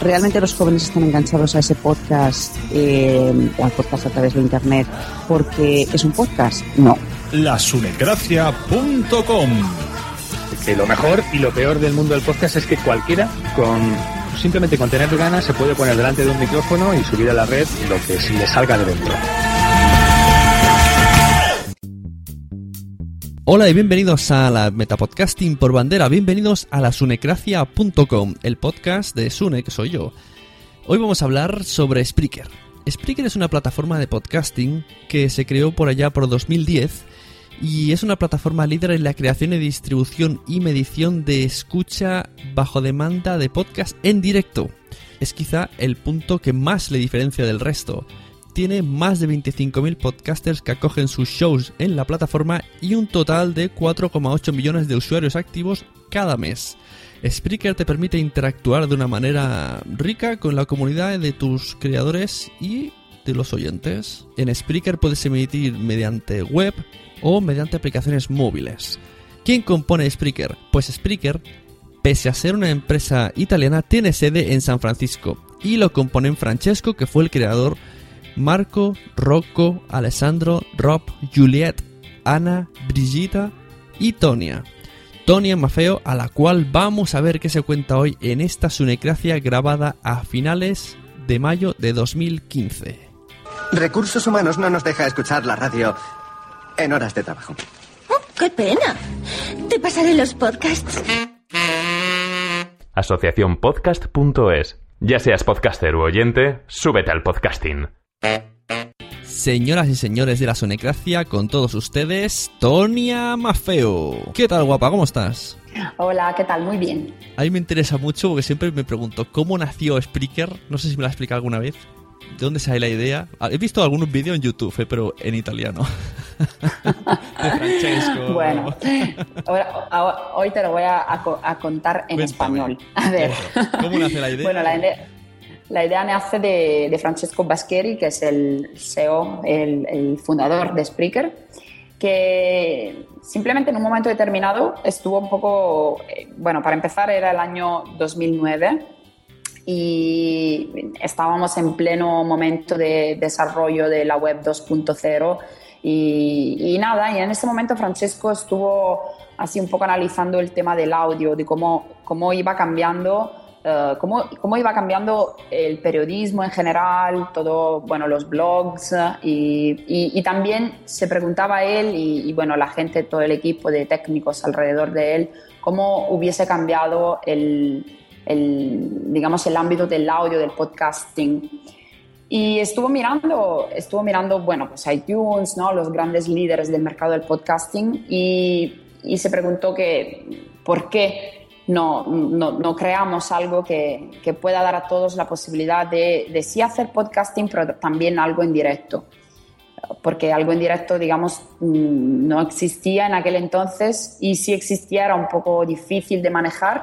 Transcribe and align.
Realmente 0.00 0.40
los 0.40 0.54
jóvenes 0.54 0.84
están 0.84 1.02
enganchados 1.04 1.54
a 1.54 1.58
ese 1.58 1.74
podcast 1.74 2.56
eh, 2.72 3.50
o 3.58 3.64
al 3.64 3.70
podcast 3.72 4.06
a 4.06 4.10
través 4.10 4.32
de 4.34 4.40
Internet 4.40 4.86
porque 5.28 5.86
es 5.92 6.04
un 6.04 6.12
podcast. 6.12 6.64
No. 6.76 6.96
lasunecracia.com. 7.32 9.50
que 10.64 10.76
lo 10.76 10.86
mejor 10.86 11.22
y 11.32 11.38
lo 11.38 11.50
peor 11.50 11.78
del 11.78 11.92
mundo 11.92 12.14
del 12.14 12.22
podcast 12.22 12.56
es 12.56 12.64
que 12.66 12.76
cualquiera 12.78 13.28
con 13.54 13.80
simplemente 14.40 14.78
con 14.78 14.88
tener 14.88 15.14
ganas 15.16 15.44
se 15.44 15.52
puede 15.52 15.74
poner 15.74 15.96
delante 15.96 16.24
de 16.24 16.30
un 16.30 16.40
micrófono 16.40 16.94
y 16.94 17.04
subir 17.04 17.28
a 17.30 17.34
la 17.34 17.44
red 17.44 17.66
lo 17.88 17.96
que 18.06 18.18
se 18.18 18.32
le 18.32 18.46
salga 18.46 18.78
de 18.78 18.86
dentro. 18.86 19.12
Hola 23.52 23.68
y 23.68 23.74
bienvenidos 23.74 24.30
a 24.30 24.48
la 24.48 24.70
Metapodcasting 24.70 25.56
por 25.56 25.72
bandera, 25.72 26.08
bienvenidos 26.08 26.68
a 26.70 26.80
la 26.80 26.92
sunecracia.com, 26.92 28.34
el 28.44 28.56
podcast 28.56 29.16
de 29.16 29.28
Sune, 29.28 29.64
que 29.64 29.72
soy 29.72 29.90
yo. 29.90 30.12
Hoy 30.86 30.98
vamos 30.98 31.20
a 31.20 31.24
hablar 31.24 31.64
sobre 31.64 32.04
Spreaker. 32.04 32.46
Spreaker 32.88 33.26
es 33.26 33.34
una 33.34 33.48
plataforma 33.48 33.98
de 33.98 34.06
podcasting 34.06 34.84
que 35.08 35.28
se 35.30 35.46
creó 35.46 35.72
por 35.72 35.88
allá 35.88 36.10
por 36.10 36.28
2010 36.28 37.02
y 37.60 37.90
es 37.90 38.04
una 38.04 38.14
plataforma 38.14 38.68
líder 38.68 38.92
en 38.92 39.02
la 39.02 39.14
creación 39.14 39.52
y 39.52 39.58
distribución 39.58 40.40
y 40.46 40.60
medición 40.60 41.24
de 41.24 41.42
escucha 41.42 42.30
bajo 42.54 42.80
demanda 42.80 43.36
de 43.36 43.50
podcast 43.50 43.96
en 44.04 44.20
directo. 44.20 44.70
Es 45.18 45.34
quizá 45.34 45.70
el 45.78 45.96
punto 45.96 46.38
que 46.38 46.52
más 46.52 46.92
le 46.92 46.98
diferencia 46.98 47.44
del 47.44 47.58
resto. 47.58 48.06
Tiene 48.60 48.82
más 48.82 49.20
de 49.20 49.26
25.000 49.26 49.96
podcasters 49.96 50.60
que 50.60 50.72
acogen 50.72 51.08
sus 51.08 51.30
shows 51.30 51.72
en 51.78 51.96
la 51.96 52.04
plataforma 52.04 52.62
y 52.82 52.94
un 52.94 53.06
total 53.06 53.54
de 53.54 53.74
4,8 53.74 54.52
millones 54.52 54.86
de 54.86 54.96
usuarios 54.96 55.34
activos 55.34 55.86
cada 56.10 56.36
mes. 56.36 56.76
Spreaker 57.26 57.74
te 57.74 57.86
permite 57.86 58.18
interactuar 58.18 58.86
de 58.86 58.94
una 58.94 59.08
manera 59.08 59.82
rica 59.86 60.36
con 60.36 60.56
la 60.56 60.66
comunidad 60.66 61.18
de 61.18 61.32
tus 61.32 61.74
creadores 61.74 62.52
y 62.60 62.92
de 63.24 63.32
los 63.32 63.54
oyentes. 63.54 64.26
En 64.36 64.54
Spreaker 64.54 64.98
puedes 64.98 65.24
emitir 65.24 65.72
mediante 65.78 66.42
web 66.42 66.74
o 67.22 67.40
mediante 67.40 67.78
aplicaciones 67.78 68.28
móviles. 68.28 68.98
¿Quién 69.42 69.62
compone 69.62 70.10
Spreaker? 70.10 70.58
Pues 70.70 70.92
Spreaker, 70.92 71.40
pese 72.02 72.28
a 72.28 72.34
ser 72.34 72.54
una 72.54 72.68
empresa 72.68 73.32
italiana, 73.36 73.80
tiene 73.80 74.12
sede 74.12 74.52
en 74.52 74.60
San 74.60 74.80
Francisco 74.80 75.42
y 75.62 75.78
lo 75.78 75.94
componen 75.94 76.36
Francesco, 76.36 76.92
que 76.94 77.06
fue 77.06 77.24
el 77.24 77.30
creador, 77.30 77.78
Marco, 78.36 78.94
Rocco, 79.16 79.82
Alessandro, 79.88 80.62
Rob, 80.76 81.02
Juliet, 81.34 81.82
Ana, 82.24 82.68
Brigitta 82.88 83.50
y 83.98 84.12
Tonia. 84.12 84.64
Tonia 85.26 85.56
Mafeo, 85.56 86.00
a 86.04 86.14
la 86.14 86.28
cual 86.28 86.64
vamos 86.70 87.14
a 87.14 87.20
ver 87.20 87.38
qué 87.38 87.48
se 87.48 87.62
cuenta 87.62 87.96
hoy 87.96 88.16
en 88.20 88.40
esta 88.40 88.70
Sunecracia 88.70 89.38
grabada 89.38 89.96
a 90.02 90.24
finales 90.24 90.96
de 91.26 91.38
mayo 91.38 91.74
de 91.78 91.92
2015. 91.92 93.10
Recursos 93.72 94.26
Humanos 94.26 94.58
no 94.58 94.68
nos 94.70 94.82
deja 94.82 95.06
escuchar 95.06 95.46
la 95.46 95.54
radio 95.54 95.94
en 96.76 96.92
horas 96.92 97.14
de 97.14 97.22
trabajo. 97.22 97.54
Oh, 98.08 98.20
¡Qué 98.38 98.50
pena! 98.50 98.96
Te 99.68 99.78
pasaré 99.78 100.14
los 100.14 100.34
podcasts. 100.34 101.02
Asociaciónpodcast.es. 102.94 104.80
Ya 105.00 105.18
seas 105.18 105.44
podcaster 105.44 105.94
u 105.94 106.02
oyente, 106.02 106.62
súbete 106.66 107.10
al 107.10 107.22
podcasting. 107.22 107.88
Señoras 109.24 109.88
y 109.88 109.94
señores 109.94 110.38
de 110.40 110.46
la 110.46 110.54
Sonecracia, 110.54 111.24
con 111.24 111.48
todos 111.48 111.74
ustedes, 111.74 112.50
Tonia 112.58 113.36
Mafeo. 113.36 114.32
¿Qué 114.34 114.46
tal, 114.48 114.64
guapa? 114.64 114.90
¿Cómo 114.90 115.04
estás? 115.04 115.56
Hola, 115.96 116.34
¿qué 116.36 116.44
tal? 116.44 116.64
Muy 116.64 116.76
bien. 116.76 117.14
A 117.36 117.42
mí 117.42 117.50
me 117.50 117.58
interesa 117.58 117.96
mucho 117.96 118.28
porque 118.28 118.42
siempre 118.42 118.70
me 118.72 118.84
pregunto 118.84 119.26
cómo 119.30 119.56
nació 119.56 120.00
Spreaker. 120.00 120.50
No 120.68 120.78
sé 120.78 120.90
si 120.90 120.96
me 120.96 121.02
lo 121.02 121.06
has 121.06 121.12
explicado 121.12 121.36
alguna 121.38 121.58
vez. 121.58 121.74
¿De 122.38 122.44
dónde 122.44 122.60
sale 122.60 122.80
la 122.80 122.88
idea? 122.88 123.28
He 123.50 123.58
visto 123.58 123.82
algunos 123.82 124.10
vídeos 124.10 124.36
en 124.36 124.42
YouTube, 124.42 124.74
eh, 124.78 124.86
pero 124.86 125.14
en 125.20 125.34
italiano. 125.34 125.86
de 127.42 127.50
Francesco. 127.50 128.32
Bueno, 128.34 128.74
ahora- 129.46 129.88
ahora- 129.90 130.18
hoy 130.34 130.50
te 130.50 130.62
lo 130.62 130.72
voy 130.72 130.82
a, 130.82 131.12
a 131.12 131.22
co- 131.22 131.40
a 131.42 131.58
contar 131.58 132.04
en 132.08 132.16
Cuéntame. 132.16 132.24
español. 132.24 132.78
A 132.94 133.10
ver. 133.10 133.30
¿Cómo 133.80 133.98
nace 133.98 134.20
la 134.20 134.30
idea? 134.30 134.42
Bueno, 134.44 134.62
la 134.62 134.76
idea, 134.76 135.08
la 135.70 135.84
idea 135.84 136.04
nace 136.04 136.38
de, 136.38 136.88
de 136.90 136.98
Francesco 136.98 137.44
Bascheri, 137.44 137.96
que 137.96 138.06
es 138.06 138.22
el 138.22 138.70
CEO, 138.76 139.40
el, 139.44 140.18
fundador 140.18 140.74
de 140.74 140.84
Spreaker, 140.84 141.46
que 141.98 143.06
simplemente 143.22 143.70
en 143.70 143.76
un 143.76 143.82
momento 143.82 144.08
determinado 144.08 144.74
estuvo 144.84 145.18
un 145.18 145.30
poco, 145.30 146.02
eh, 146.08 146.28
bueno, 146.36 146.60
para 146.60 146.74
empezar 146.74 147.10
era 147.10 147.30
el 147.30 147.38
año 147.38 147.84
2009 147.98 148.86
y 149.64 150.92
estábamos 151.00 151.56
en 151.56 151.74
pleno 151.74 152.24
momento 152.24 152.76
de 152.76 153.16
desarrollo 153.20 153.88
de 153.88 154.04
la 154.04 154.16
web 154.16 154.42
2.0 154.42 155.38
y, 155.82 156.56
y 156.58 156.78
nada, 156.78 157.12
y 157.12 157.18
en 157.18 157.30
ese 157.30 157.46
momento 157.46 157.76
Francesco 157.76 158.32
estuvo 158.32 159.02
así 159.38 159.60
un 159.60 159.68
poco 159.68 159.84
analizando 159.84 160.40
el 160.40 160.50
tema 160.50 160.74
del 160.74 160.92
audio, 160.92 161.36
de 161.36 161.44
cómo, 161.44 161.86
cómo 162.04 162.32
iba 162.32 162.56
cambiando. 162.56 163.32
Eh, 163.62 163.94
cómo, 163.98 164.24
cómo 164.40 164.56
iba 164.56 164.72
cambiando 164.72 165.36
el 165.50 165.78
periodismo 165.78 166.42
en 166.42 166.50
general, 166.50 167.28
todo, 167.34 167.80
bueno, 167.82 168.06
los 168.08 168.28
blogs 168.28 168.94
y, 169.22 169.70
y- 169.86 170.12
y 170.18 170.22
también 170.22 170.80
se 170.84 171.06
preguntaba 171.08 171.62
él 171.64 171.94
y, 171.94 172.28
y, 172.28 172.32
bueno, 172.32 172.56
la 172.56 172.68
gente, 172.68 173.02
todo 173.02 173.20
el 173.20 173.32
equipo 173.32 173.70
de 173.70 173.86
técnicos 173.86 174.44
alrededor 174.44 174.92
de 174.92 175.14
él, 175.16 175.30
cómo 175.60 176.08
hubiese 176.08 176.46
cambiado 176.46 177.20
el, 177.26 177.84
el, 178.26 179.12
digamos, 179.12 179.46
el 179.46 179.56
ámbito 179.56 179.86
del 179.86 180.08
audio, 180.08 180.38
del 180.38 180.50
podcasting. 180.52 181.50
Y 182.32 182.60
estuvo 182.60 182.88
mirando, 182.88 183.68
estuvo 183.74 184.02
mirando, 184.04 184.38
bueno, 184.40 184.68
pues 184.68 184.86
iTunes, 184.86 185.56
¿no? 185.56 185.72
Los 185.72 185.90
grandes 185.92 186.28
líderes 186.28 186.70
del 186.70 186.80
mercado 186.80 187.10
del 187.12 187.22
podcasting 187.22 188.06
y, 188.08 188.80
y 189.02 189.18
se 189.18 189.30
preguntó 189.30 189.74
que 189.74 190.44
por 190.64 190.88
qué 190.90 191.39
no, 191.70 192.04
no, 192.06 192.52
no 192.52 192.74
creamos 192.76 193.30
algo 193.32 193.62
que, 193.64 194.10
que 194.22 194.32
pueda 194.34 194.62
dar 194.62 194.74
a 194.74 194.86
todos 194.88 195.16
la 195.16 195.26
posibilidad 195.28 195.86
de, 195.86 196.26
de 196.32 196.42
sí 196.42 196.60
hacer 196.60 196.90
podcasting, 196.92 197.48
pero 197.48 197.74
también 197.76 198.18
algo 198.18 198.42
en 198.42 198.52
directo. 198.52 199.04
Porque 200.02 200.32
algo 200.32 200.52
en 200.52 200.60
directo, 200.60 200.98
digamos, 200.98 201.40
mm, 201.60 202.28
no 202.28 202.40
existía 202.42 203.06
en 203.06 203.14
aquel 203.14 203.36
entonces 203.36 204.16
y 204.20 204.34
si 204.36 204.52
existía 204.52 205.04
era 205.06 205.14
un 205.14 205.28
poco 205.28 205.64
difícil 205.64 206.22
de 206.22 206.30
manejar 206.30 206.82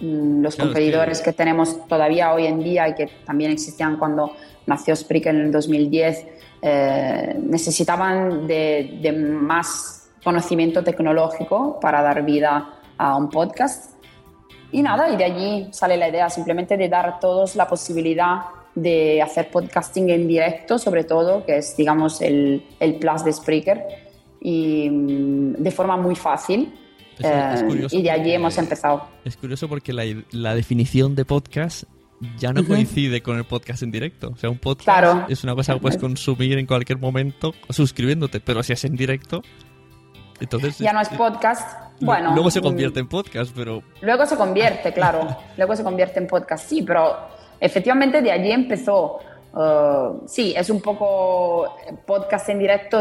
mm, 0.00 0.42
los 0.42 0.54
Claro, 0.56 0.70
competidores 0.70 1.18
que- 1.20 1.30
que... 1.30 1.32
tenemos 1.36 1.86
todavía 1.86 2.32
hoy 2.34 2.46
en 2.46 2.58
día 2.62 2.88
y 2.88 2.94
que 2.94 3.06
también 3.24 3.50
existían 3.52 3.96
cuando, 3.96 4.32
nació 4.66 4.96
Spreaker 4.96 5.34
en 5.34 5.40
el 5.42 5.52
2010, 5.52 6.26
eh, 6.62 7.36
necesitaban 7.42 8.46
de, 8.46 8.98
de 9.02 9.12
más 9.12 10.10
conocimiento 10.24 10.82
tecnológico 10.82 11.78
para 11.80 12.00
dar 12.02 12.24
vida 12.24 12.73
a 12.98 13.16
un 13.16 13.28
podcast. 13.30 13.94
Y 14.72 14.82
nada, 14.82 15.08
y 15.10 15.16
de 15.16 15.24
allí 15.24 15.68
sale 15.72 15.96
la 15.96 16.08
idea 16.08 16.28
simplemente 16.30 16.76
de 16.76 16.88
dar 16.88 17.06
a 17.06 17.18
todos 17.20 17.54
la 17.56 17.66
posibilidad 17.68 18.40
de 18.74 19.22
hacer 19.22 19.50
podcasting 19.50 20.10
en 20.10 20.26
directo, 20.26 20.78
sobre 20.78 21.04
todo, 21.04 21.44
que 21.46 21.58
es, 21.58 21.76
digamos, 21.76 22.20
el, 22.20 22.64
el 22.80 22.96
plus 22.96 23.24
de 23.24 23.32
Spreaker, 23.32 23.84
y 24.40 24.90
mm, 24.90 25.52
de 25.62 25.70
forma 25.70 25.96
muy 25.96 26.16
fácil. 26.16 26.74
Es- 27.18 27.24
es 27.24 27.62
Eh, 27.62 27.66
curioso 27.68 27.96
y 27.96 28.02
de 28.02 28.10
allí 28.10 28.32
hemos 28.32 28.58
empezado. 28.58 29.04
Es 29.24 29.36
curioso 29.36 29.68
porque 29.68 29.92
la, 29.92 30.02
la 30.32 30.54
definición 30.56 31.14
de 31.14 31.24
podcast 31.24 31.84
ya 32.38 32.52
no 32.52 32.66
coincide 32.66 33.22
con 33.22 33.36
el 33.36 33.44
podcast 33.44 33.84
en 33.84 33.92
directo. 33.92 34.30
O 34.34 34.36
sea, 34.36 34.50
un 34.50 34.58
podcast 34.58 34.84
Claro. 34.84 35.26
es 35.28 35.44
una 35.44 35.54
cosa 35.54 35.74
que 35.74 35.80
puedes 35.80 35.98
consumir 35.98 36.58
en 36.58 36.66
cualquier 36.66 36.98
momento 36.98 37.54
suscribiéndote, 37.70 38.40
pero 38.40 38.64
si 38.64 38.72
es 38.72 38.84
en 38.84 38.96
directo, 38.96 39.42
entonces... 40.40 40.78
Ya 40.78 40.92
no 40.92 41.00
es 41.00 41.08
podcast. 41.10 41.78
Lu- 42.00 42.06
Bueno, 42.06 42.32
Luego 42.34 42.50
se 42.50 42.60
mm, 42.60 42.62
convierte 42.64 43.00
en 43.00 43.08
podcast, 43.08 43.52
pero... 43.54 43.82
Luego 44.00 44.26
se 44.26 44.36
convierte, 44.36 44.92
claro. 44.92 45.26
Luego 45.56 45.76
se 45.76 45.84
convierte 45.84 46.18
en 46.18 46.26
podcast, 46.26 46.68
sí, 46.68 46.82
pero 46.82 47.16
efectivamente 47.60 48.20
de 48.22 48.32
allí 48.32 48.50
empezó. 48.52 49.18
Uh, 49.52 50.26
sí, 50.26 50.52
es 50.56 50.68
un 50.68 50.80
poco 50.80 51.76
podcast 52.04 52.48
en 52.48 52.58
directo, 52.58 53.00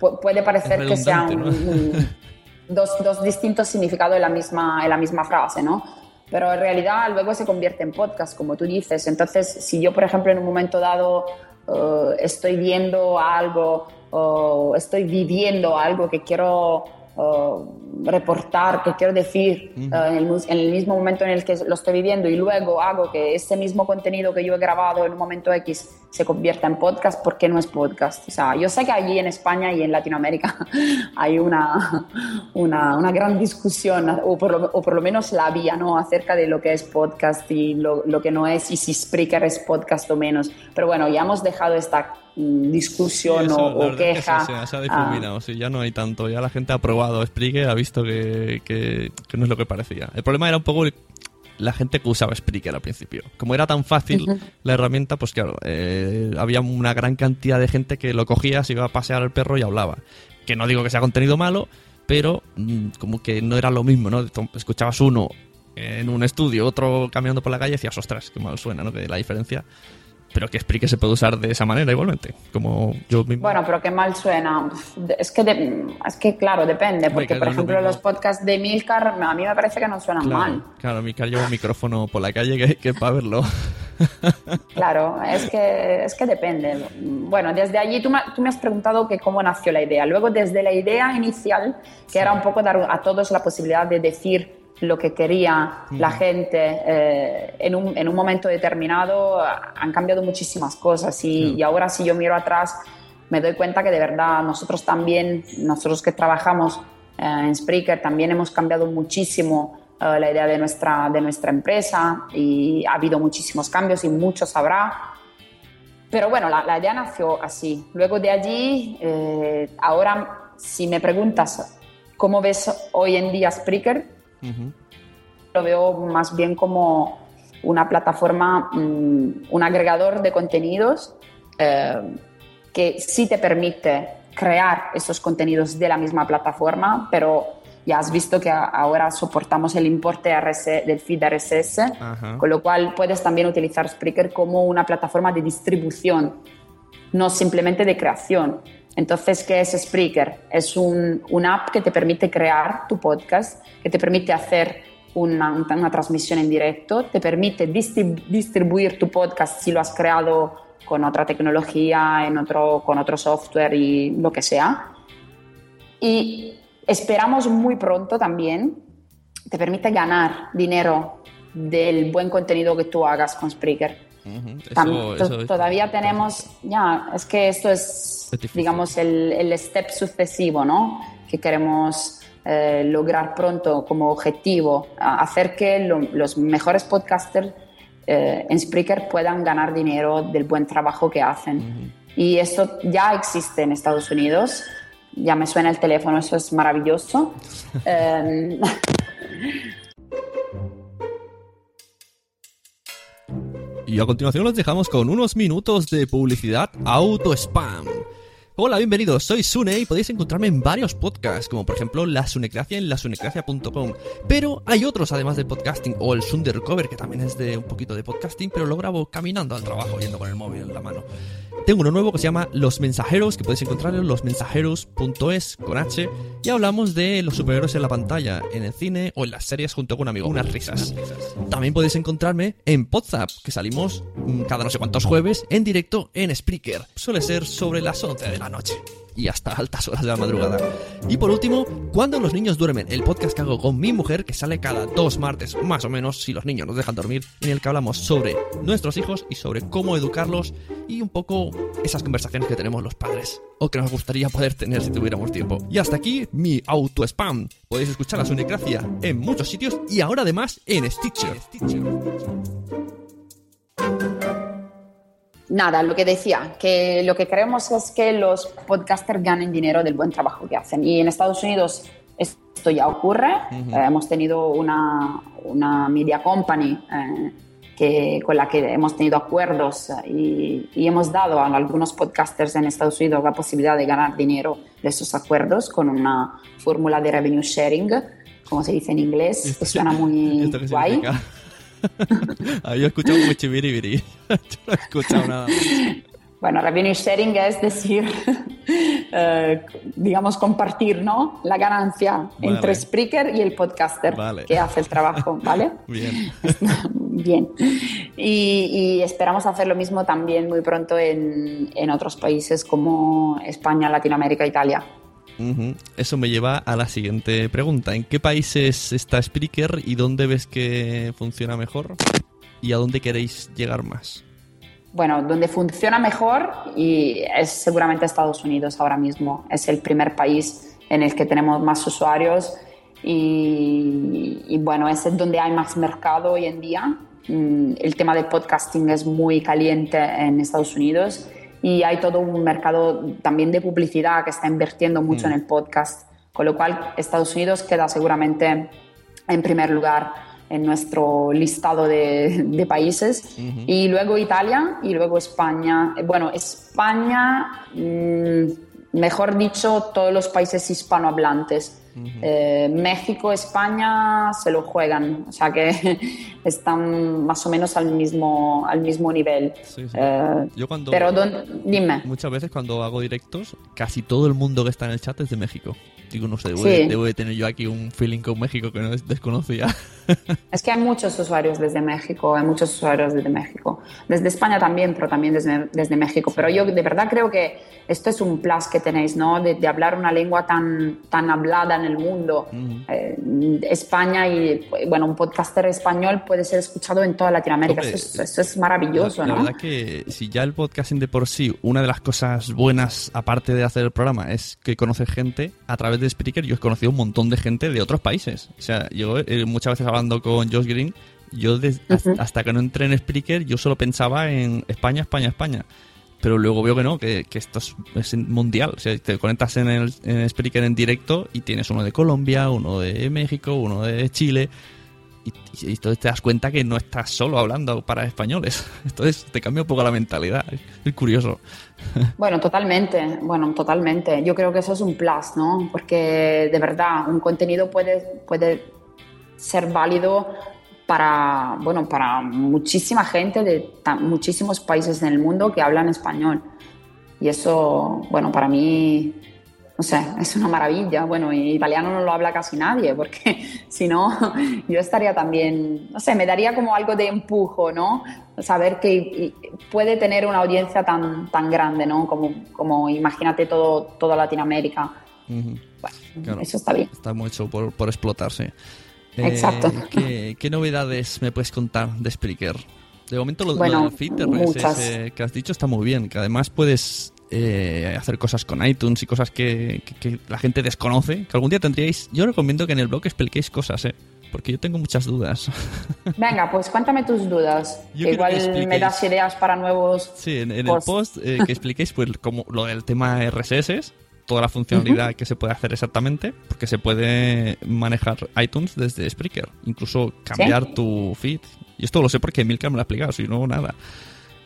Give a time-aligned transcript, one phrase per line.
[0.00, 1.50] pu- puede parecer que sean ¿no?
[2.68, 5.82] dos, dos distintos significados en la, misma, en la misma frase, ¿no?
[6.30, 9.06] Pero en realidad luego se convierte en podcast, como tú dices.
[9.08, 11.24] Entonces, si yo, por ejemplo, en un momento dado
[11.66, 16.84] uh, estoy viendo algo o estoy viviendo algo que quiero
[17.16, 21.56] uh, reportar, que quiero decir uh, en, el, en el mismo momento en el que
[21.66, 25.12] lo estoy viviendo y luego hago que ese mismo contenido que yo he grabado en
[25.12, 28.26] un momento X se convierta en podcast, ¿por qué no es podcast?
[28.28, 30.56] O sea, yo sé que allí en España y en Latinoamérica
[31.16, 32.06] hay una,
[32.54, 35.98] una, una gran discusión, o por, lo, o por lo menos la había, ¿no?
[35.98, 39.44] Acerca de lo que es podcast y lo, lo que no es, y si Spreaker
[39.44, 40.50] es podcast o menos.
[40.74, 44.12] Pero bueno, ya hemos dejado esta mm, discusión Sí, eso, o, o verdad es que
[44.14, 44.40] queja.
[44.40, 46.28] se, se ha Ah, difuminado, sí, ya no hay tanto.
[46.28, 49.66] Ya la gente ha probado Spreaker, ha visto que, que- que no es lo que
[49.66, 50.08] parecía.
[50.14, 50.84] El problema era un poco
[51.58, 53.22] la gente que usaba Spreaker al principio.
[53.36, 54.24] Como era tan fácil
[54.62, 58.72] la herramienta, pues claro, eh, había una gran cantidad de gente que lo cogía, se
[58.72, 59.98] iba a pasear al perro y hablaba.
[60.46, 61.68] Que no digo que sea contenido malo,
[62.06, 64.24] pero mm, como que no era lo mismo, ¿no?
[64.54, 65.28] Escuchabas uno
[65.76, 68.92] en un estudio, otro caminando por la calle y decías, ostras, qué mal suena, ¿no?
[68.92, 69.64] Que la diferencia.
[70.34, 72.34] Pero que Spreaker se puede usar de esa manera igualmente.
[72.52, 73.42] Como yo mismo.
[73.42, 74.68] Bueno, pero qué mal suena.
[75.18, 77.10] Es que, de- es que claro, depende.
[77.10, 80.38] Porque, por ejemplo, los podcasts de Milcar a mí me parece que no suenan Claro,
[80.38, 80.62] mal.
[80.80, 83.42] claro, mi lleva un micrófono por la calle que, que para verlo.
[84.74, 86.84] Claro, es que, es que depende.
[87.00, 90.06] Bueno, desde allí tú me, tú me has preguntado que cómo nació la idea.
[90.06, 91.76] Luego, desde la idea inicial,
[92.12, 96.10] que era un poco dar a todos la posibilidad de decir lo que quería la
[96.10, 101.24] gente eh, en, un, en un momento determinado, han cambiado muchísimas cosas.
[101.24, 102.76] Y, y ahora si yo miro atrás
[103.30, 106.80] me doy cuenta que de verdad nosotros también, nosotros que trabajamos
[107.18, 112.26] eh, en Spreaker, también hemos cambiado muchísimo eh, la idea de nuestra, de nuestra empresa.
[112.32, 115.14] Y ha habido muchísimos cambios y muchos habrá.
[116.10, 117.84] Pero bueno, la, la idea nació así.
[117.92, 118.98] Luego de allí,
[119.78, 121.78] ahora si me preguntas
[122.16, 124.17] cómo ves hoy en día Spreaker,
[125.54, 127.18] lo veo más bien como
[127.62, 131.14] una plataforma, mm, un agregador de contenidos
[131.58, 132.16] eh,
[132.72, 138.38] que sí te permite crear esos contenidos de la misma plataforma, pero ya has visto
[138.38, 142.38] que ahora soportamos el importe RS del feed RSS, Ajá.
[142.38, 146.34] con lo cual puedes también utilizar Spreaker como una plataforma de distribución,
[147.12, 148.60] no simplemente de creación.
[148.96, 150.40] Entonces, ¿qué es Spreaker?
[150.50, 154.82] Es un, una app que te permite crear tu podcast, que te permite hacer
[155.14, 160.56] una, una transmisión en directo, te permite distrib- distribuir tu podcast si lo has creado
[160.84, 164.92] con otra tecnología, en otro, con otro software y lo que sea.
[166.00, 166.54] Y
[166.86, 168.82] esperamos muy pronto también,
[169.50, 171.22] te permite ganar dinero
[171.54, 174.07] del buen contenido que tú hagas con Spreaker.
[174.74, 180.64] Tam- Eso- es- todavía tenemos, ya, es que esto es, digamos, el, el step sucesivo,
[180.64, 181.00] ¿no?
[181.30, 187.52] Que queremos eh, lograr pronto como objetivo, hacer que lo- los mejores podcasters
[188.06, 191.92] eh, en Spreaker puedan ganar dinero del buen trabajo que hacen.
[192.16, 194.64] Y esto ya existe en Estados Unidos.
[195.14, 197.34] Ya me suena el teléfono, eso es maravilloso.
[197.84, 198.58] Em,
[203.88, 207.86] Y a continuación los dejamos con unos minutos de publicidad auto spam.
[208.54, 212.76] Hola, bienvenidos, soy Sune y podéis encontrarme en varios podcasts, como por ejemplo La Sunecracia
[212.76, 213.94] en lasunecracia.com.
[214.28, 217.94] Pero hay otros además de podcasting, o el Sundercover, que también es de un poquito
[217.94, 221.04] de podcasting, pero lo grabo caminando al trabajo, yendo con el móvil en la mano.
[221.68, 226.08] Tengo uno nuevo que se llama Los Mensajeros, que podéis encontrar en losmensajeros.es con H,
[226.42, 229.74] y hablamos de los superhéroes en la pantalla, en el cine o en las series
[229.74, 230.28] junto con un amigo.
[230.28, 230.94] Unas risas.
[231.50, 236.10] También podéis encontrarme en Podzap, que salimos mm, cada no sé cuántos jueves en directo
[236.14, 236.86] en Spreaker.
[236.94, 238.72] Suele ser sobre las 11 de la noche.
[239.18, 240.58] Y hasta altas horas de la madrugada.
[241.08, 244.32] Y por último, Cuando los niños duermen, el podcast que hago con mi mujer, que
[244.32, 247.60] sale cada dos martes, más o menos, si los niños nos dejan dormir, en el
[247.60, 250.54] que hablamos sobre nuestros hijos y sobre cómo educarlos
[250.86, 251.50] y un poco
[251.82, 255.58] esas conversaciones que tenemos los padres, o que nos gustaría poder tener si tuviéramos tiempo.
[255.70, 257.48] Y hasta aquí mi auto-spam.
[257.68, 261.36] Podéis escuchar a Sunecracia en muchos sitios y ahora además en Stitcher.
[265.50, 269.94] Nada, lo que decía, que lo que creemos es que los podcasters ganen dinero del
[269.94, 270.84] buen trabajo que hacen.
[270.84, 271.84] Y en Estados Unidos
[272.18, 273.32] esto ya ocurre.
[273.52, 277.32] Eh, hemos tenido una, una media company eh,
[277.76, 282.56] que, con la que hemos tenido acuerdos eh, y, y hemos dado a algunos podcasters
[282.56, 287.12] en Estados Unidos la posibilidad de ganar dinero de esos acuerdos con una fórmula de
[287.12, 287.88] revenue sharing,
[288.48, 290.90] como se dice en inglés, que suena muy ¿Esto qué guay.
[290.94, 291.22] significa?
[292.62, 293.96] Ah, yo he escuchado muy chibiribiri.
[294.28, 295.46] Yo no he escuchado nada.
[296.40, 298.04] Bueno, revenue sharing es decir,
[299.12, 299.60] eh,
[299.96, 301.40] digamos, compartir ¿no?
[301.42, 302.54] la ganancia Vale.
[302.54, 304.44] entre Spreaker y el podcaster Vale.
[304.44, 305.72] que hace el trabajo, ¿vale?
[305.88, 306.32] Bien.
[306.94, 307.48] Bien.
[308.16, 313.88] Y, y esperamos hacer lo mismo también muy pronto en, en otros países como España,
[313.88, 314.84] Latinoamérica, Italia.
[315.96, 317.94] Eso me lleva a la siguiente pregunta.
[317.94, 321.94] ¿En qué países está Spreaker y dónde ves que funciona mejor?
[322.60, 324.24] ¿Y a dónde queréis llegar más?
[324.92, 329.46] Bueno, donde funciona mejor y es seguramente Estados Unidos ahora mismo.
[329.50, 332.54] Es el primer país en el que tenemos más usuarios
[333.02, 336.98] y, y bueno, es donde hay más mercado hoy en día.
[337.28, 341.28] Mm, El tema del podcasting es muy caliente en Estados Unidos
[341.62, 346.08] y hay todo un mercado también de publicidad que está invirtiendo mucho en el podcast,
[346.32, 348.70] con lo cual Estados Unidos queda seguramente
[349.26, 350.12] en primer lugar
[350.50, 353.36] en nuestro listado de, de países.
[353.66, 355.94] Y luego Italia y luego España.
[356.04, 361.82] Bueno, España, mm, mejor dicho, todos los países hispanohablantes.
[362.22, 365.98] Eh, México, España se lo juegan, o sea que
[366.44, 369.52] están más o menos al mismo, al mismo nivel.
[369.62, 369.96] Sí, sí.
[369.98, 370.90] Eh, Yo cuando...
[370.90, 372.02] pero don- dime.
[372.04, 375.30] Muchas veces cuando hago directos, casi todo el mundo que está en el chat es
[375.30, 375.76] de México.
[376.10, 376.68] Digo, no sé, debo, Sí.
[376.70, 379.66] de- debo de tener yo aquí un feeling con México que no des- desconocía.
[380.50, 383.82] Es que hay muchos usuarios desde México, hay muchos usuarios desde México.
[384.08, 386.32] Desde España también, pero también desde, desde México.
[386.34, 389.42] Pero yo de verdad creo que esto es un plus que tenéis, ¿no?
[389.42, 392.48] De, de hablar una lengua tan, tan hablada en el mundo.
[392.88, 393.16] Eh,
[393.68, 397.80] España y, bueno, un podcaster español puede ser escuchado en toda Latinoamérica.
[397.80, 399.44] Hombre, eso, es, eso es maravilloso, la, la ¿no?
[399.44, 403.54] verdad que si ya el podcasting de por sí, una de las cosas buenas, aparte
[403.54, 406.44] de hacer el programa, es que conoces gente a través de Spreaker.
[406.44, 408.50] Yo he conocido un montón de gente de otros países.
[408.58, 410.94] O sea, yo eh, muchas veces hablando con Josh Green,
[411.32, 415.28] yo des- hasta, hasta que no entré en Spreaker, yo solo pensaba en España, España,
[415.28, 415.64] España.
[416.20, 417.60] Pero luego veo que no, que, que esto
[417.94, 418.72] es, mundial.
[418.76, 422.80] O sea, te conectas en el en en directo y tienes uno de Colombia, uno
[422.80, 424.48] de México, uno de Chile.
[425.24, 425.32] Y,
[425.66, 428.66] y entonces te das cuenta que no estás solo hablando para españoles.
[428.84, 430.44] Entonces te cambia un poco la mentalidad.
[430.84, 431.40] Es curioso.
[432.16, 434.24] Bueno, totalmente, bueno, totalmente.
[434.24, 435.68] Yo creo que eso es un plus, ¿no?
[435.70, 438.64] Porque de verdad un contenido puede, puede
[439.36, 440.26] ser válido
[440.88, 446.42] para, bueno, para muchísima gente de muchísimos países en el mundo que hablan español.
[447.20, 449.12] Y eso, bueno, para mí,
[449.76, 451.04] no sé, es una maravilla.
[451.04, 454.18] Bueno, y italiano no lo habla casi nadie, porque si no,
[454.68, 458.02] yo estaría también, no sé, me daría como algo de empujo, ¿no?
[458.38, 459.34] Saber que
[459.70, 462.06] puede tener una audiencia tan, tan grande, ¿no?
[462.06, 464.90] Como, como imagínate todo, toda Latinoamérica.
[465.28, 465.54] Ujú.
[466.24, 466.88] Claro, eso está bien.
[466.90, 468.44] Está muy hecho por, por explotarse.
[468.44, 468.52] Eh,
[469.26, 469.72] Exacto.
[469.90, 472.56] ¿qué, qué novedades me puedes contar de Spreaker?
[473.10, 474.78] De momento lo, lo Bueno, del feed RSS muchas.
[475.14, 479.06] que has dicho está muy bien, que además puedes eh, hacer cosas con iTunes y
[479.06, 482.08] cosas que, que- que la gente desconoce, que algún día tendríais...
[482.12, 483.94] Yo recomiendo que en el blog expliquéis cosas, ¿eh?
[484.30, 485.50] Porque yo tengo muchas dudas.
[486.18, 487.80] Venga, pues cuéntame tus dudas.
[487.94, 490.10] Que quiero que igual me das ideas para nuevos.
[490.16, 490.86] Sí, en, en el posts.
[490.86, 493.94] post eh, que expliquéis pues como lo del tema RSS,
[494.28, 499.48] toda la funcionalidad que se puede hacer exactamente, porque se puede manejar iTunes desde Spreaker,
[499.64, 500.74] incluso cambiar ¿Sí?
[500.74, 501.40] tu feed.
[501.78, 503.74] Y esto lo sé porque Milka me lo ha explicado, si no, nada.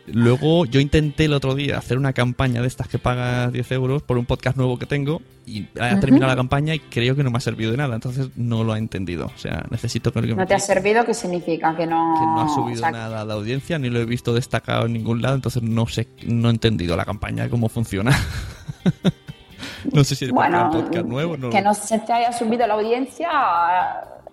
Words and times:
Luego 0.07 0.67
yo 0.67 0.79
intenté 0.81 1.25
el 1.25 1.33
otro 1.33 1.57
día 1.57 1.79
hacer 1.79 1.99
una 1.99 2.13
campaña 2.13 2.61
de 2.61 2.69
estas 2.69 2.87
que 2.87 2.99
pagas 2.99 3.53
10 3.53 3.73
euros 3.73 4.03
por 4.03 4.19
un 4.19 4.25
podcast 4.25 4.57
nuevo 4.57 4.79
que 4.79 4.87
tengo 4.87 5.21
y 5.47 5.67
ha 5.81 5.99
terminado 5.99 6.29
la 6.29 6.37
campaña 6.37 6.75
y 6.75 6.79
creo 6.79 7.17
que 7.17 7.25
no 7.25 7.31
me 7.31 7.39
ha 7.39 7.41
servido 7.41 7.73
de 7.73 7.77
nada, 7.77 7.97
entonces 7.97 8.29
no 8.37 8.63
lo 8.63 8.77
he 8.77 8.79
entendido. 8.79 9.27
O 9.27 9.39
sea, 9.39 9.65
necesito 9.71 10.13
que 10.13 10.23
me 10.23 10.35
¿No 10.35 10.47
te 10.47 10.55
ha 10.55 10.61
servido? 10.61 11.05
¿Qué 11.05 11.15
significa? 11.15 11.77
Que 11.77 11.87
no, 11.87 12.15
que 12.19 12.25
no 12.25 12.41
ha 12.41 12.45
o 12.45 12.55
subido 12.55 12.79
sea, 12.79 12.93
nada 12.93 13.27
de 13.27 13.33
audiencia 13.33 13.81
ni 13.81 13.91
lo 13.91 14.01
he 14.01 14.05
visto 14.05 14.33
destacado 14.33 14.87
en 14.87 14.93
ningún 14.93 15.23
lado, 15.23 15.35
entonces 15.35 15.63
no 15.63 15.89
sé, 15.89 16.07
no 16.25 16.49
he 16.49 16.53
entendido 16.53 16.97
la 16.97 17.05
campaña, 17.05 17.49
cómo 17.49 17.69
funciona. 17.69 18.17
no 19.93 20.05
sé 20.05 20.15
si 20.15 20.27
es 20.27 20.31
Bueno, 20.33 20.71
un 20.73 20.83
podcast 20.83 21.07
nuevo, 21.07 21.37
no. 21.37 21.51
que 21.51 21.61
no 21.61 21.75
se 21.75 21.99
te 22.01 22.13
haya 22.13 22.33
subido 22.33 22.67
la 22.67 22.75
audiencia, 22.75 23.29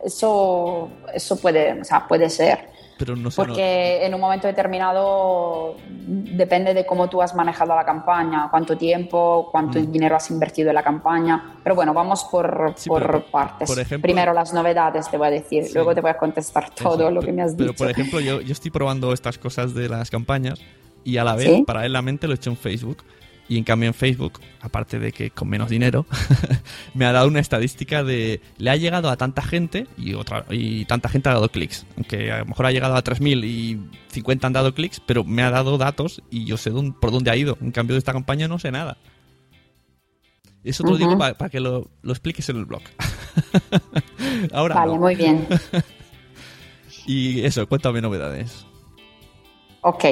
eso, 0.04 0.90
eso 1.14 1.40
puede, 1.40 1.82
o 1.82 1.84
sea, 1.84 2.08
puede 2.08 2.30
ser. 2.30 2.70
Pero 2.98 3.16
no 3.16 3.30
Porque 3.34 4.06
en 4.06 4.14
un 4.14 4.20
momento 4.20 4.46
determinado 4.46 5.78
depende 5.88 6.74
de 6.74 6.86
cómo 6.86 7.08
tú 7.10 7.22
has 7.22 7.34
manejado 7.34 7.74
la 7.74 7.86
campaña, 7.86 8.50
cuánto 8.52 8.78
tiempo, 8.78 9.48
cuánto 9.54 9.80
Mm. 9.80 9.90
dinero 9.90 10.18
has 10.18 10.30
invertido 10.32 10.68
en 10.70 10.76
la 10.76 10.84
campaña. 10.84 11.56
Pero 11.64 11.76
bueno, 11.76 11.94
vamos 11.94 12.26
por, 12.26 12.74
Sí, 12.76 12.90
por 12.90 13.02
pero, 13.06 13.26
partes. 13.32 13.70
por 13.70 13.80
ejemplo- 13.80 14.02
Primero 14.02 14.34
las 14.34 14.54
novedades, 14.54 15.10
te 15.10 15.16
voy 15.18 15.28
a 15.28 15.32
decir. 15.32 15.64
Sí. 15.64 15.72
Luego 15.76 15.96
te 15.96 16.02
voy 16.02 16.12
a 16.12 16.18
contestar 16.18 16.72
todo 16.72 17.10
lo 17.10 17.22
que 17.22 17.32
me 17.32 17.42
has 17.42 17.54
Pero 17.56 17.72
dicho. 17.72 17.78
por 17.78 17.90
ejemplo, 17.90 18.20
yo, 18.20 18.42
yo 18.42 18.52
estoy 18.52 18.70
probando 18.70 19.14
estas 19.14 19.38
cosas 19.38 19.74
de 19.74 19.88
las 19.88 20.10
campañas 20.10 20.60
y 21.06 21.16
a 21.16 21.24
la 21.24 21.36
vez, 21.38 21.46
¿Sí? 21.48 21.64
paralelamente, 21.66 22.28
lo 22.28 22.34
he 22.34 22.36
hecho 22.36 22.50
en 22.50 22.58
Facebook. 22.58 22.98
Y 23.50 23.58
en 23.58 23.64
cambio 23.64 23.88
en 23.88 23.96
Facebook, 23.96 24.40
aparte 24.62 25.00
de 25.00 25.12
que 25.12 25.32
con 25.32 25.50
menos 25.50 25.70
dinero, 25.70 26.06
me 26.94 27.06
ha 27.06 27.12
dado 27.12 27.28
una 27.28 27.40
estadística 27.40 28.04
de 28.04 28.42
le 28.60 28.70
ha 28.70 28.76
llegado 28.76 29.10
a 29.10 29.18
tanta 29.18 29.42
gente 29.42 29.88
y 29.98 30.14
otra 30.14 30.46
y 30.52 30.86
tanta 30.86 31.10
gente 31.10 31.30
ha 31.30 31.34
dado 31.34 31.50
clics. 31.50 31.86
Aunque 31.98 32.32
a 32.32 32.38
lo 32.40 32.46
mejor 32.46 32.68
ha 32.68 32.72
llegado 32.72 32.96
a 32.96 33.04
3.000 33.04 33.44
y 33.46 33.80
50 34.12 34.46
han 34.46 34.54
dado 34.54 34.76
clics, 34.76 35.02
pero 35.04 35.24
me 35.24 35.42
ha 35.42 35.50
dado 35.50 35.80
datos 35.80 36.22
y 36.30 36.46
yo 36.46 36.58
sé 36.58 36.70
dónde- 36.70 36.96
por 37.02 37.12
dónde 37.12 37.32
ha 37.32 37.36
ido. 37.36 37.58
En 37.60 37.72
cambio 37.72 37.96
de 37.96 38.00
esta 38.00 38.14
campaña 38.14 38.48
no 38.48 38.60
sé 38.60 38.72
nada. 38.72 38.98
Eso 40.64 40.84
te 40.84 40.92
lo 40.92 40.98
digo 40.98 41.18
para 41.18 41.50
que 41.50 41.60
lo, 41.60 41.90
lo 42.04 42.12
expliques 42.12 42.48
en 42.50 42.58
el 42.58 42.66
blog. 42.66 42.82
Ahora 44.54 44.76
Vale, 44.76 44.94
no. 44.94 45.00
muy 45.00 45.16
bien. 45.16 45.48
y 47.08 47.42
eso, 47.42 47.68
cuéntame 47.68 48.02
novedades. 48.02 48.66
Ok, 49.82 50.04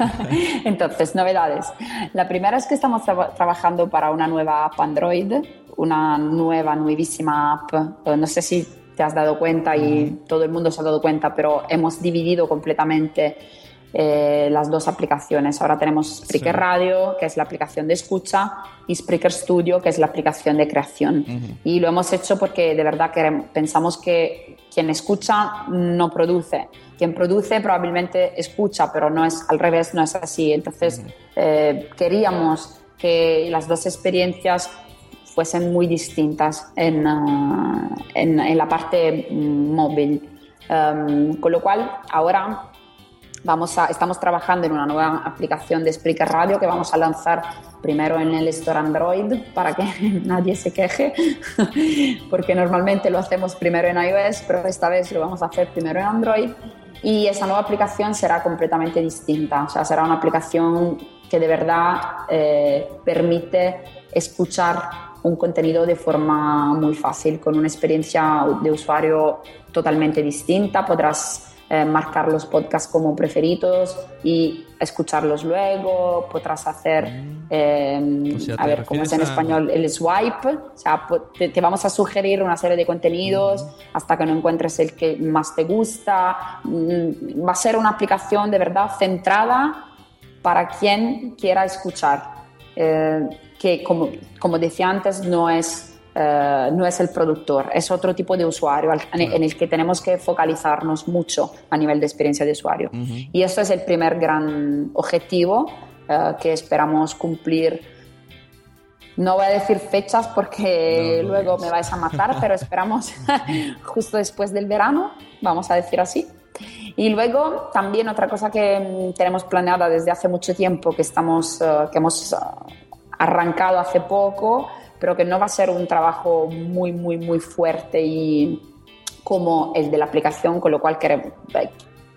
entonces, 0.64 1.14
novedades. 1.14 1.66
La 2.12 2.28
primera 2.28 2.56
es 2.56 2.66
que 2.66 2.74
estamos 2.74 3.02
traba- 3.02 3.34
trabajando 3.34 3.88
para 3.88 4.10
una 4.10 4.26
nueva 4.26 4.64
app 4.66 4.78
Android, 4.80 5.32
una 5.76 6.18
nueva, 6.18 6.76
nuevísima 6.76 7.54
app. 7.54 7.74
Eh, 8.06 8.16
No 8.16 8.26
sé 8.26 8.42
si 8.42 8.66
te 8.96 9.02
has 9.02 9.14
dado 9.14 9.38
cuenta 9.38 9.76
y 9.76 10.22
todo 10.28 10.44
el 10.44 10.50
mundo 10.50 10.70
se 10.70 10.80
ha 10.80 10.84
dado 10.84 11.00
cuenta, 11.00 11.34
pero 11.34 11.62
hemos 11.68 12.00
dividido 12.02 12.48
completamente 12.48 13.36
eh, 13.92 14.48
las 14.52 14.70
dos 14.70 14.86
aplicaciones. 14.86 15.60
Ahora 15.60 15.76
tenemos 15.78 16.18
Spreaker 16.24 16.54
Sí. 16.54 16.58
Radio, 16.60 17.16
que 17.18 17.26
es 17.26 17.36
la 17.36 17.42
aplicación 17.42 17.88
de 17.88 17.94
escucha, 17.94 18.52
y 18.86 18.94
Spreaker 18.94 19.32
Studio, 19.32 19.80
que 19.80 19.88
es 19.88 19.98
la 19.98 20.06
aplicación 20.06 20.56
de 20.58 20.68
creación. 20.68 21.24
Y 21.64 21.80
lo 21.80 21.88
hemos 21.88 22.12
hecho 22.12 22.38
porque 22.38 22.74
de 22.76 22.84
verdad 22.84 23.10
que 23.10 23.42
pensamos 23.52 23.98
que 23.98 24.56
quien 24.72 24.90
escucha 24.90 25.64
no 25.68 26.10
produce. 26.10 26.68
Quien 26.96 27.14
produce 27.14 27.60
probablemente 27.60 28.38
escucha, 28.40 28.92
pero 28.92 29.10
no 29.10 29.24
es 29.24 29.44
al 29.48 29.58
revés, 29.58 29.94
no 29.94 30.02
es 30.02 30.14
así. 30.14 30.52
Entonces 30.52 31.02
eh, 31.36 31.88
queríamos 31.96 32.78
que 32.98 33.48
las 33.50 33.66
dos 33.66 33.86
experiencias 33.86 34.70
fuesen 35.34 35.72
muy 35.72 35.86
distintas 35.86 36.70
en, 36.76 37.06
ah, 37.06 37.88
en- 38.14 38.38
en 38.40 38.58
la 38.58 38.68
parte 38.68 39.28
móvil. 39.30 40.26
Um, 40.68 41.34
con 41.40 41.50
lo 41.50 41.60
cual, 41.60 41.90
ahora 42.12 42.69
Vamos 43.42 43.78
a, 43.78 43.86
estamos 43.86 44.20
trabajando 44.20 44.66
en 44.66 44.72
una 44.72 44.84
nueva 44.84 45.22
aplicación 45.24 45.82
de 45.82 45.92
Spreaker 45.92 46.28
Radio 46.28 46.60
que 46.60 46.66
vamos 46.66 46.92
a 46.92 46.98
lanzar 46.98 47.42
primero 47.80 48.20
en 48.20 48.34
el 48.34 48.48
Store 48.48 48.78
Android 48.78 49.34
para 49.54 49.74
que 49.74 49.84
nadie 50.24 50.54
se 50.54 50.72
queje, 50.72 51.14
porque 52.30 52.54
normalmente 52.54 53.08
lo 53.08 53.18
hacemos 53.18 53.56
primero 53.56 53.88
en 53.88 53.96
iOS, 53.96 54.42
pero 54.46 54.66
esta 54.66 54.90
vez 54.90 55.10
lo 55.12 55.20
vamos 55.20 55.42
a 55.42 55.46
hacer 55.46 55.68
primero 55.68 56.00
en 56.00 56.06
Android. 56.06 56.50
Y 57.02 57.28
esa 57.28 57.46
nueva 57.46 57.60
aplicación 57.60 58.14
será 58.14 58.42
completamente 58.42 59.00
distinta, 59.00 59.64
o 59.64 59.68
sea, 59.70 59.86
será 59.86 60.04
una 60.04 60.14
aplicación 60.14 60.98
que 61.30 61.40
de 61.40 61.46
verdad 61.46 61.94
eh, 62.28 62.88
permite 63.02 63.82
escuchar 64.12 64.82
un 65.22 65.36
contenido 65.36 65.86
de 65.86 65.96
forma 65.96 66.74
muy 66.74 66.94
fácil, 66.94 67.40
con 67.40 67.56
una 67.56 67.68
experiencia 67.68 68.46
de 68.62 68.70
usuario 68.70 69.40
totalmente 69.72 70.22
distinta. 70.22 70.84
Podrás 70.84 71.54
eh, 71.72 71.84
marcar 71.84 72.26
los 72.30 72.44
podcasts 72.46 72.88
como 72.90 73.14
preferidos 73.14 73.96
y 74.24 74.66
escucharlos 74.80 75.44
luego. 75.44 76.28
Podrás 76.30 76.66
hacer, 76.66 77.08
eh, 77.48 78.34
O 78.36 78.40
sea, 78.40 78.56
a 78.56 78.62
¿te 78.64 78.66
ver, 78.68 78.84
¿cómo 78.84 79.02
es 79.04 79.12
en 79.12 79.20
a- 79.20 79.24
español? 79.24 79.70
El 79.70 79.88
swipe. 79.88 80.48
O 80.48 80.72
sea, 80.76 81.06
te, 81.38 81.48
te 81.48 81.60
vamos 81.60 81.84
a 81.84 81.88
sugerir 81.90 82.42
una 82.42 82.56
serie 82.56 82.76
de 82.76 82.84
contenidos 82.84 83.64
hasta 83.92 84.16
que 84.18 84.26
no 84.26 84.32
encuentres 84.36 84.78
el 84.80 84.94
que 84.94 85.16
más 85.16 85.54
te 85.54 85.62
gusta. 85.64 86.58
Mm, 86.64 87.46
Va 87.46 87.52
a 87.52 87.54
ser 87.54 87.76
una 87.76 87.90
aplicación 87.90 88.50
de 88.50 88.58
verdad 88.58 88.90
centrada 88.98 89.86
para 90.42 90.66
quien 90.68 91.36
quiera 91.38 91.64
escuchar. 91.64 92.40
Eh, 92.74 93.28
que, 93.60 93.82
como, 93.84 94.08
como 94.38 94.58
decía 94.58 94.88
antes, 94.88 95.22
no 95.24 95.50
es 95.50 95.89
eh, 96.14 96.70
no 96.72 96.86
es 96.86 96.98
el 97.00 97.08
productor, 97.10 97.66
es 97.72 97.90
otro 97.90 98.14
tipo 98.14 98.36
de 98.36 98.44
usuario 98.44 98.90
al- 98.92 99.00
en, 99.12 99.32
en 99.32 99.42
el 99.44 99.56
que 99.56 99.66
tenemos 99.66 100.00
que 100.00 100.18
focalizarnos 100.18 101.06
mucho 101.08 101.52
a 101.70 101.76
nivel 101.76 102.00
de 102.00 102.06
experiencia 102.06 102.44
de 102.44 102.52
usuario. 102.52 102.90
Y 103.32 103.42
esto 103.42 103.60
es 103.60 103.70
el 103.70 103.82
primer 103.82 104.18
gran 104.18 104.90
objetivo 104.94 105.66
eh, 106.08 106.34
que 106.40 106.52
esperamos 106.52 107.14
cumplir. 107.14 107.80
No 109.16 109.34
voy 109.34 109.44
a 109.46 109.50
decir 109.50 109.78
fechas 109.78 110.26
porque 110.28 111.22
luego 111.26 111.58
me 111.58 111.70
vais 111.70 111.92
a 111.92 111.96
matar, 111.96 112.36
pero 112.40 112.54
esperamos 112.54 113.12
justo 113.84 114.16
después 114.16 114.52
del 114.52 114.66
verano, 114.66 115.12
vamos 115.42 115.70
a 115.70 115.74
decir 115.74 116.00
así. 116.00 116.26
Y 116.96 117.08
luego 117.10 117.70
también 117.72 118.08
otra 118.08 118.28
cosa 118.28 118.50
que 118.50 118.80
mm, 118.80 119.14
tenemos 119.14 119.44
planeada 119.44 119.88
desde 119.88 120.10
hace 120.10 120.28
mucho 120.28 120.54
tiempo, 120.54 120.90
que, 120.90 121.02
estamos, 121.02 121.60
eh, 121.62 121.66
que 121.92 121.98
hemos 121.98 122.34
arrancado 123.18 123.78
hace 123.78 124.00
poco, 124.00 124.68
pero 125.00 125.16
que 125.16 125.24
no 125.24 125.38
va 125.40 125.46
a 125.46 125.48
ser 125.48 125.70
un 125.70 125.86
trabajo 125.86 126.46
muy, 126.46 126.92
muy, 126.92 127.16
muy 127.16 127.40
fuerte 127.40 128.00
y 128.02 128.62
como 129.24 129.72
el 129.74 129.90
de 129.90 129.98
la 129.98 130.04
aplicación, 130.04 130.60
con 130.60 130.70
lo 130.70 130.80
cual 130.80 130.98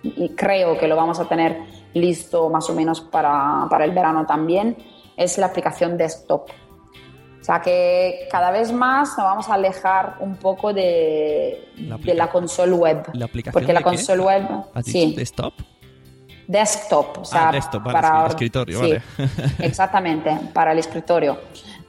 y 0.03 0.29
creo 0.35 0.77
que 0.77 0.87
lo 0.87 0.95
vamos 0.95 1.19
a 1.19 1.25
tener 1.25 1.57
listo 1.93 2.49
más 2.49 2.69
o 2.69 2.73
menos 2.75 3.01
para, 3.01 3.67
para 3.69 3.85
el 3.85 3.91
verano 3.91 4.25
también, 4.25 4.75
es 5.15 5.37
la 5.37 5.47
aplicación 5.47 5.97
desktop. 5.97 6.49
O 7.39 7.45
sea 7.45 7.61
que 7.61 8.27
cada 8.31 8.51
vez 8.51 8.71
más 8.71 9.17
nos 9.17 9.25
vamos 9.27 9.49
a 9.49 9.55
alejar 9.55 10.15
un 10.19 10.37
poco 10.37 10.73
de 10.73 11.69
La 11.77 11.97
de 11.97 12.13
la 12.13 12.29
console 12.29 12.73
web. 12.73 13.05
¿La 13.13 13.25
aplicación 13.25 13.53
Porque 13.53 13.73
la 13.73 13.79
de 13.79 13.83
qué? 13.83 13.89
console 13.89 14.23
web, 14.23 14.43
¿Has 14.73 14.85
dicho 14.85 14.99
sí, 14.99 15.13
desktop? 15.15 15.53
desktop, 16.47 17.17
o 17.19 17.25
sea, 17.25 17.49
Ah, 17.49 17.51
desktop, 17.51 17.83
vale, 17.83 17.93
para 17.93 18.21
sí, 18.21 18.27
escritorio, 18.29 18.79
sí, 18.79 18.83
vale. 18.83 19.01
exactamente, 19.59 20.37
para 20.53 20.71
el 20.71 20.79
escritorio. 20.79 21.37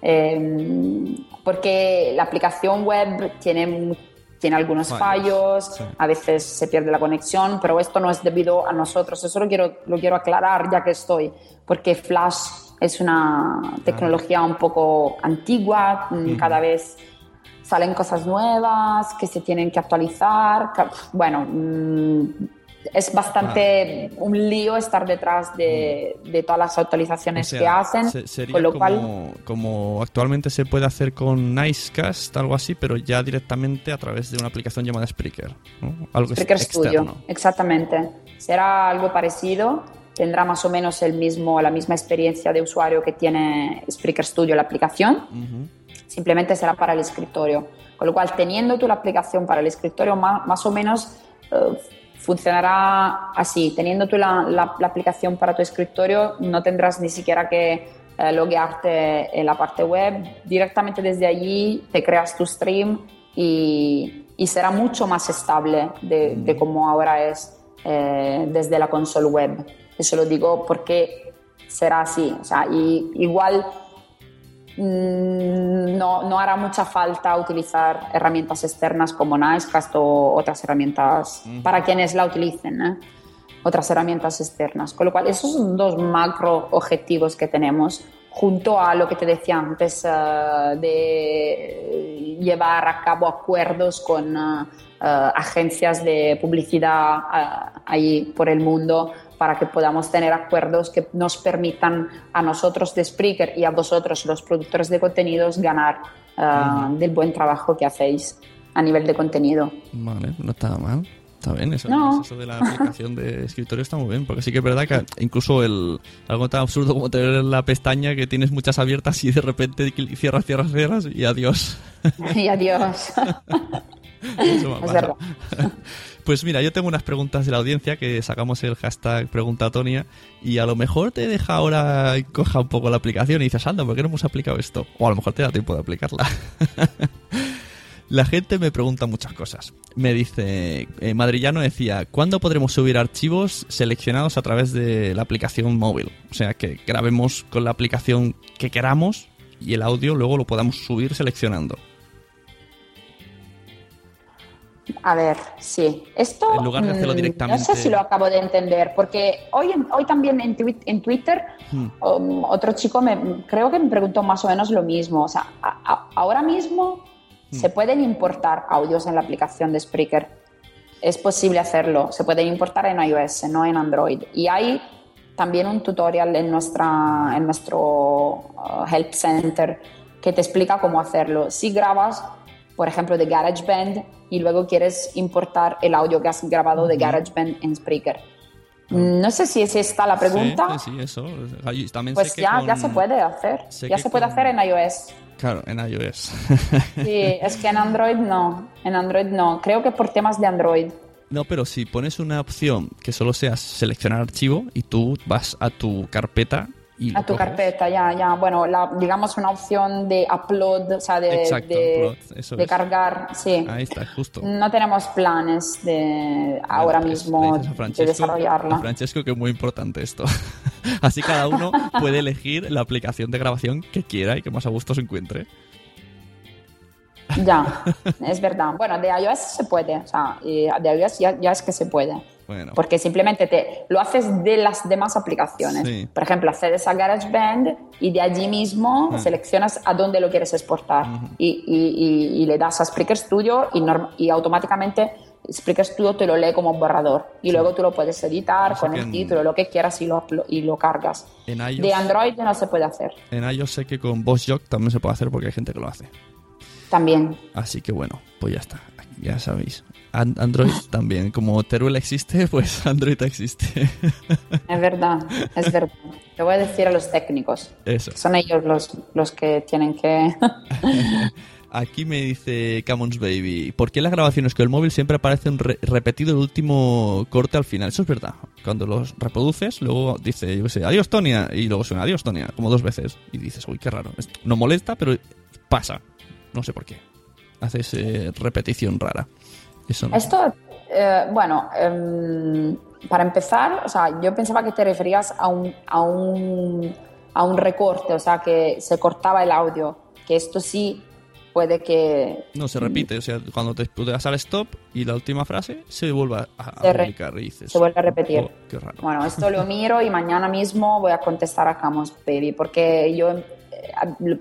Eh, 0.06 1.16
porque 1.42 2.12
la 2.14 2.24
aplicación 2.24 2.84
web 2.84 3.38
tiene, 3.40 3.96
tiene 4.38 4.56
algunos 4.56 4.88
Fallos, 4.88 4.98
fallos, 4.98 5.74
sí. 5.76 5.84
a 5.96 6.06
veces 6.06 6.42
se 6.42 6.68
pierde 6.68 6.90
la 6.90 6.98
conexión, 6.98 7.58
pero 7.60 7.80
esto 7.80 8.00
no 8.00 8.10
es 8.10 8.22
debido 8.22 8.68
a 8.68 8.72
nosotros. 8.72 9.24
Eso 9.24 9.40
lo 9.40 9.48
quiero, 9.48 9.78
lo 9.86 9.98
quiero 9.98 10.16
aclarar 10.16 10.70
ya 10.70 10.84
que 10.84 10.90
estoy, 10.90 11.32
porque 11.64 11.94
Flash 11.94 12.64
es 12.80 13.00
una 13.00 13.62
tecnología 13.82 14.42
un 14.42 14.56
poco 14.56 15.16
antigua, 15.22 16.08
mm, 16.10 16.36
cada 16.36 16.60
vez 16.60 16.98
salen 17.62 17.94
cosas 17.94 18.26
nuevas 18.26 19.14
que 19.14 19.26
se 19.26 19.40
tienen 19.40 19.70
que 19.70 19.78
actualizar. 19.78 20.70
Bueno, 21.14 21.46
mm, 21.48 22.28
es 22.92 23.12
bastante 23.12 24.10
un 24.18 24.48
lío 24.48 24.76
estar 24.76 25.06
detrás 25.06 25.56
de, 25.56 26.16
de 26.24 26.42
todas 26.42 26.58
las 26.58 26.78
O 26.78 26.80
actualizaciones 26.82 27.48
sea, 27.48 27.58
que 27.58 27.66
hacen, 27.66 28.10
se- 28.10 28.26
sería 28.26 28.52
con 28.52 28.62
lo 28.62 28.72
como, 28.72 28.78
cual 28.78 29.34
como 29.44 30.02
actualmente 30.02 30.50
se 30.50 30.66
puede 30.66 30.84
hacer 30.86 31.12
con 31.14 31.54
Nicecast, 31.54 32.36
algo 32.36 32.54
así, 32.54 32.74
pero 32.74 32.96
ya 32.96 33.22
directamente 33.22 33.92
a 33.92 33.98
través 33.98 34.30
de 34.30 34.36
una 34.38 34.48
aplicación 34.48 34.84
llamada 34.84 35.06
Spreaker. 35.06 35.54
¿no? 35.80 36.08
Algo 36.12 36.30
Spreaker 36.34 36.58
Studio, 36.58 37.16
exactamente. 37.28 38.10
Será 38.38 38.90
algo 38.90 39.12
parecido, 39.12 39.84
tendrá 40.14 40.44
más 40.44 40.64
o 40.64 40.70
menos 40.70 41.00
el 41.02 41.14
mismo, 41.14 41.60
la 41.62 41.70
misma 41.70 41.94
experiencia 41.94 42.52
de 42.52 42.60
usuario 42.62 43.02
que 43.02 43.12
tiene 43.12 43.84
Spreaker 43.90 44.24
Studio, 44.24 44.54
la 44.54 44.62
aplicación, 44.62 45.70
simplemente 46.06 46.54
será 46.56 46.74
para 46.74 46.92
el 46.92 47.00
escritorio. 47.00 47.66
Con 47.96 48.06
lo 48.08 48.12
cual, 48.12 48.32
teniendo 48.36 48.76
tú 48.78 48.86
la 48.88 48.94
aplicación 48.94 49.46
para 49.46 49.60
el 49.60 49.68
escritorio, 49.68 50.16
más, 50.16 50.46
más 50.46 50.66
o 50.66 50.70
menos 50.72 51.16
eh, 51.50 51.78
funcionará 52.24 53.30
así. 53.36 53.72
Teniendo 53.76 54.06
tú 54.08 54.16
la, 54.16 54.42
la- 54.48 54.74
la 54.78 54.86
aplicación 54.86 55.36
para 55.36 55.54
tu 55.54 55.62
escritorio, 55.62 56.34
no 56.40 56.62
tendrás 56.62 57.00
ni 57.00 57.08
siquiera 57.08 57.48
que 57.48 57.88
eh, 58.18 58.32
loguearte 58.32 59.38
en 59.38 59.46
la 59.46 59.54
parte 59.56 59.82
web. 59.84 60.24
Directamente 60.44 61.02
desde 61.02 61.26
allí 61.26 61.86
te 61.92 62.02
creas 62.02 62.36
tu 62.36 62.46
stream 62.46 63.00
y, 63.36 64.26
y 64.36 64.46
será 64.46 64.70
mucho 64.70 65.06
más 65.06 65.28
estable 65.28 65.90
de, 66.02 66.34
de 66.36 66.56
como 66.56 66.88
ahora 66.88 67.22
es 67.24 67.60
eh, 67.84 68.46
desde 68.48 68.78
la 68.78 68.88
console 68.88 69.26
web. 69.26 69.66
Eso 69.98 70.16
lo 70.16 70.24
digo 70.24 70.64
porque 70.66 71.32
será 71.68 72.00
así. 72.02 72.34
O 72.40 72.44
sea, 72.44 72.66
y 72.70 73.10
igual 73.16 73.64
mm, 73.64 73.83
no, 74.76 76.22
no 76.28 76.38
hará 76.38 76.56
mucha 76.56 76.84
falta 76.84 77.36
utilizar 77.36 78.08
herramientas 78.12 78.64
externas 78.64 79.12
como 79.12 79.38
Nicecast 79.38 79.94
o 79.94 80.34
otras 80.34 80.62
herramientas 80.64 81.44
para 81.62 81.82
quienes 81.84 82.14
la 82.14 82.26
utilicen, 82.26 82.82
¿eh? 82.82 82.96
otras 83.62 83.90
herramientas 83.90 84.40
externas. 84.40 84.92
Con 84.92 85.06
lo 85.06 85.12
cual, 85.12 85.26
esos 85.26 85.52
son 85.52 85.76
dos 85.76 85.96
macro 85.96 86.68
objetivos 86.70 87.36
que 87.36 87.48
tenemos 87.48 88.04
junto 88.30 88.80
a 88.80 88.94
lo 88.96 89.08
que 89.08 89.14
te 89.14 89.26
decía 89.26 89.58
antes 89.58 90.04
eh, 90.04 90.76
de 90.80 92.36
llevar 92.40 92.88
a 92.88 93.00
cabo 93.00 93.28
acuerdos 93.28 94.00
con 94.00 94.36
uh, 94.36 94.62
uh, 94.62 94.66
agencias 95.00 96.02
de 96.04 96.36
publicidad 96.40 97.18
ahí 97.86 98.32
por 98.36 98.48
el 98.48 98.58
mundo 98.58 99.12
para 99.38 99.58
que 99.58 99.66
podamos 99.66 100.10
tener 100.10 100.32
acuerdos 100.32 100.90
que 100.90 101.08
nos 101.12 101.36
permitan 101.36 102.08
a 102.32 102.42
nosotros 102.42 102.94
de 102.94 103.04
Spreaker 103.04 103.52
y 103.56 103.64
a 103.64 103.70
vosotros, 103.70 104.24
los 104.26 104.42
productores 104.42 104.88
de 104.88 105.00
contenidos, 105.00 105.58
ganar 105.58 105.98
del 106.98 107.10
buen 107.10 107.32
trabajo 107.32 107.76
que 107.76 107.86
hacéis 107.86 108.38
a 108.74 108.82
nivel 108.82 109.06
de 109.06 109.14
contenido. 109.14 109.70
Vale, 109.92 110.34
no 110.38 110.50
está 110.50 110.76
mal. 110.78 111.06
Está 111.38 111.52
bien, 111.52 111.74
eso, 111.74 111.88
No. 111.90 112.22
eso 112.22 112.36
de 112.36 112.46
la 112.46 112.56
aplicación 112.58 113.14
de 113.14 113.44
escritorio 113.44 113.82
está 113.82 113.98
muy 113.98 114.08
bien, 114.08 114.24
porque 114.24 114.40
sí 114.40 114.50
que 114.50 114.58
es 114.58 114.64
verdad 114.64 114.86
que 114.88 115.04
incluso 115.22 115.62
el 115.62 116.00
algo 116.26 116.48
tan 116.48 116.62
absurdo 116.62 116.94
como 116.94 117.10
tener 117.10 117.44
la 117.44 117.62
pestaña 117.66 118.14
que 118.16 118.26
tienes 118.26 118.50
muchas 118.50 118.78
abiertas 118.78 119.22
y 119.24 119.30
de 119.30 119.42
repente 119.42 119.92
cierras, 120.16 120.46
cierras, 120.46 120.72
cierras 120.72 121.06
y 121.12 121.24
adiós. 121.26 121.76
y 122.34 122.48
adiós. 122.48 123.12
Eso 124.38 124.68
me 124.70 124.74
es 124.76 124.80
pasa. 124.80 124.92
verdad. 124.94 125.14
Pues 126.24 126.42
mira, 126.42 126.62
yo 126.62 126.72
tengo 126.72 126.88
unas 126.88 127.02
preguntas 127.02 127.44
de 127.44 127.52
la 127.52 127.58
audiencia 127.58 127.98
que 127.98 128.22
sacamos 128.22 128.64
el 128.64 128.76
hashtag 128.76 129.28
Pregunta 129.28 129.70
Tonia 129.70 130.06
y 130.42 130.56
a 130.56 130.64
lo 130.64 130.74
mejor 130.74 131.12
te 131.12 131.28
deja 131.28 131.54
ahora 131.54 132.14
coja 132.32 132.60
un 132.60 132.68
poco 132.68 132.88
la 132.88 132.96
aplicación 132.96 133.42
y 133.42 133.44
dices, 133.44 133.66
anda, 133.66 133.84
¿por 133.84 133.94
qué 133.94 134.02
no 134.02 134.08
hemos 134.08 134.24
aplicado 134.24 134.58
esto? 134.58 134.86
O 134.98 135.06
a 135.06 135.10
lo 135.10 135.16
mejor 135.16 135.34
te 135.34 135.42
da 135.42 135.50
tiempo 135.50 135.74
de 135.74 135.80
aplicarla. 135.80 136.26
La 138.08 138.24
gente 138.24 138.58
me 138.58 138.70
pregunta 138.70 139.06
muchas 139.06 139.32
cosas. 139.32 139.74
Me 139.96 140.14
dice, 140.14 140.88
eh, 141.00 141.14
Madrillano 141.14 141.60
decía, 141.60 142.06
¿cuándo 142.06 142.38
podremos 142.38 142.72
subir 142.72 142.96
archivos 142.96 143.66
seleccionados 143.68 144.36
a 144.36 144.42
través 144.42 144.72
de 144.72 145.14
la 145.14 145.22
aplicación 145.22 145.76
móvil? 145.78 146.12
O 146.30 146.34
sea, 146.34 146.54
que 146.54 146.80
grabemos 146.86 147.44
con 147.50 147.64
la 147.64 147.70
aplicación 147.70 148.36
que 148.58 148.70
queramos 148.70 149.28
y 149.60 149.74
el 149.74 149.82
audio 149.82 150.14
luego 150.14 150.36
lo 150.36 150.46
podamos 150.46 150.76
subir 150.76 151.14
seleccionando. 151.14 151.78
A 155.02 155.14
ver, 155.14 155.36
sí. 155.58 156.04
Esto. 156.14 156.54
En 156.58 156.64
lugar 156.64 156.84
de 156.84 156.90
hacerlo 156.92 157.14
mm, 157.14 157.16
directamente. 157.16 157.58
No 157.58 157.64
sé 157.64 157.76
si 157.76 157.88
lo 157.88 157.98
acabo 157.98 158.26
de 158.26 158.38
entender, 158.38 158.92
porque 158.94 159.48
hoy, 159.52 159.72
hoy 159.92 160.04
también 160.04 160.40
en, 160.40 160.56
twi- 160.56 160.80
en 160.86 161.00
Twitter 161.02 161.42
Hmm. 161.72 161.86
um, 162.02 162.44
otro 162.44 162.72
chico 162.72 163.00
me, 163.00 163.44
creo 163.46 163.70
que 163.70 163.78
me 163.78 163.88
preguntó 163.88 164.22
más 164.22 164.44
o 164.44 164.48
menos 164.48 164.70
lo 164.70 164.82
mismo. 164.82 165.24
O 165.24 165.28
sea, 165.28 165.46
a- 165.62 165.78
a- 165.84 166.08
ahora 166.14 166.42
mismo 166.42 167.04
Hmm. 167.50 167.56
se 167.56 167.70
pueden 167.70 168.02
importar 168.04 168.66
audios 168.68 169.06
en 169.06 169.14
la 169.14 169.22
aplicación 169.22 169.72
de 169.72 169.80
Spreaker. 169.80 170.28
Es 171.00 171.16
posible 171.18 171.58
hacerlo. 171.58 172.12
Se 172.12 172.24
pueden 172.24 172.46
importar 172.48 172.86
en 172.86 173.00
iOS, 173.02 173.44
no 173.44 173.64
en 173.64 173.76
Android. 173.76 174.22
Y 174.34 174.48
hay 174.48 174.80
también 175.36 175.66
un 175.66 175.82
tutorial 175.82 176.34
en, 176.36 176.50
nuestra, 176.50 177.32
en 177.36 177.44
nuestro 177.44 177.78
uh, 177.80 178.84
Help 178.90 179.12
Center 179.12 179.80
que 180.22 180.32
te 180.32 180.40
explica 180.40 180.78
cómo 180.80 181.00
hacerlo. 181.00 181.50
Si 181.50 181.70
grabas, 181.72 182.24
por 182.76 182.88
ejemplo, 182.88 183.16
de 183.18 183.26
GarageBand 183.26 184.04
y 184.30 184.38
luego 184.40 184.66
quieres 184.66 185.10
importar 185.14 185.78
el 185.82 185.94
audio 185.94 186.20
que 186.20 186.28
has 186.28 186.42
grabado 186.48 186.86
de 186.86 186.96
GarageBand 186.96 187.56
en 187.62 187.76
Spreaker. 187.76 188.20
No 188.90 189.30
sé 189.30 189.46
si 189.46 189.62
es 189.62 189.74
esta 189.76 190.06
la 190.06 190.18
pregunta. 190.18 190.78
Sí, 190.78 190.90
sí, 190.90 191.00
eso. 191.00 191.24
También 191.92 192.14
Pues 192.14 192.28
sé 192.28 192.34
que 192.36 192.42
ya, 192.42 192.58
con- 192.58 192.66
ya 192.66 192.76
se 192.76 192.88
puede 192.90 193.20
hacer. 193.20 193.64
sé 193.70 193.88
Ya 193.88 193.96
se 193.98 194.10
puede 194.10 194.24
con- 194.24 194.32
hacer 194.32 194.46
en 194.48 194.58
iOS. 194.60 195.14
Claro, 195.38 195.62
en 195.66 195.78
iOS. 195.78 196.32
Sí, 196.96 197.04
es 197.42 197.56
que 197.56 197.68
en 197.68 197.76
Android 197.78 198.16
no. 198.16 198.68
En 198.84 198.94
Android 198.94 199.26
no. 199.26 199.60
Creo 199.62 199.82
que 199.82 199.90
por 199.90 200.10
temas 200.10 200.38
de 200.40 200.46
Android. 200.46 200.92
No, 201.30 201.44
pero 201.44 201.64
si 201.64 201.86
pones 201.86 202.18
una 202.20 202.38
opción 202.40 202.90
que 203.02 203.10
solo 203.10 203.32
sea 203.32 203.56
seleccionar 203.56 204.20
archivo 204.20 204.64
y 204.74 204.82
tú 204.82 205.16
vas 205.26 205.56
a 205.60 205.70
tu 205.70 206.06
carpeta 206.10 206.68
y 206.96 207.10
A 207.16 207.22
tu 207.22 207.32
coges. 207.32 207.38
carpeta, 207.38 207.88
ya, 207.88 208.12
ya. 208.12 208.34
Bueno, 208.34 208.66
la, 208.66 208.90
digamos 208.98 209.36
una 209.36 209.50
opción 209.50 210.08
de 210.08 210.26
upload, 210.32 210.92
o 210.92 211.00
sea, 211.00 211.18
de, 211.18 211.42
Exacto, 211.42 211.74
de, 211.74 211.96
upload, 211.96 212.38
eso 212.38 212.56
de 212.56 212.62
es. 212.62 212.68
cargar. 212.68 213.28
Sí. 213.34 213.66
Ahí 213.68 213.82
está, 213.82 214.06
justo. 214.06 214.40
No 214.44 214.70
tenemos 214.70 215.04
planes 215.08 215.80
de 215.84 216.62
ahora 216.68 217.00
mismo 217.00 217.58
de 217.58 217.68
Francesco, 217.70 218.02
a 218.04 218.06
desarrollarla. 218.06 218.78
Francesco 218.78 219.24
que 219.24 219.32
es 219.32 219.36
muy 219.36 219.50
importante 219.50 220.02
esto. 220.02 220.24
Así 221.02 221.20
cada 221.20 221.48
uno 221.48 221.72
puede 222.00 222.20
elegir 222.20 222.70
la 222.70 222.82
aplicación 222.82 223.30
de 223.30 223.38
grabación 223.38 223.80
que 223.80 224.04
quiera 224.04 224.36
y 224.36 224.42
que 224.42 224.50
más 224.50 224.64
a 224.66 224.70
gusto 224.70 224.94
se 224.94 225.00
encuentre. 225.00 225.46
Ya, 227.44 227.82
es 228.24 228.40
verdad. 228.40 228.74
Bueno, 228.76 228.98
de 229.00 229.08
iOS 229.08 229.38
se 229.38 229.64
puede, 229.64 229.96
o 229.96 230.06
sea, 230.06 230.38
y 230.44 230.68
de 230.80 230.96
iOS 231.00 231.18
ya, 231.18 231.38
ya 231.40 231.50
es 231.52 231.62
que 231.62 231.72
se 231.72 231.86
puede. 231.86 232.22
Bueno, 232.46 232.72
Porque 232.74 232.98
simplemente 232.98 233.46
te, 233.46 233.86
lo 233.88 234.00
haces 234.00 234.42
de 234.44 234.56
las 234.58 234.88
demás 234.88 235.16
aplicaciones. 235.16 235.86
Sí. 235.86 236.06
Por 236.12 236.22
ejemplo, 236.22 236.50
accedes 236.50 236.86
a 236.86 236.94
GarageBand 236.94 237.76
y 238.00 238.12
de 238.12 238.20
allí 238.20 238.48
mismo 238.48 239.10
Ah. 239.12 239.18
seleccionas 239.18 239.80
a 239.84 239.94
dónde 239.94 240.20
lo 240.20 240.28
quieres 240.30 240.52
exportar. 240.52 241.06
y, 241.38 241.64
y- 241.66 241.94
y- 242.36 242.42
y 242.42 242.46
le 242.46 242.58
das 242.58 242.80
a 242.80 242.84
Spreaker 242.84 243.16
Studio 243.16 243.68
y, 243.72 243.82
y 244.24 244.30
automáticamente 244.30 245.12
Spreaker 245.52 245.84
Studio 245.84 246.16
te 246.16 246.26
lo 246.26 246.36
lee 246.36 246.52
como 246.54 246.72
borrador. 246.74 247.26
Y 247.42 247.52
luego 247.52 247.74
tú 247.74 247.82
lo 247.82 247.92
puedes 247.92 248.22
editar 248.24 248.72
Así 248.72 248.80
con 248.80 248.94
el 248.94 249.04
en- 249.04 249.12
título, 249.12 249.42
lo 249.42 249.54
que 249.54 249.68
quieras 249.68 250.00
y 250.02 250.06
lo, 250.06 250.24
y 250.48 250.62
lo 250.62 250.76
cargas. 250.78 251.26
en 251.46 251.58
iOS, 251.58 251.78
De 251.82 251.92
Android 251.94 252.34
no 252.36 252.54
se 252.54 252.66
puede 252.66 252.84
hacer. 252.84 253.10
en 253.30 253.44
iOS 253.50 253.70
sé 253.72 253.84
que 253.86 253.98
con 253.98 254.24
VoiceJock 254.24 254.68
también 254.68 254.90
se 254.90 255.00
puede 255.00 255.12
hacer 255.14 255.30
porque 255.30 255.46
hay 255.46 255.52
gente 255.52 255.72
que 255.72 255.80
lo 255.80 255.88
hace. 255.88 256.08
También. 256.90 257.36
Así 257.54 257.80
que 257.80 257.92
bueno, 257.92 258.20
pues 258.40 258.54
ya 258.54 258.60
está. 258.60 258.80
Ya 259.20 259.38
sabéis. 259.38 259.84
An- 260.14 260.34
Android 260.38 260.70
también. 260.90 261.30
Como 261.30 261.62
Teruel 261.62 261.96
existe, 261.96 262.48
pues 262.48 262.86
Android 262.86 263.20
existe. 263.22 263.82
Es 264.68 264.80
verdad, 264.80 265.26
es 265.54 265.70
verdad. 265.72 265.92
Te 266.36 266.42
voy 266.42 266.54
a 266.54 266.58
decir 266.58 266.86
a 266.88 266.92
los 266.92 267.10
técnicos. 267.12 267.70
Eso. 267.84 268.10
Son 268.16 268.34
ellos 268.34 268.64
los, 268.64 268.90
los 269.14 269.30
que 269.32 269.60
tienen 269.68 269.94
que... 269.94 270.34
Aquí 271.70 272.04
me 272.04 272.20
dice 272.22 272.84
Camons 272.86 273.18
Baby, 273.18 273.72
¿por 273.72 273.90
qué 273.90 273.98
en 273.98 274.04
las 274.04 274.12
grabaciones 274.12 274.54
con 274.54 274.62
el 274.62 274.68
móvil 274.68 274.92
siempre 274.92 275.16
aparece 275.16 275.48
un 275.48 275.58
re- 275.58 275.78
repetido 275.82 276.30
el 276.30 276.36
último 276.38 277.26
corte 277.30 277.56
al 277.56 277.64
final? 277.64 277.88
Eso 277.88 278.02
es 278.02 278.08
verdad. 278.08 278.34
Cuando 278.62 278.86
los 278.86 279.12
reproduces, 279.18 279.82
luego 279.82 280.16
dice, 280.22 280.56
yo 280.56 280.62
qué 280.62 280.68
sé, 280.70 280.84
adiós 280.84 281.08
Tonia, 281.08 281.50
y 281.52 281.66
luego 281.66 281.82
suena 281.82 282.04
adiós 282.04 282.22
Tonia, 282.22 282.48
como 282.54 282.70
dos 282.70 282.82
veces. 282.82 283.18
Y 283.32 283.38
dices, 283.38 283.66
uy, 283.66 283.78
qué 283.78 283.90
raro. 283.90 284.12
Esto 284.16 284.38
no 284.44 284.54
molesta, 284.54 284.94
pero 284.94 285.16
pasa. 285.68 286.00
No 286.52 286.62
sé 286.62 286.72
por 286.72 286.84
qué. 286.84 286.96
Haces 287.60 287.92
eh, 287.94 288.30
repetición 288.38 289.00
rara. 289.00 289.26
Eso 289.88 290.08
no. 290.08 290.16
Esto, 290.16 290.52
eh, 290.90 291.26
bueno, 291.32 291.68
em, 291.76 292.76
para 293.08 293.24
empezar, 293.24 293.82
o 293.84 293.88
sea, 293.88 294.20
yo 294.20 294.34
pensaba 294.34 294.62
que 294.64 294.72
te 294.72 294.84
referías 294.84 295.34
a 295.38 295.48
un, 295.48 295.74
a 295.86 296.00
un, 296.00 296.94
a 297.34 297.42
un 297.44 297.56
recorte, 297.56 298.14
o 298.14 298.18
sea, 298.18 298.38
que 298.40 298.80
se 298.80 298.98
cortaba 298.98 299.42
el 299.42 299.50
audio, 299.52 299.96
que 300.26 300.36
esto 300.36 300.60
sí 300.60 301.02
puede 301.52 301.80
que... 301.80 302.46
No, 302.54 302.66
se 302.66 302.80
repite. 302.80 303.16
O 303.16 303.20
sea, 303.20 303.38
cuando 303.52 303.74
te 303.74 303.88
das 304.04 304.26
al 304.26 304.34
stop 304.34 304.66
y 304.92 305.04
la 305.04 305.14
última 305.14 305.44
frase 305.44 305.84
se 305.88 306.10
vuelve 306.10 306.36
a, 306.36 306.48
a 306.58 306.72
publicar 306.82 307.32
y 307.38 307.42
dices, 307.42 307.70
se 307.70 307.78
vuelve 307.78 308.00
a 308.00 308.02
repetir. 308.02 308.40
"Oh, 308.40 308.50
qué 308.68 308.78
raro. 308.80 308.98
Bueno, 309.00 309.24
esto 309.24 309.48
lo 309.50 309.64
miro 309.64 310.02
y 310.02 310.10
mañana 310.10 310.48
mismo 310.48 311.00
voy 311.00 311.12
a 311.12 311.18
contestar 311.18 311.68
a 311.68 311.78
Camus 311.78 312.12
Baby, 312.26 312.52
porque 312.52 313.14
yo 313.16 313.30
eh, 313.30 313.44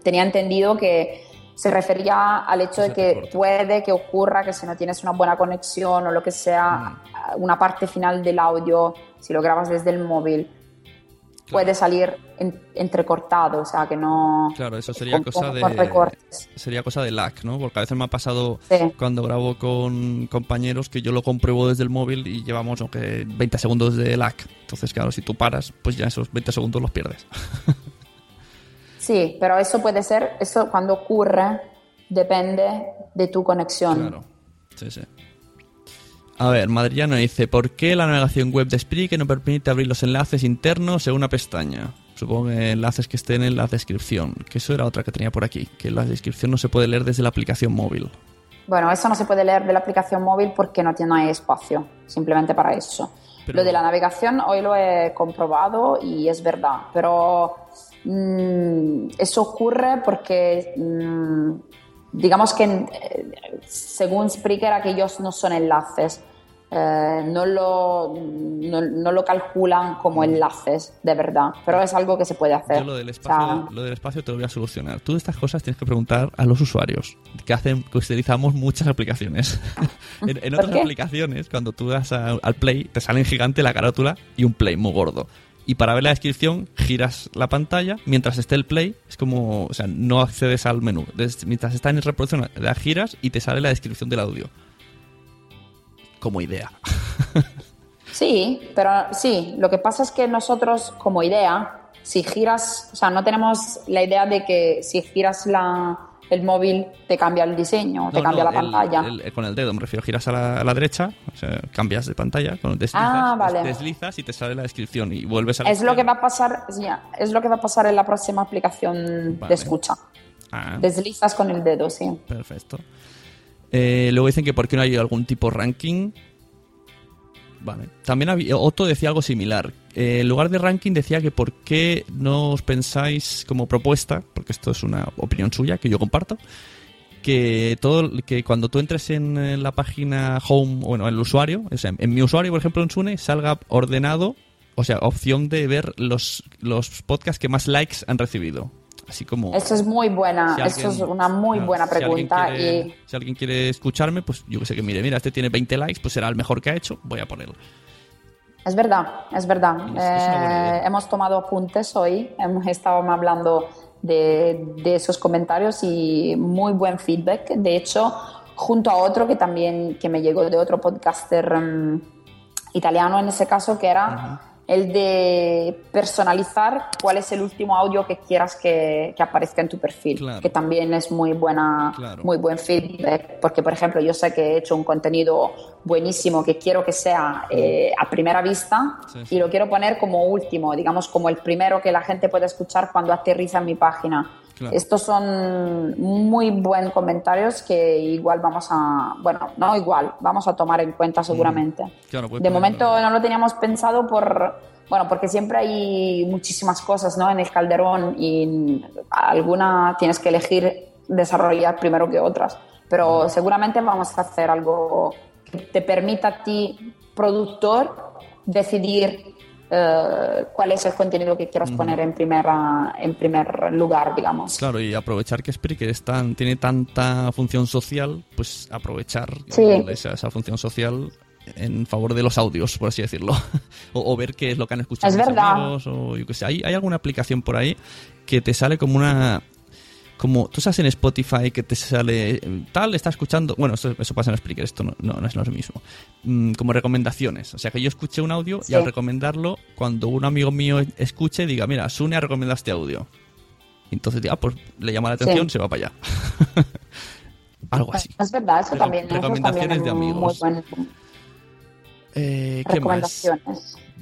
tenía 0.04 0.24
entendido 0.24 0.76
que 0.76 1.24
se 1.64 1.72
refería 1.72 2.40
al 2.40 2.60
hecho 2.60 2.82
de 2.82 2.92
que 2.92 3.30
puede 3.32 3.82
que 3.84 3.94
ocurra 3.94 4.44
que 4.44 4.52
si 4.52 4.66
no 4.66 4.76
tienes 4.76 5.02
una 5.04 5.14
buena 5.14 5.38
conexión 5.38 6.06
o 6.08 6.12
lo 6.12 6.22
que 6.22 6.32
sea, 6.32 6.98
Mm. 7.38 7.42
una 7.42 7.58
parte 7.58 7.88
final 7.88 8.22
del 8.22 8.38
audio, 8.38 8.94
si 9.22 9.32
lo 9.32 9.42
grabas 9.42 9.70
desde 9.70 9.92
el 9.92 10.04
móvil, 10.04 10.52
puede 11.50 11.74
salir 11.74 12.14
en- 12.38 12.62
entrecortado, 12.76 13.62
o 13.62 13.66
sea 13.66 13.88
que 13.88 13.96
no... 13.96 14.52
Claro, 14.58 14.78
eso 14.78 14.94
sería 14.94 15.16
con- 15.22 15.26
cosa 15.32 15.48
con- 15.48 15.56
de 15.56 15.68
recortes. 15.84 16.50
sería 16.56 16.84
cosa 16.84 17.02
de 17.02 17.12
lag, 17.12 17.34
¿no? 17.46 17.60
Porque 17.60 17.80
a 17.80 17.84
veces 17.84 17.98
me 17.98 18.04
ha 18.04 18.08
pasado 18.08 18.60
Sí. 18.70 18.76
cuando 19.00 19.24
grabo 19.24 19.58
con 19.58 20.28
compañeros 20.28 20.90
que 20.90 21.02
yo 21.02 21.12
lo 21.14 21.22
compruebo 21.22 21.68
desde 21.70 21.84
el 21.84 21.90
móvil 21.90 22.28
y 22.28 22.44
llevamos 22.44 22.82
aunque 22.82 23.24
20 23.26 23.58
segundos 23.58 23.96
de 23.96 24.18
lag. 24.18 24.34
Entonces, 24.62 24.92
claro, 24.94 25.12
si 25.14 25.22
tú 25.22 25.36
paras, 25.36 25.72
pues 25.84 25.96
ya 25.96 26.08
esos 26.08 26.30
20 26.34 26.52
segundos 26.52 26.82
los 26.82 26.92
pierdes. 26.92 27.26
Sí, 29.04 29.36
pero 29.38 29.58
eso 29.58 29.82
puede 29.82 30.02
ser, 30.02 30.38
eso 30.40 30.70
cuando 30.72 30.94
ocurre 30.94 31.60
depende 32.08 32.86
de 33.14 33.28
tu 33.28 33.44
conexión. 33.44 34.00
Claro. 34.00 34.24
Sí, 34.76 34.90
sí. 34.90 35.02
A 36.38 36.50
ver, 36.50 36.70
Madrillano 36.70 37.16
dice, 37.18 37.50
¿por 37.50 37.72
qué 37.72 37.98
la 37.98 38.08
navegación 38.08 38.52
web 38.54 38.68
de 38.68 38.80
Spreaker 38.80 39.20
no 39.20 39.28
permite 39.28 39.70
abrir 39.70 39.88
los 39.88 40.04
enlaces 40.04 40.44
internos 40.46 41.06
en 41.08 41.16
una 41.16 41.28
pestaña? 41.28 41.94
Supongo 42.16 42.48
que 42.48 42.72
enlaces 42.72 43.10
que 43.10 43.18
estén 43.18 43.44
en 43.44 43.58
la 43.58 43.68
descripción, 43.68 44.34
que 44.50 44.60
eso 44.60 44.74
era 44.74 44.86
otra 44.86 45.04
que 45.04 45.12
tenía 45.12 45.32
por 45.32 45.44
aquí, 45.44 45.66
que 45.78 45.92
la 45.92 46.06
descripción 46.06 46.50
no 46.52 46.58
se 46.58 46.70
puede 46.70 46.88
leer 46.88 47.04
desde 47.04 47.24
la 47.24 47.30
aplicación 47.30 47.74
móvil. 47.74 48.10
Bueno, 48.68 48.90
eso 48.90 49.10
no 49.10 49.16
se 49.16 49.26
puede 49.26 49.44
leer 49.44 49.66
de 49.66 49.74
la 49.74 49.80
aplicación 49.80 50.24
móvil 50.24 50.54
porque 50.56 50.82
no 50.82 50.96
tiene 50.96 51.30
espacio, 51.30 51.86
simplemente 52.08 52.56
para 52.56 52.74
eso. 52.74 53.12
Pero- 53.46 53.58
Lo 53.58 53.64
de 53.66 53.74
la 53.74 53.82
navegación 53.82 54.40
hoy 54.40 54.62
lo 54.62 54.74
he 54.76 55.12
comprobado 55.14 56.00
y 56.02 56.30
es 56.30 56.42
verdad, 56.42 56.84
pero 56.94 57.58
mm, 58.06 59.10
eso 59.18 59.42
ocurre 59.42 60.02
porque 60.04 60.74
mm, 60.78 61.52
digamos 62.14 62.54
que 62.54 62.64
eh, 62.64 63.32
según 63.66 64.30
Spreaker 64.30 64.74
aquellos 64.74 65.20
no 65.20 65.32
son 65.32 65.54
enlaces. 65.54 66.24
eh, 66.76 67.24
no, 67.28 67.46
lo, 67.46 68.16
no, 68.18 68.82
no, 68.82 69.12
lo 69.12 69.24
calculan 69.24 69.96
como 69.96 70.24
enlaces 70.24 70.94
de 71.04 71.14
verdad, 71.14 71.52
pero 71.64 71.80
es 71.84 71.94
algo 71.94 72.18
que 72.18 72.26
se 72.26 72.34
puede 72.34 72.56
hacer. 72.56 72.80
Yo 72.80 72.84
lo 72.84 72.96
del, 72.96 73.10
espacio, 73.10 73.46
o 73.46 73.68
sea, 73.68 73.68
lo 73.70 73.84
del 73.84 73.94
espacio 73.94 74.24
te 74.24 74.32
lo 74.32 74.38
voy 74.38 74.46
a 74.46 74.50
solucionar. 74.50 75.00
Tú 75.00 75.12
de 75.12 75.20
estas 75.20 75.38
cosas 75.38 75.62
tienes 75.62 75.78
que 75.78 75.86
preguntar 75.86 76.32
a 76.36 76.46
los 76.46 76.60
usuarios, 76.62 77.16
que 77.46 77.54
hacen 77.54 77.84
que 77.84 78.00
utilizamos 78.00 78.56
muchas 78.56 78.88
aplicaciones. 78.88 79.60
en, 80.22 80.40
en 80.44 80.56
otras 80.56 80.76
aplicaciones, 80.76 81.48
cuando 81.48 81.74
tú 81.74 81.90
das 81.90 82.12
a, 82.12 82.32
al 82.42 82.56
play, 82.56 82.86
te 82.86 83.02
sale 83.02 83.20
en 83.20 83.26
gigante 83.26 83.62
la 83.62 83.74
carátula 83.74 84.18
y 84.36 84.44
un 84.44 84.54
play 84.54 84.76
muy 84.76 84.94
gordo. 84.94 85.28
Y 85.66 85.76
para 85.76 85.94
ver 85.94 86.04
la 86.04 86.10
descripción, 86.10 86.68
giras 86.76 87.30
la 87.34 87.48
pantalla. 87.48 87.96
Mientras 88.06 88.38
esté 88.38 88.56
el 88.56 88.66
play, 88.66 88.96
es 89.08 89.18
como, 89.18 89.66
o 89.66 89.74
sea, 89.74 89.88
no 89.88 90.22
accedes 90.22 90.66
al 90.66 90.82
menú. 90.82 91.06
Mientras 91.46 91.74
está 91.74 91.90
en 91.90 92.02
reproducción, 92.02 92.50
la 92.56 92.76
giras 92.76 93.18
y 93.22 93.30
te 93.30 93.40
sale 93.40 93.62
la 93.62 93.70
descripción 93.70 94.10
del 94.10 94.20
audio 94.20 94.50
como 96.24 96.40
idea. 96.40 96.72
sí, 98.12 98.70
pero 98.74 98.90
sí, 99.12 99.56
lo 99.58 99.70
que 99.70 99.78
pasa 99.78 100.04
es 100.04 100.12
que 100.12 100.26
nosotros 100.26 100.94
como 100.98 101.22
idea, 101.22 101.90
si 102.02 102.24
giras, 102.24 102.90
o 102.94 102.96
sea, 102.96 103.10
no 103.10 103.26
tenemos 103.26 103.82
la 103.88 104.04
idea 104.04 104.26
de 104.26 104.46
que 104.46 104.80
si 104.84 105.02
giras 105.02 105.46
la, 105.46 106.00
el 106.34 106.44
móvil 106.44 106.86
te 107.08 107.18
cambia 107.18 107.44
el 107.44 107.56
diseño, 107.56 108.10
te 108.12 108.18
no, 108.18 108.24
cambia 108.24 108.44
no, 108.44 108.52
la 108.52 108.62
pantalla. 108.62 109.08
El, 109.08 109.22
el, 109.22 109.34
con 109.34 109.46
el 109.46 109.56
dedo, 109.56 109.74
me 109.74 109.80
refiero, 109.80 110.04
giras 110.04 110.28
a 110.28 110.32
la, 110.32 110.62
a 110.62 110.64
la 110.64 110.74
derecha, 110.74 111.12
o 111.34 111.38
sea, 111.38 111.62
cambias 111.72 112.06
de 112.06 112.16
pantalla, 112.16 112.58
con 112.58 112.78
deslizas, 112.78 113.02
ah, 113.02 113.36
vale. 113.38 113.64
deslizas 113.64 114.18
y 114.20 114.24
te 114.24 114.34
sale 114.34 114.56
la 114.56 114.64
descripción 114.64 115.12
y 115.14 115.26
vuelves 115.26 115.60
a 115.62 115.64
Es 115.64 115.82
lo 115.82 115.96
que 115.96 116.04
va 116.04 116.14
a 116.14 116.22
pasar, 116.22 116.66
es 117.18 117.32
lo 117.32 117.42
que 117.42 117.48
va 117.48 117.56
a 117.56 117.62
pasar 117.62 117.86
en 117.86 117.96
la 117.96 118.06
próxima 118.06 118.42
aplicación 118.42 119.38
vale. 119.40 119.50
de 119.50 119.54
escucha. 119.54 119.94
Ah. 120.52 120.78
Deslizas 120.80 121.34
con 121.34 121.50
el 121.50 121.64
dedo, 121.64 121.90
sí. 121.90 122.06
Perfecto. 122.28 122.78
Eh, 123.72 124.12
luego 124.14 124.28
dicen 124.28 124.46
que 124.46 124.54
por 124.54 124.68
qué 124.68 124.76
no 124.76 124.84
hay 124.84 124.96
algún 124.96 125.26
tipo 125.26 125.50
ranking. 125.50 126.12
Vale. 127.62 127.90
También 128.06 128.30
había, 128.30 128.56
Otto 128.56 128.86
decía 128.86 129.10
algo 129.10 129.22
similar. 129.22 129.74
Eh, 129.96 130.22
en 130.22 130.28
lugar 130.28 130.50
de 130.50 130.58
ranking 130.58 130.92
decía 130.92 131.22
que 131.22 131.32
por 131.32 131.54
qué 131.54 132.06
no 132.12 132.52
os 132.52 132.62
pensáis 132.62 133.46
como 133.48 133.68
propuesta, 133.68 134.24
porque 134.34 134.52
esto 134.52 134.72
es 134.72 134.84
una 134.84 135.08
opinión 135.18 135.52
suya 135.54 135.78
que 135.78 135.90
yo 135.90 136.00
comparto, 136.00 136.38
que 137.22 137.78
todo 137.80 138.12
que 138.26 138.44
cuando 138.44 138.70
tú 138.70 138.80
entres 138.80 139.10
en 139.10 139.64
la 139.64 139.72
página 139.72 140.40
home, 140.48 140.76
bueno, 140.82 141.08
en 141.08 141.14
el 141.14 141.20
usuario, 141.20 141.64
o 141.72 141.78
sea, 141.78 141.94
en 141.98 142.14
mi 142.14 142.22
usuario, 142.22 142.52
por 142.52 142.60
ejemplo, 142.60 142.84
en 142.84 142.90
Sune, 142.90 143.18
salga 143.18 143.60
ordenado, 143.68 144.36
o 144.76 144.84
sea, 144.84 144.98
opción 145.00 145.50
de 145.50 145.68
ver 145.68 145.94
los, 145.98 146.44
los 146.60 147.02
podcasts 147.04 147.40
que 147.40 147.50
más 147.50 147.68
likes 147.68 147.98
han 148.08 148.18
recibido. 148.18 148.72
Así 149.08 149.26
como. 149.26 149.54
Eso 149.54 149.76
es 149.76 149.86
muy 149.86 150.10
buena, 150.10 150.56
si 150.56 150.62
alguien, 150.62 150.88
es 150.90 151.00
una 151.00 151.28
muy 151.28 151.60
buena 151.60 151.88
pregunta. 151.88 152.36
Si 152.36 152.52
alguien, 152.52 152.72
quiere, 152.72 152.88
y... 152.88 152.96
si 153.06 153.16
alguien 153.16 153.36
quiere 153.36 153.70
escucharme, 153.70 154.22
pues 154.22 154.46
yo 154.48 154.60
que 154.60 154.66
sé 154.66 154.76
que 154.76 154.82
mire, 154.82 155.02
mira, 155.02 155.18
este 155.18 155.32
tiene 155.32 155.50
20 155.50 155.78
likes, 155.78 156.00
pues 156.02 156.14
será 156.14 156.30
el 156.30 156.36
mejor 156.36 156.62
que 156.62 156.70
ha 156.70 156.76
hecho, 156.76 157.00
voy 157.04 157.20
a 157.20 157.28
ponerlo. 157.28 157.56
Es 158.66 158.76
verdad, 158.76 159.06
es 159.32 159.46
verdad. 159.46 159.78
Es, 159.96 160.04
eh, 160.04 160.78
es 160.80 160.88
hemos 160.88 161.08
tomado 161.10 161.38
apuntes 161.38 161.96
hoy, 161.96 162.34
hemos 162.38 162.66
estado 162.68 163.10
hablando 163.10 163.68
de, 164.02 164.76
de, 164.84 164.96
esos 164.96 165.18
comentarios 165.18 165.84
y 165.84 166.36
muy 166.38 166.74
buen 166.74 167.00
feedback. 167.00 167.50
De 167.56 167.76
hecho, 167.76 168.14
junto 168.56 168.90
a 168.90 168.96
otro 168.96 169.28
que 169.28 169.36
también 169.36 169.98
que 170.00 170.10
me 170.10 170.22
llegó 170.22 170.50
de 170.50 170.58
otro 170.58 170.80
podcaster 170.80 171.54
um, 171.54 172.02
italiano 172.74 173.20
en 173.20 173.28
ese 173.28 173.46
caso, 173.48 173.78
que 173.78 173.88
era. 173.88 174.08
Uh 174.08 174.12
-huh 174.12 174.53
el 174.68 174.94
de 174.94 175.78
personalizar 175.92 176.90
cuál 177.02 177.18
es 177.18 177.32
el 177.34 177.42
último 177.42 177.76
audio 177.76 178.06
que 178.08 178.18
quieras 178.18 178.56
que, 178.56 179.14
que 179.16 179.22
aparezca 179.22 179.62
en 179.62 179.68
tu 179.68 179.78
perfil, 179.78 180.20
claro. 180.20 180.42
que 180.42 180.50
también 180.50 180.94
es 180.94 181.12
muy 181.12 181.34
buena, 181.34 181.92
claro. 181.96 182.24
muy 182.24 182.38
buen 182.38 182.58
feedback, 182.58 183.40
porque 183.42 183.62
por 183.62 183.74
ejemplo 183.74 184.00
yo 184.00 184.14
sé 184.14 184.34
que 184.34 184.42
he 184.42 184.58
hecho 184.58 184.76
un 184.76 184.84
contenido 184.84 185.52
buenísimo 185.84 186.44
que 186.44 186.58
quiero 186.58 186.86
que 186.86 186.94
sea 186.94 187.46
eh, 187.50 187.92
a 188.00 188.10
primera 188.10 188.42
vista 188.42 189.00
sí, 189.12 189.26
sí. 189.26 189.36
y 189.36 189.40
lo 189.40 189.50
quiero 189.50 189.70
poner 189.70 189.98
como 189.98 190.26
último, 190.26 190.74
digamos 190.76 191.10
como 191.10 191.28
el 191.28 191.38
primero 191.38 191.82
que 191.82 191.92
la 191.92 192.02
gente 192.02 192.30
puede 192.30 192.46
escuchar 192.46 192.90
cuando 192.92 193.12
aterriza 193.12 193.58
en 193.58 193.66
mi 193.66 193.76
página. 193.76 194.40
Claro. 194.58 194.76
Estos 194.76 195.02
son 195.02 196.00
muy 196.00 196.52
buen 196.52 196.92
comentarios 196.92 197.64
que 197.64 197.98
igual 197.98 198.40
vamos 198.40 198.68
a, 198.70 199.16
bueno, 199.20 199.48
no 199.58 199.76
igual, 199.76 200.14
vamos 200.20 200.48
a 200.48 200.56
tomar 200.56 200.80
en 200.82 200.92
cuenta 200.92 201.24
seguramente. 201.24 201.84
Mm. 201.84 201.92
Claro, 202.10 202.28
de 202.28 202.50
momento 202.50 203.00
no 203.02 203.10
lo 203.10 203.22
teníamos 203.22 203.56
pensado 203.56 204.06
por, 204.06 204.60
bueno, 204.90 205.08
porque 205.08 205.28
siempre 205.28 205.58
hay 205.58 206.26
muchísimas 206.26 206.82
cosas, 206.82 207.18
¿no? 207.18 207.30
En 207.32 207.40
el 207.40 207.50
calderón 207.50 208.16
y 208.18 208.86
alguna 209.10 209.96
tienes 209.98 210.20
que 210.20 210.30
elegir 210.30 210.94
desarrollar 211.08 211.78
primero 211.78 212.10
que 212.10 212.20
otras. 212.20 212.58
Pero 212.90 213.26
mm. 213.26 213.30
seguramente 213.30 213.82
vamos 213.82 214.16
a 214.18 214.22
hacer 214.22 214.50
algo 214.50 215.14
que 215.46 215.58
te 215.58 215.82
permita 215.82 216.28
a 216.28 216.44
ti, 216.44 216.94
productor, 217.16 218.14
decidir 218.46 219.36
Uh, 219.74 220.46
cuál 220.54 220.72
es 220.72 220.86
el 220.86 220.94
contenido 220.94 221.36
que 221.36 221.50
quieras 221.50 221.72
uh 221.72 221.74
-huh. 221.74 221.78
poner 221.78 222.00
en, 222.00 222.14
primera, 222.14 222.94
en 223.00 223.16
primer 223.16 223.74
lugar, 223.74 224.14
digamos. 224.16 224.56
Claro, 224.60 224.80
y 224.80 224.94
aprovechar 224.94 225.42
que 225.42 225.52
Spreaker 225.52 225.90
es 225.90 226.04
tan, 226.04 226.36
tiene 226.36 226.58
tanta 226.58 227.32
función 227.32 227.66
social, 227.66 228.24
pues 228.36 228.68
aprovechar 228.70 229.34
sí. 229.50 229.64
esa, 229.88 230.14
esa, 230.14 230.30
función 230.30 230.60
social 230.60 231.12
en 231.56 231.88
favor 231.88 232.14
de 232.14 232.22
los 232.22 232.38
audios, 232.38 232.78
por 232.78 232.90
así 232.90 233.02
decirlo. 233.02 233.34
o, 233.94 234.14
o, 234.14 234.16
ver 234.16 234.36
qué 234.36 234.52
es 234.52 234.60
lo 234.60 234.68
que 234.68 234.76
han 234.76 234.82
escuchado 234.82 235.12
es 235.12 235.18
los 235.18 235.28
verdad. 235.28 235.52
amigos, 235.54 235.88
o 235.88 236.18
yo 236.18 236.26
qué 236.28 236.36
sé. 236.36 236.46
¿Hay, 236.46 236.62
¿Hay 236.64 236.76
alguna 236.76 236.98
aplicación 236.98 237.42
por 237.42 237.56
ahí 237.56 237.76
que 238.28 238.42
te 238.42 238.54
sale 238.54 238.78
como 238.78 238.98
una 238.98 239.42
como 240.18 240.48
tú 240.48 240.62
sabes 240.62 240.80
en 240.80 240.86
Spotify 240.88 241.52
que 241.52 241.64
te 241.64 241.76
sale 241.76 242.40
tal, 242.72 242.96
está 242.96 243.10
escuchando, 243.10 243.56
bueno, 243.58 243.76
esto, 243.76 243.96
eso 243.98 244.14
pasa 244.14 244.32
en 244.32 244.38
Spreaker, 244.38 244.64
esto 244.64 244.84
no, 244.84 244.96
no, 245.00 245.14
no, 245.14 245.28
es 245.28 245.36
lo 245.36 245.46
mismo, 245.46 245.82
mm, 246.24 246.54
como 246.54 246.74
recomendaciones, 246.74 247.54
o 247.54 247.58
sea 247.58 247.72
que 247.72 247.82
yo 247.82 247.88
escuché 247.88 248.22
un 248.22 248.32
audio 248.32 248.62
sí. 248.64 248.74
y 248.74 248.76
al 248.76 248.86
recomendarlo, 248.86 249.58
cuando 249.76 250.08
un 250.08 250.26
amigo 250.26 250.52
mío 250.52 250.80
escuche, 250.98 251.46
diga, 251.46 251.68
mira, 251.68 251.90
Sune 251.90 252.16
ha 252.16 252.20
recomendado 252.20 252.56
este 252.56 252.72
audio. 252.72 253.08
Y 253.92 253.96
entonces 253.96 254.22
diga, 254.22 254.34
ah, 254.34 254.40
pues 254.40 254.56
le 254.80 254.92
llama 254.92 255.10
la 255.10 255.16
atención, 255.16 255.50
sí. 255.50 255.54
se 255.54 255.60
va 255.60 255.70
para 255.70 255.88
allá. 255.88 255.92
Algo 257.70 257.94
así. 257.94 258.10
Es 258.20 258.32
verdad, 258.32 258.62
eso 258.62 258.76
también. 258.76 259.08
Recomendaciones 259.08 259.78
eso 259.78 259.84
también 259.84 259.84
de 259.84 259.90
amigos. 259.90 260.42
Muy 260.42 260.52
buen... 260.52 261.03
eh, 262.16 262.64
¿Qué 262.72 262.80
más? 262.80 263.30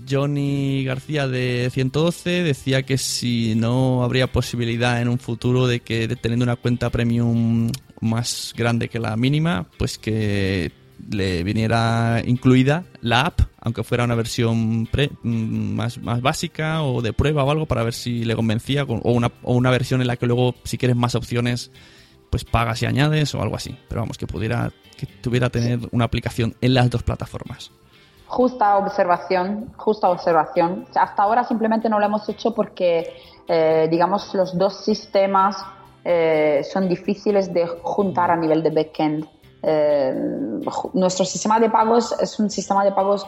Johnny 0.10 0.84
García 0.84 1.28
de 1.28 1.70
112 1.72 2.44
decía 2.44 2.84
que 2.84 2.98
si 2.98 3.56
no 3.56 4.04
habría 4.04 4.32
posibilidad 4.32 5.02
en 5.02 5.10
un 5.10 5.20
futuro 5.20 5.68
de 5.68 5.80
que 5.82 6.08
teniendo 6.16 6.44
una 6.44 6.56
cuenta 6.56 6.90
premium 6.90 7.72
más 8.00 8.54
grande 8.58 8.90
que 8.90 9.00
la 9.00 9.16
mínima, 9.16 9.68
pues 9.78 9.98
que 9.98 10.72
le 11.10 11.44
viniera 11.44 12.22
incluida 12.26 12.86
la 13.02 13.22
app, 13.22 13.42
aunque 13.60 13.84
fuera 13.84 14.04
una 14.04 14.16
versión 14.16 14.88
pre, 14.88 15.10
mm, 15.24 15.76
más, 15.76 15.98
más 16.00 16.22
básica 16.22 16.84
o 16.84 17.02
de 17.02 17.14
prueba 17.14 17.44
o 17.44 17.52
algo 17.52 17.66
para 17.66 17.84
ver 17.84 17.94
si 17.94 18.24
le 18.24 18.36
convencía, 18.36 18.84
o 18.84 19.12
una, 19.12 19.32
o 19.44 19.56
una 19.56 19.72
versión 19.72 20.02
en 20.02 20.08
la 20.08 20.18
que 20.18 20.28
luego 20.28 20.56
si 20.64 20.78
quieres 20.78 20.98
más 20.98 21.16
opciones 21.16 21.72
pues 22.30 22.46
pagas 22.46 22.82
y 22.82 22.86
añades 22.86 23.36
o 23.36 23.42
algo 23.42 23.56
así. 23.56 23.76
Pero 23.90 24.02
vamos, 24.02 24.18
que 24.18 24.26
pudiera, 24.26 24.72
que 24.98 25.06
tuviera 25.06 25.50
tener 25.50 25.80
una 25.92 26.06
aplicación 26.06 26.56
en 26.62 26.74
las 26.74 26.90
dos 26.90 27.04
plataformas. 27.04 27.72
Justa 28.32 28.78
observación, 28.78 29.74
justa 29.76 30.10
observación. 30.10 30.86
Hasta 30.96 31.24
ahora 31.24 31.44
simplemente 31.44 31.90
no 31.90 32.00
lo 32.00 32.06
hemos 32.06 32.30
hecho 32.30 32.54
porque, 32.54 33.14
eh, 33.46 33.90
digamos, 33.92 34.34
los 34.34 34.58
dos 34.58 34.86
sistemas 34.86 35.58
eh, 36.06 36.62
son 36.64 36.88
difíciles 36.88 37.54
de 37.54 37.68
juntar 37.68 38.32
a 38.32 38.38
nivel 38.38 38.64
de 38.64 38.70
backend. 38.70 39.28
Eh, 39.62 40.16
nuestro 40.94 41.26
sistema 41.26 41.60
de 41.60 41.70
pagos 41.70 42.16
es 42.22 42.40
un 42.40 42.50
sistema 42.50 42.86
de 42.86 42.94
pagos 42.94 43.28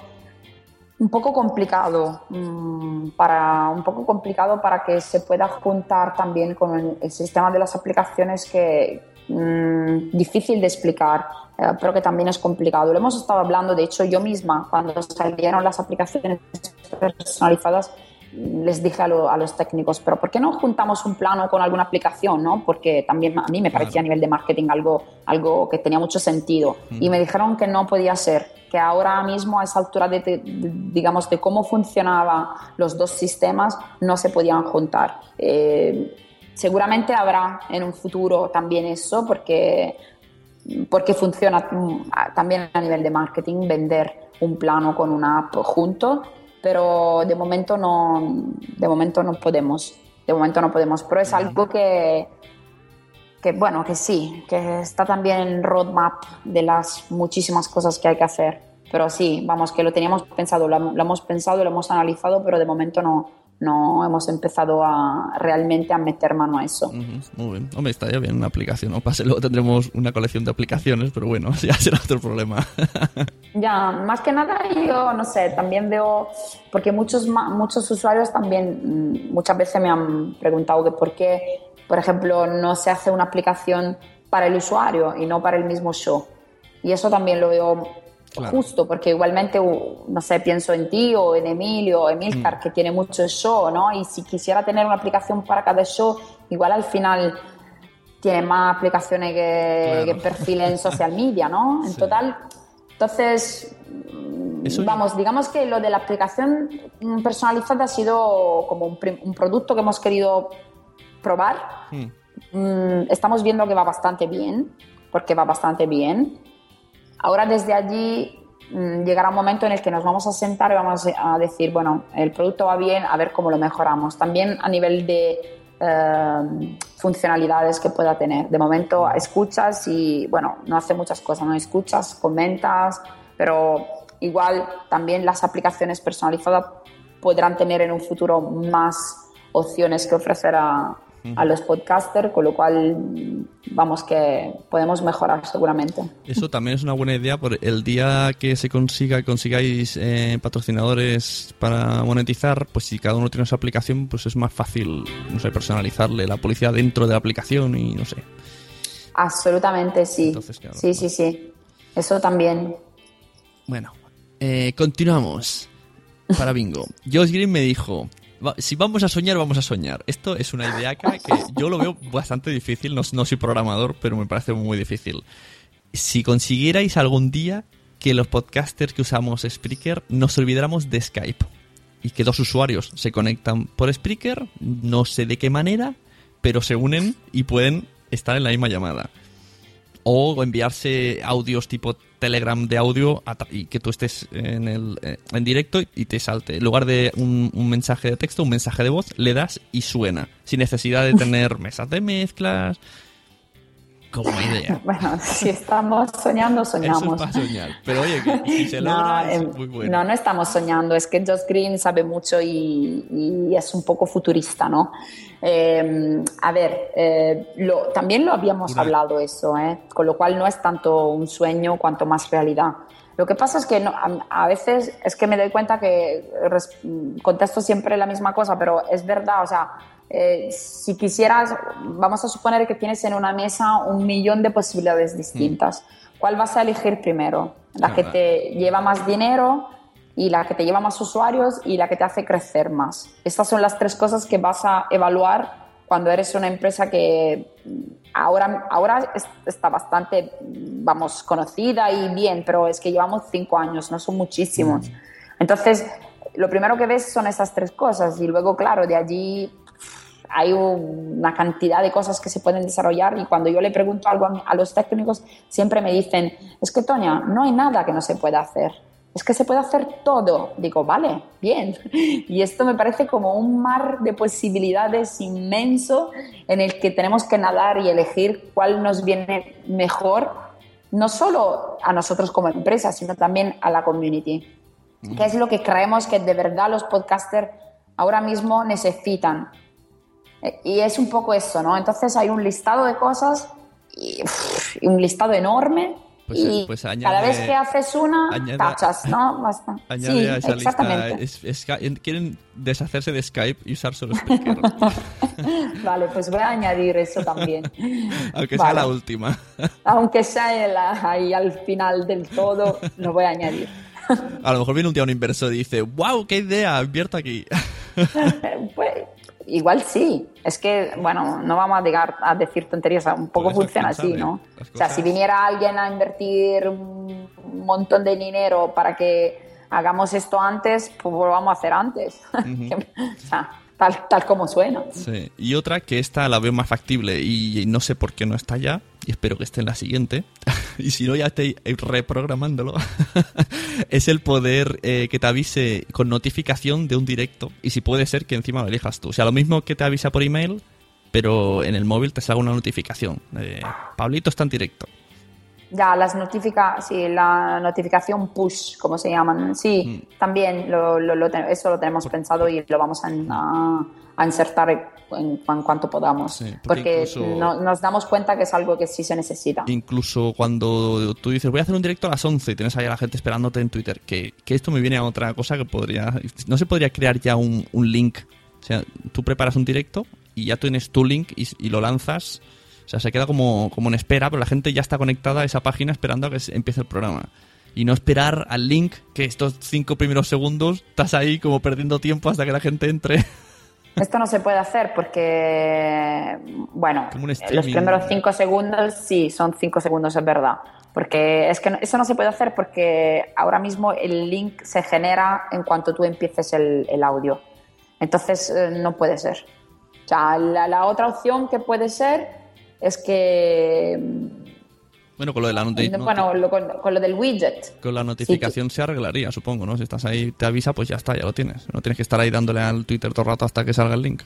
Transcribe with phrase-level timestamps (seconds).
[1.00, 6.98] un poco complicado mmm, para un poco complicado para que se pueda juntar también con
[7.02, 11.26] el sistema de las aplicaciones que mmm, difícil de explicar
[11.58, 12.92] eh, pero que también es complicado.
[12.92, 16.40] Lo hemos estado hablando, de hecho, yo misma, cuando salieron las aplicaciones
[17.00, 17.92] personalizadas,
[18.34, 21.62] les dije a, lo, a, los técnicos, pero ¿por qué no juntamos un plano con
[21.62, 22.42] alguna aplicación?
[22.42, 22.64] ¿no?
[22.66, 24.06] Porque también a mí me parecía claro.
[24.06, 26.76] a nivel de marketing algo, algo que tenía mucho sentido.
[26.90, 27.04] Mm.
[27.04, 30.38] Y me dijeron que no podía ser, que ahora mismo a esa altura de, de,
[30.40, 35.20] de digamos, de cómo funcionaban los dos sistemas, no se podían juntar.
[35.38, 36.16] Eh,
[36.54, 39.98] seguramente habrá en un futuro también eso, porque
[40.90, 42.04] porque funciona mm,
[42.36, 46.24] también a nivel de marketing vender un plano con una app junto,
[46.62, 48.46] pero de momento no,
[48.78, 52.28] de momento no podemos, de momento no podemos, pero es algo que,
[53.42, 58.16] que bueno, que sí, que está también en roadmap de las muchísimas cosas que hay
[58.16, 58.62] que hacer.
[58.92, 62.60] pero sí, vamos, que lo teníamos pensado, lo, lo hemos pensado, lo hemos analizado, pero
[62.60, 66.92] de momento no, no hemos empezado a realmente a meter mano a eso.
[66.92, 67.70] Muy bien.
[67.76, 69.00] Hombre, estaría bien una aplicación, ¿no?
[69.00, 72.58] Pase, luego tendremos una colección de aplicaciones, pero bueno, ya será otro problema.
[73.54, 76.28] ya, más que nada yo, no sé, también veo,
[76.72, 81.42] porque muchos, muchos usuarios también mm, muchas veces me han preguntado que por qué,
[81.88, 83.98] por ejemplo, no se hace una aplicación
[84.30, 86.26] para el usuario y no para el mismo show.
[86.82, 88.03] Y eso también lo veo
[88.50, 92.60] justo, porque igualmente, no sé, pienso en ti o en Emilio o Emilcar, mm.
[92.60, 93.92] que tiene mucho show, ¿no?
[93.92, 96.18] Y si quisiera tener una aplicación para cada show,
[96.50, 97.34] igual al final
[98.20, 101.86] tiene más aplicaciones que, perfil en social media, ¿no?
[101.86, 102.38] En total,
[102.92, 103.76] entonces,
[104.86, 106.70] vamos, digamos que lo de la aplicación
[107.22, 110.50] personalizada ha sido como un, producto que hemos querido
[111.22, 111.58] probar.
[111.92, 112.06] Mm.
[112.54, 114.76] Mm, estamos viendo que va bastante bien,
[115.12, 116.40] porque va bastante bien
[117.24, 120.76] Ahora desde allí mm, llegará un momento en el que nos vamos a sentar y
[120.76, 124.18] vamos a decir, bueno, el producto va bien, a ver cómo lo mejoramos.
[124.18, 125.40] También a nivel de
[125.80, 128.50] eh, funcionalidades que pueda tener.
[128.50, 133.02] De momento escuchas y, bueno, no hace muchas cosas, no escuchas, comentas,
[133.38, 133.86] pero
[134.20, 136.66] igual también las aplicaciones personalizadas
[137.22, 140.98] podrán tener en un futuro más opciones que ofrecer a,
[141.36, 146.02] a los podcasters, con lo cual vamos que podemos mejorar seguramente.
[146.26, 151.56] Eso también es una buena idea por el día que se consiga consigáis eh, patrocinadores
[151.60, 155.52] para monetizar, pues si cada uno tiene su aplicación, pues es más fácil, no sé,
[155.52, 158.18] personalizarle la publicidad dentro de la aplicación y no sé.
[159.16, 160.34] Absolutamente sí.
[160.74, 161.54] sí, sí, sí.
[161.96, 162.76] Eso también.
[163.68, 163.94] Bueno,
[164.40, 165.70] eh, continuamos.
[166.38, 166.86] Para Bingo.
[167.12, 168.10] Josh Green me dijo,
[168.58, 170.04] si vamos a soñar, vamos a soñar.
[170.08, 171.20] Esto es una idea que
[171.56, 172.96] yo lo veo bastante difícil.
[172.96, 175.24] No, soy programador, pero me parece muy difícil.
[175.94, 177.66] Si consiguierais algún día
[178.00, 181.46] que los podcasters que usamos Spreaker nos olvidáramos de Skype
[182.02, 185.96] y que dos usuarios se conectan por Spreaker, no sé de qué manera,
[186.42, 189.10] pero se unen y pueden estar en la misma llamada
[190.04, 195.44] o enviarse audios tipo Telegram de audio y que tú estés en, el, eh, en
[195.44, 196.56] directo y te salte.
[196.56, 200.30] En lugar de un, mensaje de texto, un mensaje de voz, le das y suena,
[200.46, 202.80] sin necesidad de tener mesas de mezclas.
[204.10, 204.80] Como idea.
[204.86, 207.20] Bueno, si estamos soñando, soñamos.
[207.20, 207.72] Eso es soñar.
[207.84, 209.92] Pero oye, si se logra, no, es muy bueno.
[209.92, 210.96] No, no estamos soñando.
[210.96, 214.94] Es que Josh Green sabe mucho y, y es un poco futurista, ¿no?
[215.46, 219.82] Eh, a ver, eh, lo, también lo habíamos hablado eso, ¿eh?
[219.94, 222.72] con lo cual no es tanto un sueño cuanto más realidad.
[223.18, 223.86] Lo que pasa es que
[224.30, 226.32] a, veces es que me doy cuenta que
[227.22, 229.72] contesto siempre la misma cosa, pero es verdad, o sea,
[230.10, 231.54] eh, si quisieras,
[231.84, 235.82] vamos a suponer que tienes en una mesa un millón de posibilidades distintas.
[235.82, 236.20] Mm.
[236.20, 237.54] ¿Cuál vas a elegir primero?
[237.74, 239.68] ¿La que te lleva más dinero?
[240.16, 243.10] Y la que te lleva más usuarios y la que te hace crecer más.
[243.24, 247.54] Estas son las tres cosas que vas a evaluar cuando eres una empresa que
[248.14, 249.14] ahora, ahora
[249.46, 254.88] está bastante, vamos, conocida y bien, pero es que llevamos cinco años, no son muchísimos.
[254.88, 254.94] Mm.
[255.40, 255.86] Entonces,
[256.36, 259.52] lo primero que ves son esas tres cosas y luego, claro, de allí
[260.30, 264.28] hay una cantidad de cosas que se pueden desarrollar y cuando yo le pregunto algo
[264.46, 268.16] a, los técnicos, siempre me dicen, es que Toña, no hay nada que no se
[268.16, 268.72] pueda hacer
[269.16, 270.54] es que se puede hacer todo.
[270.58, 271.78] Digo, vale, bien.
[271.92, 276.12] Y esto me parece como un mar de posibilidades inmenso
[276.48, 280.32] en el que tenemos que nadar y elegir cuál nos viene mejor,
[280.92, 284.48] no solo a nosotros como empresa, sino también a la community.
[285.02, 285.16] Mm.
[285.16, 287.52] ¿Qué es lo que creemos que de verdad los podcasters
[287.98, 289.52] ahora mismo necesitan?
[290.64, 291.78] Y es un poco eso, ¿no?
[291.78, 293.48] Entonces hay un listado de cosas
[293.96, 294.24] y
[294.82, 295.96] un listado enorme
[296.28, 299.42] pues, y pues cada vez que haces una, tachas, ¿no?
[299.42, 299.76] Basta.
[300.00, 302.00] sí, exactamente.
[302.02, 304.58] quieren deshacerse de Skype y usar solo Spreaker.
[305.84, 307.70] vale, pues voy a añadir eso también.
[308.34, 309.38] Aunque sea la última.
[309.84, 310.48] Aunque sea
[311.04, 313.68] ahí al final del todo, lo voy a añadir.
[314.44, 317.46] a lo mejor viene un día un inversor y dice, wow, qué idea, invierto aquí.
[318.76, 318.94] pues,
[319.48, 324.14] Igual sí, es que, bueno, no vamos a, a decir tonterías, un poco funciona así,
[324.14, 324.40] ¿no?
[324.60, 327.30] O sea, si viniera alguien a invertir un
[327.66, 332.22] montón de dinero para que hagamos esto antes, pues lo vamos a hacer antes.
[332.34, 334.84] o sea, tal, tal como suena.
[335.38, 338.58] Y otra que esta la veo más factible y no sé por qué no está
[338.58, 340.24] ya, y espero que esté en la siguiente,
[340.78, 342.74] y si no ya estoy reprogramándolo,
[343.90, 348.06] es el poder eh, que te avise con notificación de un directo, y si puede
[348.06, 349.10] ser que encima lo elijas tú.
[349.10, 350.62] O sea, lo mismo que te avisa por email,
[351.12, 353.22] pero en el móvil te salga una notificación.
[353.98, 354.88] Pablito está en directo.
[355.76, 359.56] Ya, las notifica, sí, la notificación push, como se llaman.
[359.56, 360.18] Sí, Mm.
[360.20, 364.70] también lo, lo- lo eso lo tenemos pensado y lo vamos a, a- a insertar
[364.70, 364.82] en,
[365.48, 366.36] en cuanto podamos.
[366.36, 369.64] Sí, porque porque incluso- no- nos damos cuenta que es algo que sí se necesita.
[369.68, 372.86] Incluso cuando tú dices, voy a hacer un directo a las 11 y tienes ahí
[372.86, 375.66] a la gente esperándote en Twitter, que, que esto me viene a otra cosa que
[375.66, 376.14] podría...
[376.48, 378.20] ¿No se podría crear ya un, un link?
[378.62, 380.06] O sea, tú preparas un directo
[380.36, 382.42] y ya tienes tu link y, y lo lanzas.
[382.86, 385.44] O sea, se queda como, como en espera, pero la gente ya está conectada a
[385.46, 387.30] esa página esperando a que empiece el programa.
[387.76, 392.30] Y no esperar al link, que estos cinco primeros segundos estás ahí como perdiendo tiempo
[392.30, 393.24] hasta que la gente entre.
[393.96, 396.38] Esto no se puede hacer porque,
[396.74, 397.10] bueno,
[397.52, 400.56] los primeros cinco segundos sí, son cinco segundos, es verdad.
[400.94, 404.84] Porque es que no- eso no se puede hacer porque ahora mismo el link se
[404.84, 407.42] genera en cuanto tú empieces el, el audio.
[408.00, 409.38] Entonces eh, no puede ser.
[410.06, 412.28] O sea, la, la otra opción que puede ser
[412.84, 413.98] es que,
[415.18, 417.80] Bueno, con lo de la, noti- bueno, lo- con, con lo del widget.
[417.82, 419.78] con la notificación se arreglaría, supongo, ¿no?
[419.78, 421.68] Si estás ahí, te avisa, pues ya está, ya lo tienes.
[421.74, 424.02] No tienes que estar ahí dándole al Twitter todo el rato hasta que salga el
[424.02, 424.24] link.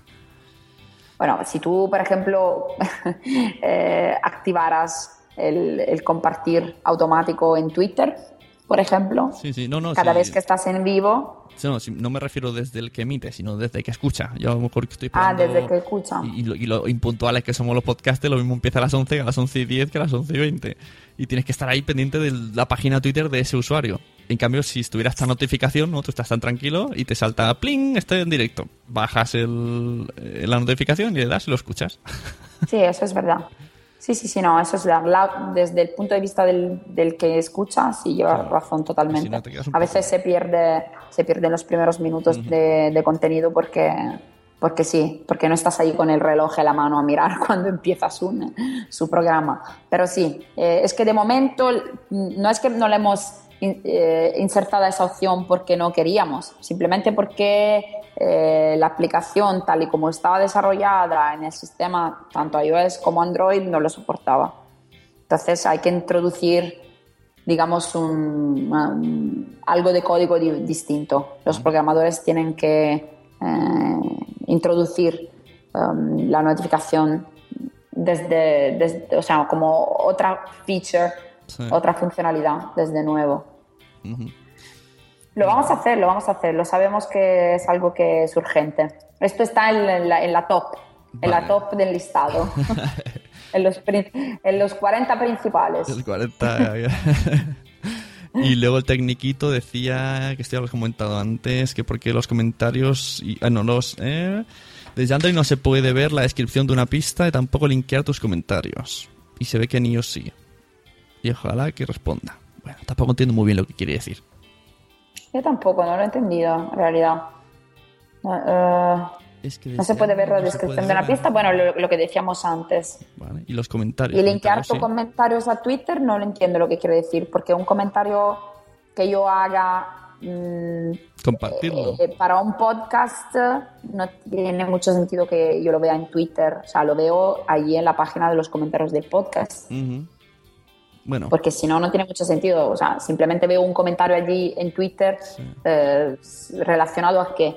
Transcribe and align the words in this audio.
Bueno, 1.17 1.39
si 1.45 1.59
tú, 1.59 1.87
por 1.89 1.99
ejemplo, 1.99 2.67
eh, 3.61 4.13
activaras 4.21 5.19
el, 5.35 5.79
el 5.81 6.03
compartir 6.03 6.75
automático 6.83 7.57
en 7.57 7.69
Twitter, 7.69 8.15
por 8.68 8.80
ejemplo, 8.80 9.32
Sí, 9.41 9.53
sí, 9.53 9.68
no, 9.68 9.80
no. 9.82 9.93
cada 9.93 10.11
sí. 10.13 10.18
vez 10.20 10.32
que 10.32 10.39
estás 10.39 10.68
en 10.68 10.84
vivo, 10.84 11.47
No, 11.63 11.78
no 11.95 12.09
me 12.09 12.20
refiero 12.20 12.51
desde 12.51 12.80
el 12.80 12.91
que 12.91 13.03
emite, 13.03 13.32
sino 13.32 13.57
desde 13.57 13.82
que 13.82 13.91
escucha. 13.91 14.32
Yo 14.38 14.51
a 14.51 14.55
lo 14.55 14.59
mejor 14.61 14.88
estoy 14.89 15.09
ah, 15.13 15.34
desde 15.34 15.65
que 15.65 15.78
escucha. 15.78 16.22
Y, 16.24 16.41
y 16.41 16.43
lo, 16.43 16.55
y 16.55 16.65
lo 16.65 16.88
impuntuales 16.88 17.43
que 17.43 17.53
somos 17.53 17.74
los 17.74 17.84
podcasters, 17.84 18.30
lo 18.32 18.38
mismo 18.38 18.53
empieza 18.53 18.80
a 18.80 18.84
las 18.84 18.93
11, 18.93 19.22
a 19.22 19.24
las 19.24 19.38
11 19.38 19.59
y 19.59 19.65
10 19.65 19.89
que 19.91 19.97
a 19.97 20.01
las 20.01 20.13
11 20.13 20.34
y 20.36 20.38
20. 20.38 20.78
Y 21.18 21.26
tienes 21.28 21.45
que 21.45 21.51
estar 21.51 21.68
ahí 21.70 21.82
pendiente 21.82 22.20
de 22.20 22.32
la 22.53 22.68
página 22.68 23.01
Twitter 23.01 23.30
de 23.30 23.39
ese 23.39 23.57
usuario. 23.57 23.99
En 24.30 24.38
cambio, 24.38 24.61
si 24.61 24.82
estuviera 24.82 25.09
esta 25.09 25.26
notificación, 25.26 25.89
¿no? 25.89 26.01
tú 26.03 26.11
estás 26.11 26.28
tan 26.28 26.41
tranquilo 26.41 26.89
y 26.93 27.05
te 27.05 27.15
salta 27.15 27.53
pling, 27.59 27.95
estoy 27.97 28.20
en 28.20 28.30
directo. 28.30 28.68
Bajas 28.88 29.34
el, 29.36 30.05
eh, 30.18 30.43
la 30.45 30.59
notificación 30.59 31.15
y 31.15 31.22
le 31.22 31.28
das 31.28 31.47
y 31.47 31.51
lo 31.51 31.55
escuchas. 31.55 31.99
Sí, 32.68 32.76
eso 32.78 33.05
es 33.05 33.13
verdad. 33.13 33.45
Sí, 33.99 34.13
sí, 34.15 34.27
sí, 34.27 34.41
no, 34.41 34.59
eso 34.59 34.75
es. 34.77 34.85
La- 34.85 35.51
desde 35.53 35.81
el 35.81 35.89
punto 35.89 36.13
de 36.13 36.21
vista 36.21 36.45
del, 36.45 36.79
del 36.85 37.17
que 37.17 37.37
escucha, 37.39 37.91
sí, 37.93 38.13
lleva 38.15 38.43
razón 38.43 38.83
totalmente. 38.83 39.21
Si 39.21 39.29
no, 39.29 39.41
A 39.73 39.79
veces 39.79 40.05
se 40.05 40.19
pierde, 40.19 40.85
se 41.09 41.23
pierden 41.23 41.51
los 41.51 41.63
primeros 41.63 41.99
minutos 41.99 42.37
de, 42.49 42.91
de 42.93 43.03
contenido 43.03 43.51
porque, 43.51 43.91
porque 44.59 44.83
sí, 44.83 45.23
porque 45.27 45.47
no 45.47 45.53
estás 45.55 45.79
ahí 45.79 45.93
con 45.93 46.09
el 46.09 46.19
reloj 46.19 46.57
en 46.59 46.65
la 46.65 46.73
mano 46.73 46.97
a 46.97 47.03
mirar 47.03 47.39
cuando 47.45 47.69
empieza 47.69 48.09
su, 48.09 48.51
su 48.89 49.09
programa. 49.09 49.61
Pero 49.89 50.07
sí, 50.07 50.43
eh, 50.55 50.81
es 50.83 50.93
que 50.93 51.05
de 51.05 51.13
momento 51.13 51.69
mm, 52.09 52.41
no 52.41 52.49
es 52.49 52.59
que 52.59 52.69
no 52.69 52.87
le 52.87 52.95
hemos 52.95 53.33
in- 53.59 53.81
eh, 53.83 54.33
insertado 54.37 54.85
esa 54.85 55.05
opción 55.05 55.45
porque 55.47 55.77
no 55.77 55.93
queríamos, 55.93 56.55
simplemente 56.59 57.11
porque 57.11 57.83
eh, 58.15 58.75
la 58.79 58.87
aplicación 58.87 59.63
tal 59.63 59.83
y 59.83 59.87
como 59.87 60.09
estaba 60.09 60.39
desarrollada 60.39 61.35
en 61.35 61.43
el 61.43 61.51
sistema, 61.51 62.27
tanto 62.33 62.59
iOS 62.59 62.97
como 62.97 63.21
Android, 63.21 63.61
no 63.61 63.79
lo 63.79 63.89
soportaba. 63.89 64.55
Entonces 65.21 65.65
hay 65.67 65.79
que 65.79 65.89
introducir, 65.89 66.81
digamos, 67.45 67.93
un, 67.93 68.71
un- 68.73 69.59
algo 69.67 69.91
de 69.93 70.01
código 70.01 70.39
di- 70.39 70.63
distinto. 70.65 71.37
Los 71.45 71.59
programadores 71.59 72.23
tienen 72.23 72.55
que 72.55 73.16
introducir 74.47 75.29
um, 75.73 76.29
la 76.29 76.41
notificación 76.41 77.27
desde, 77.91 78.77
desde- 78.77 79.15
o 79.17 79.21
sea, 79.21 79.47
como 79.47 79.83
otra 79.99 80.41
feature, 80.65 81.11
Sí. 81.47 81.67
otra 81.71 81.93
funcionalidad 81.93 82.73
desde 82.75 83.03
nuevo. 83.03 83.45
Ujú. 84.03 84.25
Lo 85.35 85.45
vamos 85.47 85.69
a 85.69 85.75
hacer, 85.75 85.97
lo 85.97 86.07
vamos 86.07 86.27
a 86.27 86.31
hacer. 86.33 86.53
Lo 86.55 86.65
sabemos 86.65 87.07
que 87.07 87.55
es 87.55 87.69
algo 87.69 87.93
que 87.93 88.23
es 88.23 88.35
urgente. 88.35 88.88
Esto 89.19 89.43
está 89.43 89.69
en 89.69 89.85
la, 89.85 89.97
en 89.97 90.09
la- 90.09 90.23
en 90.23 90.33
la 90.33 90.47
top, 90.47 90.75
en 91.21 91.29
la 91.29 91.38
Vale. 91.41 91.47
top 91.47 91.71
del 91.75 91.93
listado. 91.93 92.49
en, 93.53 93.63
los, 93.63 93.81
en 93.88 94.59
los 94.59 94.73
40 94.73 95.17
principales. 95.19 95.88
El 95.89 96.03
40. 96.03 96.57
y 98.43 98.55
luego 98.55 98.77
el 98.77 98.83
tecniquito 98.83 99.51
decía, 99.51 100.33
que 100.35 100.41
esto 100.41 100.57
ya 100.57 100.61
lo 100.61 100.67
he 100.67 100.69
comentado 100.69 101.19
antes, 101.19 101.73
que 101.73 101.83
porque 101.83 102.13
los 102.13 102.27
comentarios... 102.27 103.21
Y, 103.23 103.38
ah, 103.41 103.49
no, 103.49 103.63
los... 103.63 103.95
eh, 103.99 104.43
desde 104.95 105.13
Android 105.13 105.33
no 105.33 105.43
se 105.43 105.57
puede 105.57 105.93
ver 105.93 106.11
la 106.11 106.23
descripción 106.23 106.65
de 106.65 106.73
una 106.73 106.88
pista 106.88 107.27
y 107.27 107.31
tampoco 107.31 107.67
linkear 107.67 108.03
tus 108.03 108.19
comentarios. 108.19 109.09
Y 109.38 109.45
se 109.45 109.59
ve 109.59 109.67
que 109.67 109.77
en 109.77 109.85
iOS 109.85 110.07
sí. 110.07 110.31
Y 111.21 111.29
ojalá 111.29 111.71
que 111.71 111.85
responda. 111.85 112.38
Bueno, 112.63 112.79
tampoco 112.85 113.11
entiendo 113.11 113.33
muy 113.33 113.45
bien 113.45 113.57
lo 113.57 113.65
que 113.65 113.73
quiere 113.73 113.93
decir. 113.93 114.23
Yo 115.33 115.41
tampoco, 115.41 115.85
no 115.85 115.95
lo 115.95 116.01
he 116.01 116.05
entendido, 116.05 116.69
en 116.71 116.77
realidad. 116.77 117.21
Eh, 118.23 119.03
Es 119.43 119.59
que 119.59 119.69
no 119.69 119.83
se 119.83 119.95
puede 119.95 120.15
ver 120.15 120.29
la 120.29 120.39
no 120.39 120.45
descripción 120.45 120.88
de 120.88 120.93
ver. 120.93 121.05
pista. 121.05 121.29
Bueno, 121.29 121.53
lo, 121.53 121.73
lo 121.75 121.89
que 121.89 121.97
decíamos 121.97 122.43
antes. 122.45 122.99
Vale, 123.17 123.43
Y 123.47 123.53
los 123.53 123.67
comentarios. 123.67 124.19
Y 124.19 124.23
linkear 124.23 124.59
tus 124.59 124.75
sí. 124.75 124.79
comentarios 124.79 125.47
a 125.47 125.61
Twitter 125.61 126.01
no 126.01 126.17
lo 126.17 126.25
entiendo 126.25 126.59
lo 126.59 126.67
que 126.67 126.77
quiere 126.77 126.97
decir, 126.97 127.29
porque 127.31 127.53
un 127.53 127.65
comentario 127.65 128.38
que 128.95 129.09
yo 129.09 129.29
haga 129.29 130.15
mm, 130.21 130.91
Compartirlo. 131.23 131.93
eh, 131.99 132.15
para 132.17 132.41
un 132.41 132.57
podcast 132.57 133.35
eh, 133.35 133.59
no 133.93 134.07
tiene 134.29 134.65
mucho 134.65 134.91
sentido 134.91 135.27
que 135.27 135.63
yo 135.63 135.71
lo 135.71 135.79
vea 135.79 135.95
en 135.95 136.07
Twitter, 136.09 136.57
o 136.63 136.67
sea, 136.67 136.83
lo 136.83 136.95
veo 136.95 137.43
allí 137.47 137.77
en 137.77 137.85
la 137.85 137.95
página 137.95 138.29
de 138.29 138.35
los 138.35 138.49
comentarios 138.49 138.91
del 138.91 139.03
podcast. 139.03 139.71
Bueno, 141.05 141.29
porque 141.29 141.51
si 141.51 141.67
no, 141.67 141.79
no 141.79 141.89
tiene 141.89 142.05
mucho 142.05 142.25
sentido, 142.25 142.69
o 142.69 142.75
sea, 142.75 142.99
simplemente 142.99 143.47
veo 143.47 143.61
un 143.61 143.73
comentario 143.73 144.13
allí 144.15 144.53
en 144.57 144.73
Twitter 144.73 145.17
eh, 145.63 146.17
relacionado 146.53 147.21
a 147.21 147.33
que 147.33 147.55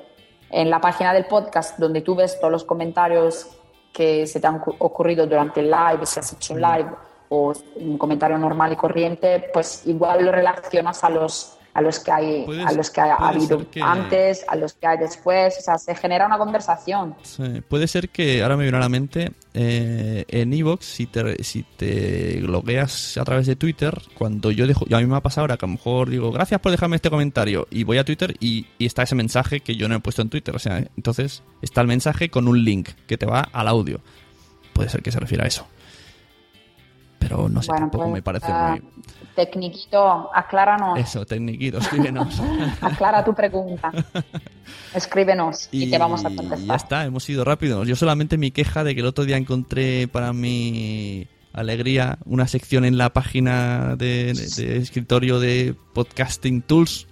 en 0.50 0.68
la 0.70 0.80
página 0.80 1.12
del 1.12 1.26
podcast, 1.26 1.78
donde 1.78 2.00
tú 2.00 2.14
ves 2.14 2.38
todos 2.40 2.50
los 2.52 2.64
comentarios 2.64 3.48
que 3.92 4.26
se 4.26 4.40
te 4.40 4.46
han 4.46 4.58
cu- 4.60 4.74
ocurrido 4.78 5.26
durante 5.26 5.60
el 5.60 5.70
live, 5.70 6.04
si 6.06 6.20
has 6.20 6.32
hecho 6.32 6.54
un 6.54 6.60
live 6.60 6.90
o 7.28 7.52
un 7.76 7.96
comentario 7.98 8.36
normal 8.38 8.72
y 8.72 8.76
corriente, 8.76 9.50
pues 9.52 9.86
igual 9.86 10.24
lo 10.24 10.32
relacionas 10.32 11.02
a 11.04 11.10
los 11.10 11.56
a 11.72 11.80
los 11.82 12.00
que 12.00 12.10
hay 12.10 12.46
a 12.66 12.72
los 12.72 12.90
que 12.90 13.00
ha 13.00 13.14
habido 13.14 13.70
que- 13.70 13.80
antes, 13.80 14.44
a 14.48 14.56
los 14.56 14.72
que 14.74 14.86
hay 14.86 14.98
después, 14.98 15.56
o 15.58 15.62
sea, 15.62 15.78
se 15.78 15.94
genera 15.94 16.26
una 16.26 16.36
conversación. 16.38 17.14
Sí, 17.22 17.62
Puede 17.68 17.86
ser 17.86 18.08
que, 18.08 18.42
ahora 18.42 18.56
me 18.56 18.64
viene 18.64 18.78
a 18.78 18.80
la 18.80 18.88
mente, 18.88 19.32
eh, 19.54 20.24
en 20.28 20.52
Evox, 20.52 20.84
si 20.84 21.06
te, 21.06 21.42
si 21.44 21.62
te 21.76 22.40
logueas 22.40 23.16
a 23.18 23.24
través 23.24 23.46
de 23.46 23.56
Twitter, 23.56 24.00
cuando 24.18 24.50
yo 24.50 24.66
dejo, 24.66 24.84
y 24.88 24.94
a 24.94 24.98
mí 24.98 25.06
me 25.06 25.16
ha 25.16 25.20
pasado 25.20 25.42
ahora 25.42 25.56
que 25.56 25.64
a 25.66 25.68
lo 25.68 25.74
mejor 25.74 26.10
digo, 26.10 26.32
gracias 26.32 26.60
por 26.60 26.72
dejarme 26.72 26.96
este 26.96 27.10
comentario, 27.10 27.66
y 27.70 27.84
voy 27.84 27.98
a 27.98 28.04
Twitter 28.04 28.34
y, 28.40 28.66
y 28.78 28.86
está 28.86 29.02
ese 29.04 29.14
mensaje 29.14 29.60
que 29.60 29.76
yo 29.76 29.88
no 29.88 29.94
he 29.94 30.00
puesto 30.00 30.22
en 30.22 30.30
Twitter, 30.30 30.54
o 30.56 30.58
sea, 30.58 30.78
entonces 30.96 31.42
está 31.62 31.80
el 31.80 31.86
mensaje 31.86 32.30
con 32.30 32.48
un 32.48 32.64
link 32.64 32.88
que 33.06 33.16
te 33.16 33.26
va 33.26 33.40
al 33.52 33.68
audio. 33.68 34.00
Puede 34.72 34.88
ser 34.88 35.02
que 35.02 35.12
se 35.12 35.20
refiera 35.20 35.44
a 35.44 35.48
eso. 35.48 35.66
Pero 37.20 37.48
no 37.48 37.62
sé, 37.62 37.68
Bueno, 37.68 37.82
tampoco 37.84 38.04
pues, 38.04 38.14
me 38.14 38.22
parece 38.22 38.46
ah, 38.48 38.70
muy... 38.80 38.82
Tecniquito, 39.36 40.28
acláranos, 40.34 40.98
Eso, 40.98 41.24
tecniquito, 41.24 41.78
escríbenos. 41.78 42.40
aclara 42.80 43.24
tu 43.24 43.32
pregunta. 43.34 43.92
Escríbenos 44.94 45.68
y, 45.70 45.90
te 45.90 45.98
vamos 45.98 46.24
a 46.24 46.30
Y 46.30 46.34
ya 46.36 46.42
contestar. 46.42 46.76
está, 46.76 47.04
hemos 47.04 47.28
ido 47.30 47.44
rápidos. 47.44 47.86
Yo 47.86 47.94
solamente 47.96 48.36
mi 48.38 48.50
queja 48.50 48.82
de 48.84 48.94
que 48.94 49.00
el 49.00 49.06
otro 49.06 49.24
día 49.24 49.36
encontré 49.36 50.08
para 50.08 50.32
mi 50.32 51.28
alegría 51.52 52.18
una 52.24 52.48
sección 52.48 52.84
en 52.84 52.98
la 52.98 53.10
página 53.12 53.94
de, 53.96 54.32
de- 54.34 54.48
de 54.66 54.76
escritorio 54.78 55.38
de 55.40 55.74
Podcasting 55.94 56.62
Tools 56.62 57.06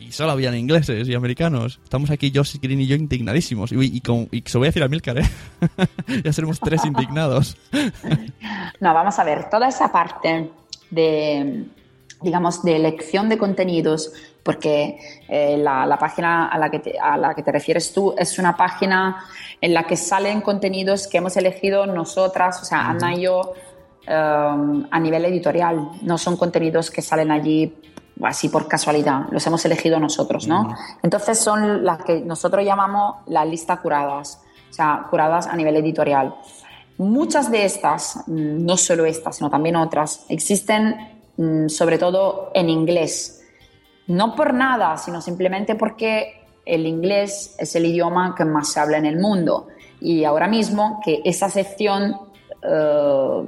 y 0.00 0.12
solo 0.12 0.32
habían 0.32 0.54
ingleses 0.56 1.08
y 1.08 1.14
americanos. 1.14 1.80
Estamos 1.82 2.10
aquí, 2.10 2.32
Josh 2.34 2.56
Green 2.60 2.80
y 2.80 2.86
yo, 2.86 2.96
indignadísimos. 2.96 3.72
Y, 3.72 3.96
y, 3.96 4.00
con- 4.00 4.28
y 4.30 4.42
se 4.46 4.58
voy 4.58 4.66
a 4.66 4.68
decir 4.68 4.82
a 4.82 4.88
Milcar, 4.88 5.18
¿eh? 5.18 5.24
ya 6.24 6.32
seremos 6.32 6.60
tres 6.60 6.84
indignados. 6.84 7.56
No, 8.80 8.94
vamos 8.94 9.18
a 9.18 9.24
ver, 9.24 9.48
toda 9.50 9.68
esa 9.68 9.90
parte 9.90 10.50
de, 10.90 11.64
digamos, 12.22 12.62
de 12.62 12.76
elección 12.76 13.28
de 13.28 13.38
contenidos, 13.38 14.12
porque 14.42 14.98
eh, 15.28 15.56
la, 15.58 15.86
la 15.86 15.98
página 15.98 16.46
a 16.48 16.58
la, 16.58 16.70
que 16.70 16.78
te, 16.78 16.98
a 16.98 17.16
la 17.16 17.34
que 17.34 17.42
te 17.42 17.50
refieres 17.52 17.92
tú 17.92 18.14
es 18.16 18.38
una 18.38 18.56
página 18.56 19.24
en 19.60 19.74
la 19.74 19.84
que 19.84 19.96
salen 19.96 20.40
contenidos 20.40 21.08
que 21.08 21.18
hemos 21.18 21.36
elegido 21.36 21.86
nosotras, 21.86 22.60
o 22.62 22.64
sea, 22.64 22.90
Ana 22.90 23.14
y 23.14 23.22
yo, 23.22 23.54
um, 24.06 24.86
a 24.90 25.00
nivel 25.00 25.24
editorial, 25.24 25.88
no 26.02 26.16
son 26.18 26.36
contenidos 26.36 26.90
que 26.90 27.02
salen 27.02 27.30
allí 27.30 27.74
así 28.22 28.48
por 28.48 28.68
casualidad, 28.68 29.26
los 29.30 29.46
hemos 29.46 29.64
elegido 29.64 30.00
nosotros, 30.00 30.46
¿no? 30.46 30.74
Entonces 31.02 31.38
son 31.38 31.84
las 31.84 32.02
que 32.02 32.20
nosotros 32.20 32.64
llamamos 32.64 33.16
las 33.26 33.46
listas 33.46 33.80
curadas, 33.80 34.42
o 34.70 34.72
sea, 34.72 35.06
curadas 35.10 35.46
a 35.46 35.56
nivel 35.56 35.76
editorial. 35.76 36.34
Muchas 36.98 37.50
de 37.50 37.64
estas, 37.64 38.24
mm, 38.26 38.64
no 38.64 38.76
solo 38.76 39.04
estas, 39.04 39.36
sino 39.36 39.50
también 39.50 39.76
otras, 39.76 40.24
existen 40.28 40.96
mm, 41.36 41.68
sobre 41.68 41.98
todo 41.98 42.50
en 42.54 42.70
inglés. 42.70 43.44
No 44.06 44.34
por 44.34 44.54
nada, 44.54 44.96
sino 44.96 45.20
simplemente 45.20 45.74
porque 45.74 46.46
el 46.64 46.86
inglés 46.86 47.54
es 47.58 47.76
el 47.76 47.84
idioma 47.84 48.34
que 48.34 48.44
más 48.44 48.72
se 48.72 48.80
habla 48.80 48.96
en 48.96 49.04
el 49.04 49.18
mundo. 49.18 49.68
Y 50.00 50.24
ahora 50.24 50.48
mismo 50.48 51.00
que 51.04 51.20
esa 51.24 51.50
sección, 51.50 52.16
eh, 52.62 53.42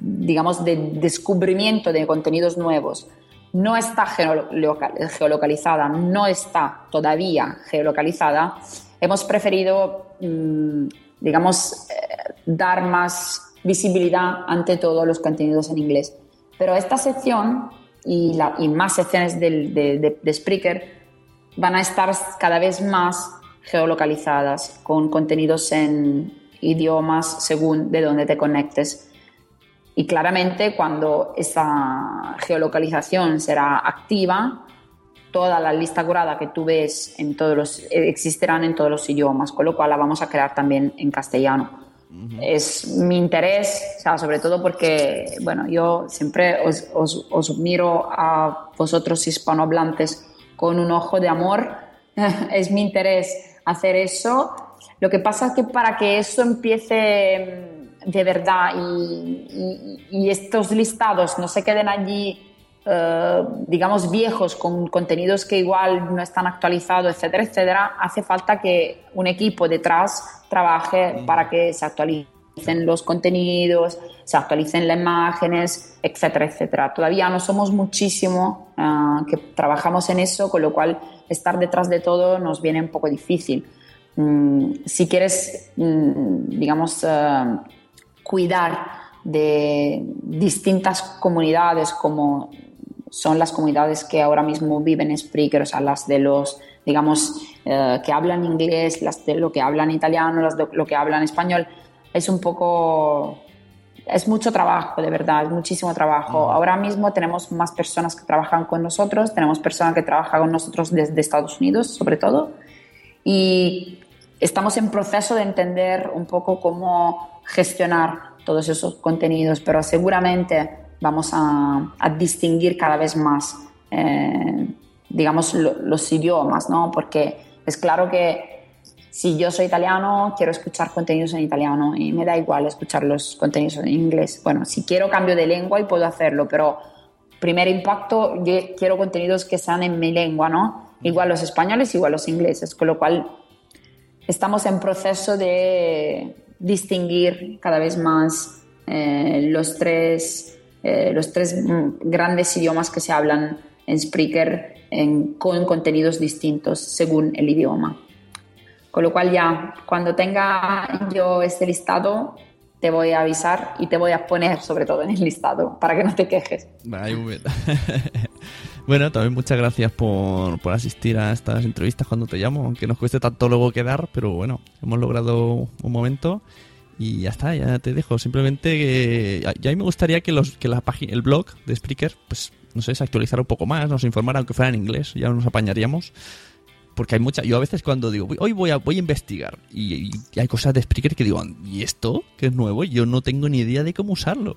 digamos, 0.00 0.64
de 0.64 0.76
descubrimiento 0.76 1.92
de 1.92 2.06
contenidos 2.06 2.56
nuevos 2.56 3.08
no 3.54 3.76
está 3.76 4.04
geolocalizada, 4.06 5.88
no 5.88 6.26
está 6.26 6.86
todavía 6.90 7.56
geolocalizada, 7.70 8.56
hemos 9.00 9.24
preferido, 9.24 10.08
mm, 10.20 10.88
digamos, 11.20 11.88
eh, 11.88 12.34
dar 12.46 12.82
más 12.82 13.54
visibilidad 13.62 14.44
ante 14.48 14.76
todos 14.76 15.06
los 15.06 15.20
contenidos 15.20 15.70
en 15.70 15.78
inglés. 15.78 16.16
Pero 16.58 16.74
esta 16.74 16.96
sección 16.96 17.70
y, 18.04 18.36
más 18.68 18.96
secciones 18.96 19.38
de, 19.38 20.18
de 20.22 20.32
Spreaker 20.34 21.04
van 21.56 21.76
a 21.76 21.80
estar 21.80 22.12
cada 22.38 22.58
vez 22.58 22.82
más 22.82 23.30
geolocalizadas 23.62 24.80
con 24.82 25.08
contenidos 25.08 25.70
en 25.72 26.32
idiomas 26.60 27.44
según 27.44 27.92
de 27.92 28.02
dónde 28.02 28.26
te 28.26 28.36
conectes. 28.36 29.10
Y 29.94 30.06
claramente 30.06 30.74
cuando 30.74 31.34
esa 31.36 32.36
geolocalización 32.38 33.40
será 33.40 33.78
activa, 33.78 34.66
toda 35.30 35.58
la 35.60 35.72
lista 35.72 36.04
curada 36.04 36.38
que 36.38 36.48
tú 36.48 36.64
ves 36.64 37.14
en 37.18 37.36
todos 37.36 37.56
los, 37.56 37.86
existirán 37.90 38.64
en 38.64 38.74
todos 38.74 38.90
los 38.90 39.08
idiomas, 39.10 39.52
con 39.52 39.64
lo 39.64 39.76
cual 39.76 39.90
la 39.90 39.96
vamos 39.96 40.22
a 40.22 40.28
crear 40.28 40.54
también 40.54 40.94
en 40.96 41.10
castellano. 41.10 41.84
Es 42.40 42.86
mi 42.86 43.18
interés, 43.18 43.96
o 43.98 44.00
sea, 44.00 44.18
sobre 44.18 44.38
todo 44.38 44.62
porque, 44.62 45.36
bueno, 45.42 45.66
yo 45.66 46.04
siempre 46.08 46.64
os, 46.64 46.88
os, 46.94 47.26
os 47.28 47.58
miro 47.58 48.08
a 48.08 48.70
vosotros 48.78 49.26
hispanohablantes 49.26 50.24
con 50.54 50.78
un 50.78 50.92
ojo 50.92 51.18
de 51.18 51.28
amor. 51.28 51.68
es 52.52 52.70
mi 52.70 52.82
interés 52.82 53.56
hacer 53.64 53.96
eso. 53.96 54.54
Lo 55.00 55.10
que 55.10 55.18
pasa 55.18 55.48
es 55.48 55.52
que 55.54 55.64
para 55.64 55.96
que 55.96 56.18
eso 56.18 56.42
empiece 56.42 57.73
de 58.04 58.24
verdad 58.24 58.74
y, 58.76 60.30
estos 60.30 60.70
listados 60.70 61.38
no 61.38 61.48
se 61.48 61.62
queden 61.62 61.88
allí, 61.88 62.40
eh, 62.84 63.42
digamos, 63.66 64.10
viejos 64.10 64.56
con 64.56 64.86
contenidos 64.88 65.44
que 65.44 65.58
igual 65.58 66.14
no 66.14 66.22
están 66.22 66.46
actualizados, 66.46 67.14
etcétera, 67.14 67.42
etcétera, 67.42 67.92
hace 68.00 68.22
falta 68.22 68.60
que 68.60 69.04
un 69.14 69.26
equipo 69.26 69.68
detrás 69.68 70.44
trabaje 70.48 71.22
para 71.26 71.48
que 71.48 71.72
se 71.72 71.84
actualicen 71.84 72.86
los 72.86 73.02
contenidos, 73.02 73.98
se 74.24 74.36
actualicen 74.36 74.88
las 74.88 74.98
imágenes, 74.98 75.98
etcétera, 76.02 76.46
etcétera. 76.46 76.94
Todavía 76.94 77.28
no 77.28 77.40
somos 77.40 77.70
muchísimo 77.70 78.68
eh, 78.76 79.24
que 79.28 79.36
trabajamos 79.54 80.08
en 80.10 80.20
eso, 80.20 80.50
con 80.50 80.62
lo 80.62 80.72
cual 80.72 80.98
estar 81.28 81.58
detrás 81.58 81.88
de 81.88 82.00
todo 82.00 82.38
nos 82.38 82.62
viene 82.62 82.80
un 82.80 82.88
poco 82.88 83.08
difícil. 83.08 83.66
Mm, 84.16 84.84
si 84.86 85.08
quieres, 85.08 85.72
mm, 85.76 86.48
digamos, 86.48 87.04
eh, 87.04 87.56
cuidar 88.24 89.04
de 89.22 90.02
distintas 90.22 91.02
comunidades 91.20 91.92
como 91.92 92.50
son 93.14 93.38
las 93.38 93.52
comunidades 93.52 94.02
que 94.02 94.20
ahora 94.20 94.42
mismo 94.42 94.80
viven 94.80 95.12
en 95.12 95.18
Spreaker, 95.18 95.62
o 95.62 95.66
sea, 95.66 95.80
las 95.80 96.08
de 96.08 96.18
los, 96.18 96.60
digamos, 96.84 97.40
eh, 97.64 98.00
que 98.04 98.12
hablan 98.12 98.44
inglés, 98.44 99.02
las 99.02 99.24
de 99.24 99.36
lo 99.36 99.52
que 99.52 99.60
hablan 99.60 99.92
italiano, 99.92 100.42
las 100.42 100.56
de 100.56 100.66
lo 100.72 100.84
que 100.84 100.96
hablan 100.96 101.22
español, 101.22 101.64
es 102.12 102.28
un 102.28 102.40
poco, 102.40 103.38
es 104.04 104.26
mucho 104.26 104.50
trabajo, 104.50 105.00
de 105.00 105.10
verdad, 105.10 105.44
es 105.44 105.50
muchísimo 105.50 105.94
trabajo. 105.94 106.50
Ahora 106.50 106.76
mismo 106.76 107.12
tenemos 107.12 107.52
más 107.52 107.70
personas 107.70 108.16
que 108.16 108.26
trabajan 108.26 108.64
con 108.64 108.82
nosotros, 108.82 109.32
tenemos 109.32 109.60
personas 109.60 109.94
que 109.94 110.02
trabajan 110.02 110.40
con 110.40 110.50
nosotros 110.50 110.90
desde 110.90 111.20
Estados 111.20 111.60
Unidos, 111.60 111.94
sobre 111.94 112.16
todo, 112.16 112.50
y 113.22 114.00
estamos 114.40 114.76
en 114.76 114.90
proceso 114.90 115.36
de 115.36 115.42
entender 115.42 116.10
un 116.12 116.26
poco 116.26 116.60
cómo 116.60 117.33
gestionar 117.44 118.34
todos 118.44 118.68
esos 118.68 118.96
contenidos, 118.96 119.60
pero 119.60 119.82
seguramente 119.82 120.70
vamos 121.00 121.30
a, 121.32 121.94
distinguir 122.18 122.76
cada 122.76 122.96
vez 122.96 123.16
más, 123.16 123.56
eh, 123.90 124.68
digamos, 125.08 125.54
los 125.54 126.12
idiomas, 126.12 126.70
¿no? 126.70 126.90
Porque 126.90 127.36
es 127.66 127.76
claro 127.76 128.10
que 128.10 128.54
si 129.10 129.38
yo 129.38 129.50
soy 129.50 129.66
italiano, 129.66 130.34
quiero 130.36 130.50
escuchar 130.50 130.90
contenidos 130.90 131.34
en 131.34 131.40
italiano 131.40 131.94
y 131.94 132.12
me 132.12 132.24
da 132.24 132.36
igual 132.36 132.66
escuchar 132.66 133.04
los 133.04 133.36
contenidos 133.36 133.76
en 133.76 133.88
inglés. 133.88 134.40
Bueno, 134.42 134.64
si 134.64 134.84
quiero 134.84 135.08
cambio 135.08 135.36
de 135.36 135.46
lengua 135.46 135.78
y 135.80 135.84
puedo 135.84 136.04
hacerlo, 136.04 136.48
pero 136.48 136.78
primer 137.38 137.68
impacto, 137.68 138.42
yo 138.44 138.74
quiero 138.76 138.98
contenidos 138.98 139.44
que 139.44 139.58
sean 139.58 139.82
en 139.82 140.00
mi 140.00 140.10
lengua, 140.10 140.48
¿no? 140.48 140.90
Igual 141.02 141.28
los 141.28 141.42
españoles, 141.42 141.94
igual 141.94 142.12
los 142.12 142.26
ingleses, 142.26 142.74
con 142.74 142.88
lo 142.88 142.98
cual 142.98 143.30
estamos 144.26 144.66
en 144.66 144.80
proceso 144.80 145.36
de 145.36 146.34
distinguir 146.64 147.58
cada 147.60 147.78
vez 147.78 147.98
más 147.98 148.62
eh, 148.86 149.48
los, 149.50 149.76
tres, 149.78 150.58
eh, 150.82 151.12
los 151.12 151.32
tres 151.32 151.56
grandes 152.00 152.56
idiomas 152.56 152.90
que 152.90 153.00
se 153.00 153.12
hablan 153.12 153.58
en 153.86 154.00
Spreaker 154.00 154.72
con 155.38 155.64
contenidos 155.64 156.20
distintos 156.20 156.78
según 156.80 157.32
el 157.34 157.48
idioma. 157.48 158.00
Con 158.90 159.02
lo 159.02 159.12
cual 159.12 159.32
ya, 159.32 159.74
cuando 159.86 160.14
tenga 160.14 161.08
yo 161.12 161.42
este 161.42 161.66
listado, 161.66 162.36
te 162.80 162.90
voy 162.90 163.10
a 163.10 163.22
avisar 163.22 163.74
y 163.80 163.88
te 163.88 163.96
voy 163.96 164.12
a 164.12 164.26
poner 164.26 164.60
sobre 164.60 164.86
todo 164.86 165.02
en 165.02 165.10
el 165.10 165.20
listado 165.20 165.78
para 165.80 165.96
que 165.96 166.04
no 166.04 166.14
te 166.14 166.28
quejes. 166.28 166.68
también 168.86 169.32
muchas 169.32 169.56
gracias 169.56 169.90
por, 169.92 170.60
por, 170.60 170.72
asistir 170.72 171.18
a 171.18 171.32
estas 171.32 171.64
entrevistas 171.64 172.06
cuando 172.06 172.26
te 172.26 172.36
llamo, 172.36 172.64
aunque 172.64 172.86
nos 172.86 172.98
cueste 172.98 173.18
tanto 173.18 173.48
luego 173.48 173.72
quedar, 173.72 174.08
pero 174.12 174.32
bueno, 174.32 174.60
hemos 174.82 174.98
logrado 174.98 175.68
un 175.82 175.92
momento 175.92 176.42
y 176.98 177.22
ya 177.22 177.30
está, 177.30 177.54
ya 177.54 177.78
te 177.78 177.94
dejo. 177.94 178.18
Simplemente 178.18 178.70
que 178.70 179.54
ya 179.60 179.70
a 179.70 179.72
mí 179.72 179.76
me 179.76 179.84
gustaría 179.84 180.20
que, 180.20 180.32
los, 180.32 180.52
que 180.58 180.68
la 180.68 180.80
página, 180.80 181.12
el 181.14 181.22
blog 181.22 181.46
de 181.66 181.74
Spreaker, 181.74 182.14
pues 182.28 182.52
no 182.74 182.82
sé, 182.82 182.94
se 182.94 183.04
actualizara 183.04 183.42
un 183.42 183.46
poco 183.46 183.66
más, 183.66 183.88
nos 183.88 184.04
informara 184.04 184.38
aunque 184.38 184.54
fuera 184.54 184.68
en 184.68 184.74
inglés, 184.74 185.14
ya 185.14 185.30
nos 185.30 185.46
apañaríamos. 185.46 186.12
Porque 186.94 187.16
hay 187.16 187.20
mucha, 187.20 187.42
yo 187.42 187.56
a 187.56 187.60
veces 187.60 187.82
cuando 187.82 188.12
digo, 188.12 188.28
hoy 188.38 188.52
voy 188.52 188.70
a, 188.70 188.76
voy 188.76 188.96
a 188.96 188.98
investigar 189.00 189.58
y 189.72 190.10
hay 190.36 190.46
cosas 190.46 190.74
de 190.74 190.82
Spreaker 190.82 191.16
que 191.16 191.24
digo, 191.24 191.42
¿y 191.64 191.82
esto? 191.82 192.22
Que 192.36 192.46
es 192.46 192.52
nuevo, 192.52 192.84
yo 192.84 193.04
no 193.04 193.20
tengo 193.20 193.48
ni 193.48 193.58
idea 193.58 193.82
de 193.82 193.92
cómo 193.92 194.12
usarlo 194.12 194.54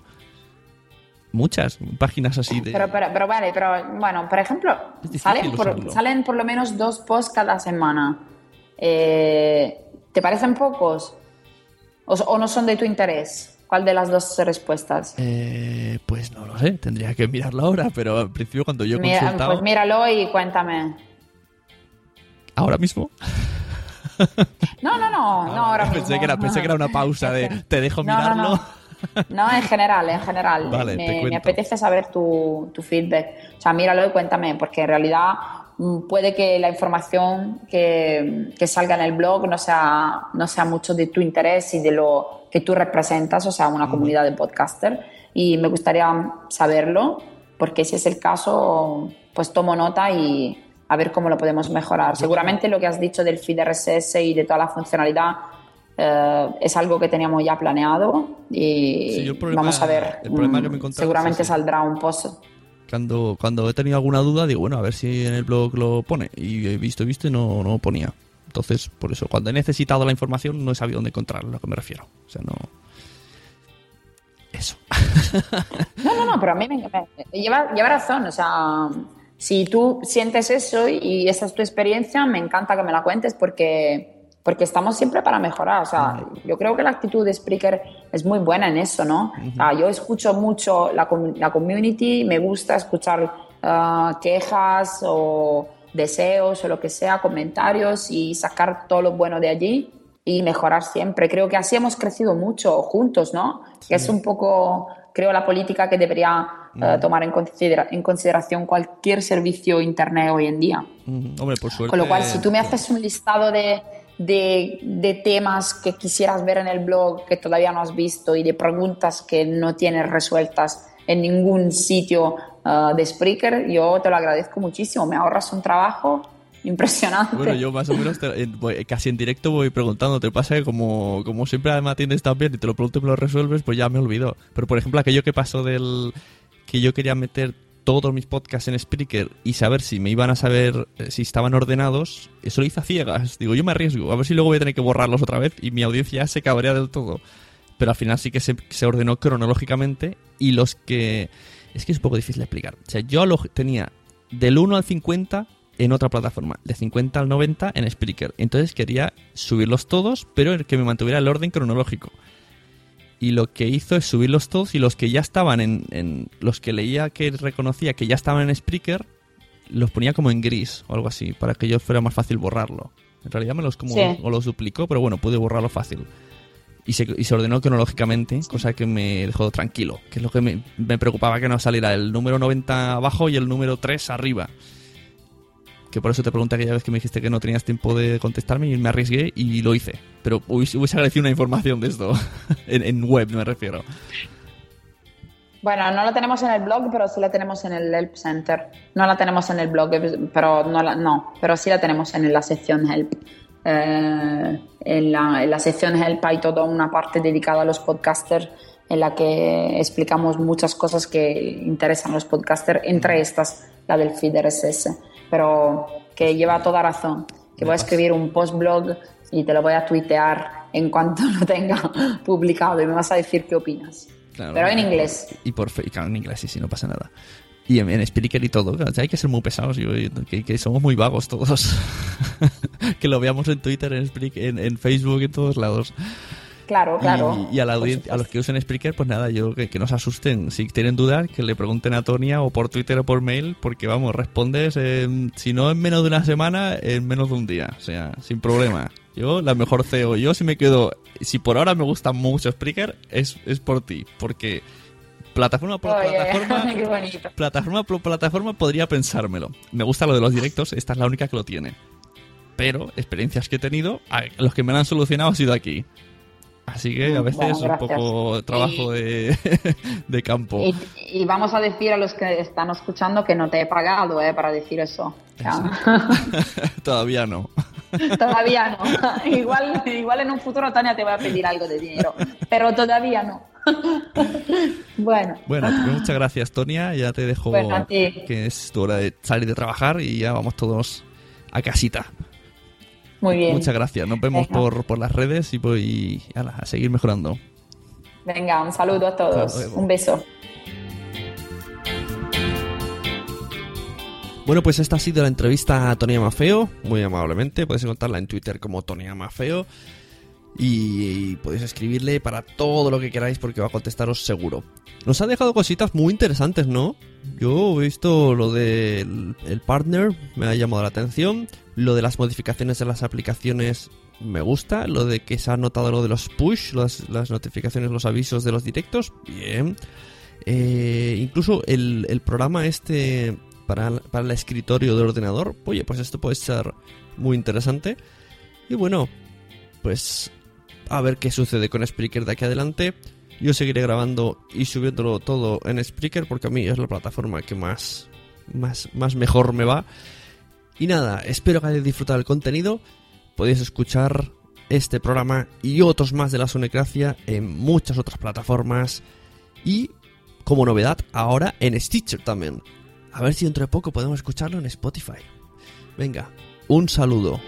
muchas 1.31 1.79
páginas 1.97 2.37
así 2.37 2.61
de... 2.61 2.71
Pero, 2.71 2.89
pero, 2.91 3.07
pero 3.11 3.27
vale, 3.27 3.51
pero 3.53 3.97
bueno, 3.97 4.27
por 4.29 4.39
ejemplo, 4.39 4.77
salen 5.17 5.51
por, 5.51 5.91
salen 5.91 6.23
por, 6.23 6.35
lo 6.35 6.43
menos 6.43 6.77
dos 6.77 6.99
posts 6.99 7.33
cada 7.33 7.59
semana. 7.59 8.19
Eh, 8.77 9.85
¿Te 10.11 10.21
parecen 10.21 10.53
pocos? 10.53 11.15
¿O, 12.05 12.37
no 12.37 12.47
son 12.47 12.65
de 12.65 12.77
tu 12.77 12.85
interés? 12.85 13.57
¿Cuál 13.67 13.83
de 13.83 13.93
las 13.93 14.09
dos 14.09 14.37
respuestas? 14.39 15.13
Eh, 15.17 15.99
pues 16.05 16.31
no 16.31 16.45
lo 16.45 16.57
sé, 16.57 16.71
tendría 16.73 17.13
que 17.13 17.27
mirarlo 17.27 17.65
ahora, 17.65 17.89
pero 17.93 18.17
al 18.17 18.31
principio 18.31 18.63
cuando 18.63 18.85
yo 18.85 18.97
Mira, 18.97 19.19
consultaba... 19.19 19.53
Pues 19.53 19.63
míralo 19.63 20.07
y 20.07 20.27
cuéntame. 20.31 20.95
¿Ahora 22.55 22.77
mismo? 22.77 23.11
No, 24.81 24.97
no, 24.97 25.09
no, 25.11 25.45
no 25.47 25.65
ahora 25.65 25.83
pensé 25.85 25.99
mismo. 25.99 26.19
Que 26.19 26.25
era, 26.25 26.37
pensé 26.37 26.59
que 26.59 26.65
era 26.65 26.75
una 26.75 26.87
pausa 26.87 27.31
de 27.31 27.49
te 27.67 27.81
dejo 27.81 28.03
mirarlo. 28.03 28.55
No, 28.55 28.59
en 29.13 29.61
general, 29.63 30.09
en 30.09 30.19
general. 30.21 30.69
me, 30.95 31.35
apetece 31.35 31.77
saber 31.77 32.07
tu, 32.07 32.71
feedback. 32.81 33.27
O 33.57 33.61
sea, 33.61 33.73
míralo 33.73 34.05
y 34.05 34.09
cuéntame, 34.11 34.55
porque 34.55 34.81
en 34.81 34.87
realidad 34.87 35.33
mm, 35.77 36.07
puede 36.07 36.33
que 36.33 36.59
la 36.59 36.69
información 36.69 37.61
que, 37.69 38.53
salga 38.65 38.95
en 38.95 39.01
el 39.01 39.11
blog 39.13 39.47
no 39.47 39.57
sea, 39.57 40.27
no 40.33 40.47
sea 40.47 40.65
mucho 40.65 40.93
de 40.93 41.07
tu 41.07 41.21
interés 41.21 41.73
y 41.73 41.79
de 41.79 41.91
lo 41.91 42.47
que 42.51 42.61
tú 42.61 42.73
representas, 42.73 43.45
o 43.45 43.51
sea, 43.51 43.67
una 43.67 43.89
comunidad 43.89 44.23
de 44.23 44.31
podcaster. 44.31 44.99
Y 45.33 45.57
me 45.57 45.67
gustaría 45.67 46.33
saberlo, 46.49 47.19
porque 47.57 47.85
si 47.85 47.95
es 47.95 48.05
el 48.05 48.19
caso, 48.19 49.09
pues 49.33 49.53
tomo 49.53 49.75
nota 49.75 50.09
y 50.09 50.63
a 50.89 50.95
ver 50.95 51.11
cómo 51.11 51.29
lo 51.29 51.37
podemos 51.37 51.69
mejorar. 51.69 52.15
Seguramente 52.15 52.67
lo 52.67 52.79
que 52.79 52.87
has 52.87 52.99
dicho 52.99 53.23
del 53.23 53.39
feed 53.39 53.59
RSS 53.61 54.15
y 54.15 54.33
de 54.33 54.45
toda 54.45 54.59
la 54.59 54.67
funcionalidad 54.69 55.35
eh, 55.97 56.47
es 56.61 56.77
algo 56.77 56.99
que 56.99 57.07
teníamos 57.09 57.43
ya 57.43 57.57
planeado 57.57 58.37
y 58.51 59.27
vamos 59.53 59.81
a 59.81 59.85
ver. 59.87 60.19
Mm, 60.29 60.91
seguramente 60.91 61.43
saldrá 61.43 61.81
un 61.81 61.97
post. 61.99 62.27
Cuando, 62.89 63.35
cuando 63.39 63.69
he 63.69 63.73
tenido 63.73 63.97
alguna 63.97 64.19
duda, 64.19 64.47
digo, 64.47 64.61
bueno, 64.61 64.77
a 64.77 64.81
ver 64.81 64.93
si 64.93 65.25
en 65.25 65.33
el 65.33 65.43
blog 65.43 65.77
lo 65.77 66.03
pone. 66.03 66.29
Y 66.35 66.65
he 66.67 66.77
visto, 66.77 67.03
visto 67.05 67.27
y 67.27 67.31
no, 67.31 67.61
no 67.63 67.79
ponía. 67.79 68.13
Entonces, 68.45 68.89
por 68.89 69.11
eso, 69.11 69.27
cuando 69.27 69.49
he 69.49 69.53
necesitado 69.53 70.05
la 70.05 70.11
información, 70.11 70.63
no 70.63 70.71
he 70.71 70.75
sabido 70.75 70.97
dónde 70.97 71.09
encontrarla, 71.09 71.49
a 71.49 71.51
lo 71.53 71.59
que 71.59 71.67
me 71.67 71.75
refiero. 71.75 72.05
O 72.25 72.29
sea, 72.29 72.41
no. 72.45 72.53
Eso. 74.53 74.77
No, 76.03 76.15
no, 76.15 76.25
no, 76.25 76.39
pero 76.39 76.53
a 76.53 76.55
mí 76.55 76.67
me, 76.69 76.77
me- 76.77 77.39
lleva, 77.41 77.73
lleva 77.73 77.89
razón. 77.89 78.25
O 78.27 78.31
sea, 78.31 78.87
si 79.37 79.65
tú 79.65 79.99
sientes 80.03 80.49
eso 80.49 80.87
y 80.87 81.27
esa 81.27 81.45
es 81.47 81.53
tu 81.53 81.61
experiencia, 81.61 82.25
me 82.25 82.37
encanta 82.39 82.77
que 82.77 82.83
me 82.83 82.91
la 82.93 83.03
cuentes 83.03 83.33
porque, 83.33 84.16
porque 84.47 84.63
estamos 84.63 84.95
siempre 84.95 85.21
para 85.21 85.39
mejorar. 85.39 85.81
O 85.81 85.85
sea, 85.85 86.23
yo 86.45 86.57
creo 86.57 86.73
que 86.73 86.81
la 86.81 86.91
actitud 86.91 87.25
de 87.25 87.33
Spreaker 87.33 87.81
es 88.13 88.23
muy 88.23 88.39
buena 88.39 88.69
en 88.69 88.77
eso, 88.77 89.03
¿no? 89.03 89.33
O 89.51 89.55
sea, 89.57 89.73
yo 89.73 89.89
escucho 89.89 90.33
mucho 90.33 90.89
la, 90.93 91.05
la 91.35 91.51
community, 91.51 92.23
me 92.23 92.39
gusta 92.39 92.77
escuchar 92.77 93.29
ah, 93.61 94.17
quejas 94.21 95.01
o 95.05 95.67
deseos 95.91 96.63
o 96.63 96.67
lo 96.69 96.79
que 96.79 96.87
sea, 96.89 97.19
comentarios 97.19 98.09
y 98.09 98.33
sacar 98.35 98.87
todo 98.87 99.01
lo 99.01 99.11
bueno 99.11 99.41
de 99.41 99.49
allí 99.49 99.91
y 100.23 100.41
mejorar 100.43 100.81
siempre. 100.81 101.27
Creo 101.27 101.49
que 101.49 101.57
así 101.57 101.75
hemos 101.75 101.97
crecido 101.97 102.33
mucho 102.33 102.81
juntos, 102.83 103.33
¿no? 103.33 103.63
Que 103.89 103.95
es 103.95 104.07
un 104.07 104.21
poco, 104.21 104.87
creo, 105.13 105.33
la 105.33 105.45
política 105.45 105.89
que 105.89 105.97
debería 105.97 106.47
eh, 106.81 106.97
tomar 107.01 107.21
en, 107.23 107.31
considera- 107.31 107.87
en 107.91 108.01
consideración 108.01 108.65
cualquier 108.65 109.21
servicio 109.21 109.81
internet 109.81 110.29
hoy 110.31 110.45
en 110.47 110.57
día. 110.61 110.85
Ujú. 111.05 111.41
Hombre, 111.41 111.57
por 111.59 111.69
suerte. 111.71 111.89
Con 111.89 111.99
lo 111.99 112.07
cual, 112.07 112.23
si 112.23 112.39
tú 112.39 112.49
me 112.49 112.59
haces 112.59 112.89
un 112.89 113.01
listado 113.01 113.51
de, 113.51 113.81
de, 114.17 114.79
de 114.81 115.13
temas 115.13 115.73
que 115.75 115.93
quisieras 115.93 116.43
ver 116.45 116.57
en 116.57 116.67
el 116.67 116.79
blog 116.79 117.25
que 117.25 117.37
todavía 117.37 117.71
no 117.71 117.81
has 117.81 117.95
visto 117.95 118.35
y 118.35 118.43
de 118.43 118.53
preguntas 118.53 119.21
que 119.21 119.45
no 119.45 119.75
tienes 119.75 120.09
resueltas 120.09 120.87
en 121.05 121.21
ningún 121.21 121.71
sitio 121.71 122.35
eh, 122.65 122.91
de 122.95 123.05
Spreaker, 123.05 123.69
yo 123.69 123.99
te 124.01 124.09
lo 124.09 124.15
agradezco 124.17 124.59
muchísimo. 124.59 125.05
Me 125.05 125.15
ahorras 125.15 125.53
un 125.53 125.61
trabajo 125.61 126.21
impresionante. 126.63 127.35
Bueno, 127.37 127.53
yo 127.53 127.71
más 127.71 127.87
o 127.89 127.93
menos 127.93 128.19
te- 128.19 128.45
voy- 128.47 128.83
casi 128.83 129.07
en 129.09 129.15
directo 129.17 129.51
voy 129.51 129.69
preguntando. 129.69 130.19
Te 130.19 130.31
pasa 130.31 130.55
que 130.55 130.63
como, 130.63 131.21
como 131.23 131.45
siempre 131.45 131.79
me 131.81 131.89
atiendes 131.91 132.21
tan 132.23 132.37
bien 132.37 132.53
y 132.55 132.57
te 132.57 132.67
lo 132.67 132.75
pregunto 132.75 132.99
y 132.99 133.03
me 133.03 133.07
lo 133.09 133.15
resuelves, 133.15 133.63
pues 133.63 133.77
ya 133.77 133.87
me 133.87 133.99
olvido. 133.99 134.35
Pero 134.53 134.67
por 134.67 134.77
ejemplo, 134.77 134.99
aquello 134.99 135.23
que 135.23 135.31
pasó 135.31 135.63
del 135.63 136.11
que 136.65 136.81
yo 136.81 136.93
quería 136.93 137.15
meter 137.15 137.53
todos 137.87 138.13
mis 138.13 138.25
podcasts 138.25 138.67
en 138.67 138.77
Spreaker 138.77 139.31
y 139.45 139.53
saber 139.53 139.81
si 139.81 140.01
me 140.01 140.09
iban 140.09 140.29
a 140.29 140.35
saber 140.35 140.89
eh, 140.97 141.09
si 141.09 141.21
estaban 141.21 141.53
ordenados, 141.53 142.29
eso 142.43 142.59
lo 142.59 142.67
hice 142.67 142.81
a 142.81 142.83
ciegas. 142.83 143.39
Digo, 143.39 143.55
yo 143.55 143.63
me 143.63 143.71
arriesgo, 143.71 144.11
a 144.11 144.17
ver 144.17 144.25
si 144.25 144.33
luego 144.33 144.49
voy 144.49 144.57
a 144.57 144.59
tener 144.59 144.75
que 144.75 144.81
borrarlos 144.81 145.21
otra 145.21 145.39
vez 145.39 145.53
y 145.61 145.71
mi 145.71 145.83
audiencia 145.83 146.27
se 146.27 146.41
cabrea 146.41 146.73
del 146.73 146.89
todo. 146.89 147.21
Pero 147.77 147.91
al 147.91 147.95
final 147.95 148.19
sí 148.19 148.29
que 148.29 148.41
se, 148.41 148.57
se 148.67 148.85
ordenó 148.85 149.21
cronológicamente 149.21 150.17
y 150.37 150.51
los 150.51 150.75
que... 150.75 151.29
Es 151.73 151.85
que 151.85 151.93
es 151.93 151.99
un 151.99 152.01
poco 152.01 152.17
difícil 152.17 152.39
de 152.39 152.43
explicar. 152.43 152.75
O 152.75 152.91
sea, 152.91 152.99
yo 152.99 153.25
lo 153.25 153.37
tenía 153.37 153.93
del 154.31 154.57
1 154.57 154.75
al 154.75 154.83
50 154.83 155.47
en 155.77 155.91
otra 155.93 156.09
plataforma, 156.09 156.59
de 156.65 156.73
50 156.73 157.21
al 157.21 157.29
90 157.29 157.71
en 157.73 157.89
Spreaker. 157.89 158.35
Entonces 158.37 158.73
quería 158.73 159.13
subirlos 159.33 159.87
todos, 159.87 160.27
pero 160.35 160.57
que 160.67 160.77
me 160.77 160.83
mantuviera 160.83 161.19
el 161.19 161.27
orden 161.29 161.51
cronológico. 161.51 162.11
Y 163.19 163.31
lo 163.31 163.51
que 163.51 163.67
hizo 163.67 163.95
es 163.95 164.05
subirlos 164.05 164.47
todos 164.49 164.75
y 164.75 164.79
los 164.79 164.95
que 164.95 165.09
ya 165.09 165.21
estaban 165.21 165.59
en, 165.59 165.85
en- 165.91 166.29
los 166.39 166.59
que 166.61 166.71
leía 166.73 167.09
que 167.09 167.31
reconocía 167.31 167.93
que 167.93 168.05
ya 168.07 168.15
estaban 168.15 168.47
en 168.47 168.55
Spreaker, 168.55 169.05
los 169.69 169.89
ponía 169.91 170.13
como 170.13 170.29
en 170.31 170.41
gris 170.41 170.85
o 170.87 170.93
algo 170.93 171.07
así, 171.07 171.33
para 171.33 171.55
que 171.55 171.67
yo 171.67 171.79
fuera 171.79 171.99
más 172.01 172.13
fácil 172.13 172.37
borrarlo. 172.37 172.91
En 173.25 173.31
realidad 173.31 173.55
me 173.55 173.63
los 173.63 173.75
como 173.75 173.95
Sí. 173.95 174.01
o 174.21 174.29
los 174.29 174.45
duplicó, 174.45 174.87
pero 174.87 175.01
bueno, 175.01 175.17
pude 175.17 175.35
borrarlo 175.37 175.67
fácil. 175.69 176.05
Y 176.85 176.93
se, 176.93 177.05
y 177.17 177.25
se 177.25 177.35
ordenó 177.35 177.59
cronológicamente, 177.59 178.39
cosa 178.49 178.71
que 178.71 178.85
me 178.85 179.25
dejó 179.25 179.51
tranquilo. 179.51 179.99
Que 180.09 180.19
es 180.19 180.23
lo 180.23 180.29
que 180.29 180.39
me, 180.39 180.63
me 180.77 180.97
preocupaba 180.97 181.39
que 181.41 181.49
no 181.49 181.59
saliera 181.59 181.93
el 181.93 182.13
número 182.13 182.39
90 182.39 182.93
abajo 182.93 183.27
y 183.27 183.35
el 183.35 183.49
número 183.49 183.75
3 183.75 184.09
arriba. 184.09 184.49
Que 185.91 186.01
por 186.01 186.11
eso 186.11 186.23
te 186.23 186.31
pregunté 186.31 186.55
aquella 186.55 186.73
vez 186.73 186.83
que 186.83 186.91
me 186.91 186.97
dijiste 186.97 187.21
que 187.21 187.29
no 187.29 187.39
tenías 187.39 187.63
tiempo 187.63 187.97
de 187.97 188.19
contestarme 188.19 188.67
y 188.67 188.77
me 188.77 188.89
arriesgué 188.89 189.31
y 189.35 189.61
lo 189.61 189.73
hice. 189.73 189.99
Pero 190.23 190.41
hubiese, 190.47 190.77
hubiese 190.77 190.97
agradecido 190.97 191.21
una 191.21 191.29
información 191.29 191.79
de 191.79 191.87
esto. 191.87 192.13
en, 192.67 192.83
en 192.83 193.03
web 193.03 193.31
me 193.31 193.43
refiero. 193.43 193.83
Bueno, 195.61 195.91
no 195.91 196.05
la 196.05 196.13
tenemos 196.13 196.41
en 196.43 196.51
el 196.51 196.61
blog, 196.61 196.89
pero 196.91 197.07
sí 197.07 197.19
la 197.19 197.29
tenemos 197.29 197.65
en 197.65 197.73
el 197.73 197.93
Help 197.93 198.15
Center. 198.15 198.67
No 198.95 199.05
la 199.05 199.17
tenemos 199.17 199.49
en 199.49 199.59
el 199.59 199.67
blog, 199.67 199.91
pero 200.33 200.63
no, 200.63 200.81
la, 200.81 200.95
no 200.95 201.33
pero 201.41 201.57
sí 201.57 201.69
la 201.69 201.79
tenemos 201.79 202.13
en 202.13 202.31
la 202.31 202.41
sección 202.41 202.89
Help. 202.89 203.13
Eh, 203.65 204.61
en, 204.79 205.11
la, 205.11 205.43
en 205.43 205.49
la 205.49 205.59
sección 205.59 206.01
Help 206.01 206.23
hay 206.23 206.39
toda 206.39 206.63
una 206.63 206.89
parte 206.89 207.19
dedicada 207.19 207.63
a 207.63 207.65
los 207.65 207.79
podcasters 207.79 208.49
en 208.87 208.99
la 208.99 209.13
que 209.13 209.77
explicamos 209.77 210.39
muchas 210.39 210.73
cosas 210.75 211.07
que 211.07 211.31
interesan 211.31 212.11
a 212.11 212.15
los 212.15 212.25
podcasters, 212.25 212.81
entre 212.85 213.19
estas 213.19 213.67
la 213.87 213.97
del 213.97 214.11
feed 214.11 214.35
RSS, 214.39 214.89
pero 215.29 215.87
que 216.15 216.35
lleva 216.35 216.61
toda 216.61 216.81
razón. 216.81 217.25
Que 217.57 217.65
voy 217.65 217.73
a 217.73 217.75
escribir 217.75 218.11
un 218.11 218.29
post-blog 218.31 218.95
y 219.31 219.43
te 219.43 219.53
lo 219.53 219.61
voy 219.61 219.73
a 219.73 219.85
tuitear 219.85 220.67
en 220.73 220.89
cuanto 220.89 221.23
lo 221.39 221.45
tenga 221.45 221.91
publicado 222.25 222.79
y 222.81 222.85
me 222.85 222.93
vas 222.93 223.11
a 223.11 223.15
decir 223.15 223.45
qué 223.47 223.55
opinas. 223.55 224.07
Claro. 224.33 224.53
Pero 224.53 224.67
en 224.67 224.79
inglés. 224.79 225.29
Y 225.43 225.51
por 225.51 225.69
fe- 225.71 225.83
y 225.85 225.89
claro, 225.89 226.07
en 226.07 226.15
inglés, 226.17 226.39
sí, 226.39 226.47
sí, 226.47 226.59
no 226.59 226.67
pasa 226.67 226.87
nada. 226.87 227.09
Y 227.67 227.79
en, 227.79 227.89
en 227.89 228.05
Spreaker 228.05 228.43
y 228.43 228.49
todo. 228.49 228.71
O 228.73 228.93
sea, 228.93 229.01
hay 229.01 229.07
que 229.09 229.17
ser 229.17 229.29
muy 229.29 229.41
pesados. 229.41 229.75
yo- 229.77 229.93
yo- 229.95 230.09
que, 230.29 230.43
que 230.43 230.57
somos 230.57 230.81
muy 230.81 230.95
vagos 230.95 231.27
todos. 231.27 231.75
que 232.99 233.07
lo 233.07 233.19
veamos 233.19 233.47
en 233.47 233.59
Twitter, 233.59 233.91
en, 233.93 234.09
en, 234.35 234.59
en 234.59 234.77
Facebook, 234.77 235.21
en 235.23 235.31
todos 235.31 235.57
lados. 235.57 235.93
Claro, 236.67 236.99
claro. 236.99 237.47
Y, 237.51 237.55
y 237.55 237.59
a, 237.59 237.65
la 237.65 237.73
audiencia, 237.75 238.13
a 238.13 238.17
los 238.17 238.27
que 238.27 238.39
usen 238.39 238.59
Spreaker, 238.61 238.93
pues 238.93 239.07
nada, 239.09 239.29
yo 239.29 239.55
que, 239.55 239.69
que 239.69 239.79
no 239.79 239.87
se 239.87 239.95
asusten. 239.95 240.51
Si 240.51 240.67
tienen 240.67 240.95
dudas, 240.95 241.27
que 241.33 241.41
le 241.43 241.55
pregunten 241.55 241.93
a 241.93 242.01
Tonia 242.03 242.41
o 242.41 242.49
por 242.51 242.69
Twitter 242.69 242.99
o 242.99 243.03
por 243.05 243.21
mail, 243.21 243.55
porque 243.61 243.87
vamos, 243.87 244.13
respondes, 244.13 244.77
en- 244.77 245.31
si 245.35 245.53
no 245.53 245.71
en 245.71 245.79
menos 245.79 246.01
de 246.03 246.07
una 246.09 246.23
semana, 246.25 246.75
en 246.81 247.07
menos 247.07 247.29
de 247.29 247.35
un 247.35 247.47
día. 247.47 247.69
O 247.77 247.81
sea, 247.81 248.11
sin 248.21 248.39
problema. 248.41 248.91
Yo, 249.15 249.41
la 249.41 249.55
mejor 249.55 249.83
CEO. 249.83 250.15
Yo, 250.17 250.33
si 250.35 250.43
me 250.43 250.57
quedo, 250.57 250.91
si 251.21 251.39
por 251.39 251.57
ahora 251.57 251.73
me 251.73 251.83
gusta 251.83 252.11
mucho 252.11 252.51
Spreaker, 252.51 252.97
es, 253.09 253.37
es 253.47 253.59
por 253.59 253.81
ti. 253.81 254.05
Porque 254.19 254.61
plataforma 255.33 255.77
por 255.77 255.91
plataforma, 256.01 256.63
plataforma 257.35 257.83
por 257.83 258.01
plataforma 258.01 258.53
podría 258.53 258.87
pensármelo. 258.87 259.51
Me 259.71 259.83
gusta 259.83 260.05
lo 260.05 260.13
de 260.13 260.21
los 260.21 260.33
directos, 260.33 260.73
esta 260.73 260.93
es 260.93 260.99
la 260.99 261.05
única 261.05 261.27
que 261.27 261.35
lo 261.35 261.43
tiene. 261.43 261.73
Pero 262.55 262.91
experiencias 262.95 263.49
que 263.49 263.57
he 263.57 263.59
tenido, 263.59 264.01
los 264.39 264.53
que 264.53 264.63
me 264.63 264.73
lo 264.73 264.79
han 264.79 264.85
solucionado 264.85 265.29
ha 265.29 265.35
sido 265.35 265.53
aquí. 265.53 265.85
Así 266.67 266.93
que 266.93 267.15
a 267.15 267.21
veces 267.21 267.37
Bueno, 267.37 267.55
es 267.55 267.61
un 267.61 267.77
poco 267.77 268.43
trabajo 268.43 268.91
de, 268.91 269.37
de 270.07 270.21
campo. 270.21 270.59
Y, 270.59 270.75
y 271.11 271.25
vamos 271.25 271.53
a 271.53 271.59
decir 271.59 271.93
a 271.93 271.97
los 271.97 272.13
que 272.13 272.41
están 272.41 272.69
escuchando 272.69 273.23
que 273.23 273.35
no 273.35 273.49
te 273.49 273.61
he 273.61 273.65
pagado 273.65 274.21
eh, 274.21 274.33
para 274.33 274.51
decir 274.51 274.79
eso. 274.81 275.15
Todavía 276.83 277.25
no. 277.25 277.49
todavía 278.19 278.77
no. 278.77 279.31
igual, 279.31 279.81
igual 279.85 280.19
en 280.19 280.31
un 280.31 280.39
futuro, 280.41 280.73
Tania, 280.73 280.93
te 280.93 281.03
voy 281.03 281.13
a 281.13 281.17
pedir 281.17 281.45
algo 281.45 281.69
de 281.69 281.79
dinero, 281.79 282.13
pero 282.49 282.75
todavía 282.75 283.23
no. 283.23 283.43
bueno, 284.97 285.35
Bueno, 285.47 285.67
pues 285.69 285.99
muchas 285.99 286.15
gracias, 286.15 286.51
Tonia. 286.51 286.93
Ya 286.95 287.13
te 287.13 287.25
dejo 287.25 287.49
Bueno, 287.49 287.87
que 287.87 288.45
es 288.45 288.71
tu 288.73 288.81
hora 288.81 288.97
de 288.97 289.15
salir 289.21 289.47
de 289.47 289.55
trabajar 289.55 290.01
y 290.01 290.19
ya 290.19 290.33
vamos 290.33 290.55
todos 290.55 291.05
a 291.51 291.61
casita. 291.61 292.07
Muy 293.21 293.37
bien. 293.37 293.53
Muchas 293.53 293.73
gracias. 293.73 294.07
Nos 294.07 294.19
vemos 294.19 294.47
por, 294.47 294.83
por 294.83 294.97
las 294.97 295.11
redes 295.11 295.53
y, 295.53 295.59
pues, 295.59 295.81
y 295.81 296.21
ala, 296.35 296.55
a 296.57 296.65
seguir 296.65 296.89
mejorando. 296.89 297.37
Venga, 298.25 298.61
un 298.63 298.73
saludo 298.73 299.07
a 299.07 299.15
todos. 299.15 299.71
Un 299.73 299.87
beso. 299.87 300.23
Bueno, 304.45 304.63
pues 304.63 304.79
esta 304.79 304.95
ha 304.95 304.99
sido 304.99 305.23
la 305.23 305.27
entrevista 305.27 305.91
a 305.91 305.95
Tonia 305.97 306.21
Mafeo, 306.21 306.69
muy 306.83 307.03
amablemente. 307.03 307.67
Podéis 307.67 307.83
encontrarla 307.83 308.17
en 308.17 308.27
Twitter 308.27 308.61
como 308.61 308.81
Tonia 308.81 309.13
Mafeo. 309.13 309.65
Y 310.57 311.35
podéis 311.37 311.61
escribirle 311.61 312.19
para 312.19 312.41
todo 312.41 312.89
lo 312.89 312.99
que 312.99 313.11
queráis 313.11 313.37
porque 313.37 313.61
va 313.61 313.67
a 313.67 313.71
contestaros 313.71 314.25
seguro. 314.25 314.63
Nos 315.05 315.21
ha 315.21 315.27
dejado 315.27 315.53
cositas 315.53 315.93
muy 315.93 316.11
interesantes, 316.11 316.65
¿no? 316.65 316.95
Yo 317.39 317.79
he 317.79 317.85
visto 317.85 318.33
lo 318.33 318.51
del 318.51 319.35
el 319.45 319.61
partner, 319.61 320.17
me 320.35 320.47
ha 320.47 320.55
llamado 320.55 320.81
la 320.81 320.89
atención. 320.89 321.47
Lo 321.75 321.93
de 321.93 322.01
las 322.01 322.17
modificaciones 322.17 322.79
de 322.79 322.85
las 322.85 323.03
aplicaciones 323.03 323.91
me 324.19 324.41
gusta. 324.41 324.87
Lo 324.87 325.05
de 325.05 325.19
que 325.19 325.37
se 325.37 325.51
ha 325.51 325.57
notado 325.57 325.91
lo 325.91 326.01
de 326.01 326.09
los 326.09 326.27
push, 326.29 326.73
las, 326.73 327.07
las 327.09 327.29
notificaciones, 327.29 327.91
los 327.91 328.05
avisos 328.05 328.43
de 328.43 328.51
los 328.51 328.63
directos. 328.63 329.13
Bien. 329.27 329.75
Eh, 330.45 331.17
incluso 331.19 331.61
el, 331.67 332.07
el 332.09 332.21
programa 332.21 332.65
este 332.65 333.37
para, 333.67 333.91
para 333.91 334.25
el 334.25 334.31
escritorio 334.31 334.95
del 334.95 335.09
ordenador. 335.09 335.55
Oye, 335.65 335.83
pues 335.83 335.99
esto 335.99 336.19
puede 336.19 336.35
ser 336.35 336.73
muy 337.15 337.37
interesante. 337.37 337.95
Y 338.69 338.75
bueno, 338.75 339.07
pues 339.83 340.31
a 340.89 341.01
ver 341.01 341.17
qué 341.17 341.31
sucede 341.31 341.69
con 341.69 341.85
Spreaker 341.85 342.25
de 342.25 342.31
aquí 342.31 342.45
adelante. 342.45 342.93
Yo 343.39 343.53
seguiré 343.53 343.81
grabando 343.81 344.39
y 344.53 344.65
subiéndolo 344.65 345.19
todo 345.19 345.59
en 345.65 345.83
Spreaker 345.83 346.27
porque 346.27 346.47
a 346.47 346.49
mí 346.49 346.67
es 346.67 346.77
la 346.77 346.87
plataforma 346.87 347.41
que 347.41 347.55
más, 347.55 348.09
más, 348.53 348.89
más 348.93 349.15
mejor 349.15 349.53
me 349.53 349.63
va. 349.63 349.85
Y 350.79 350.87
nada, 350.87 351.19
espero 351.19 351.61
que 351.61 351.67
hayáis 351.67 351.83
disfrutado 351.83 352.17
del 352.17 352.25
contenido. 352.25 352.81
Podéis 353.35 353.61
escuchar 353.61 354.31
este 354.69 354.99
programa 354.99 355.47
y 355.61 355.81
otros 355.81 356.13
más 356.13 356.31
de 356.31 356.37
la 356.37 356.47
Sonecracia 356.47 357.15
en 357.25 357.57
muchas 357.57 357.97
otras 357.97 358.17
plataformas. 358.17 359.03
Y 359.63 359.91
como 360.43 360.65
novedad, 360.65 360.97
ahora 361.13 361.55
en 361.59 361.79
Stitcher 361.79 362.23
también. 362.23 362.61
A 363.11 363.21
ver 363.21 363.33
si 363.33 363.45
dentro 363.45 363.63
de 363.63 363.67
poco 363.67 363.91
podemos 363.91 364.19
escucharlo 364.19 364.59
en 364.59 364.65
Spotify. 364.65 365.19
Venga, 365.97 366.29
un 366.67 366.87
saludo. 366.89 367.39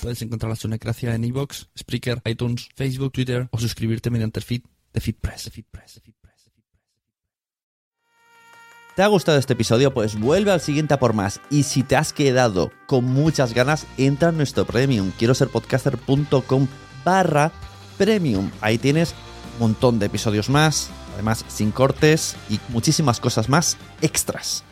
Puedes 0.00 0.22
encontrar 0.22 0.50
la 0.50 0.56
Sonecracia 0.56 1.14
en 1.14 1.24
iVoox, 1.24 1.66
Spreaker, 1.76 2.22
iTunes, 2.24 2.68
Facebook, 2.74 3.12
Twitter 3.12 3.48
o 3.50 3.58
suscribirte 3.58 4.10
mediante 4.10 4.40
el 4.40 4.44
feed 4.44 4.62
de 4.92 5.00
FitPress. 5.00 5.50
¿Te 8.98 9.02
ha 9.04 9.06
gustado 9.06 9.38
este 9.38 9.52
episodio? 9.52 9.94
Pues 9.94 10.18
vuelve 10.18 10.50
al 10.50 10.60
siguiente 10.60 10.92
a 10.92 10.98
por 10.98 11.12
más. 11.12 11.40
Y 11.50 11.62
si 11.62 11.84
te 11.84 11.94
has 11.94 12.12
quedado 12.12 12.72
con 12.88 13.04
muchas 13.04 13.54
ganas, 13.54 13.86
entra 13.96 14.30
en 14.30 14.36
nuestro 14.36 14.66
premium. 14.66 15.12
Quiero 15.16 15.34
ser 15.34 15.48
podcaster.com 15.50 16.66
barra 17.04 17.52
premium. 17.96 18.50
Ahí 18.60 18.76
tienes 18.76 19.14
un 19.54 19.60
montón 19.60 20.00
de 20.00 20.06
episodios 20.06 20.48
más, 20.48 20.90
además 21.14 21.44
sin 21.46 21.70
cortes 21.70 22.34
y 22.50 22.58
muchísimas 22.70 23.20
cosas 23.20 23.48
más 23.48 23.76
extras. 24.00 24.64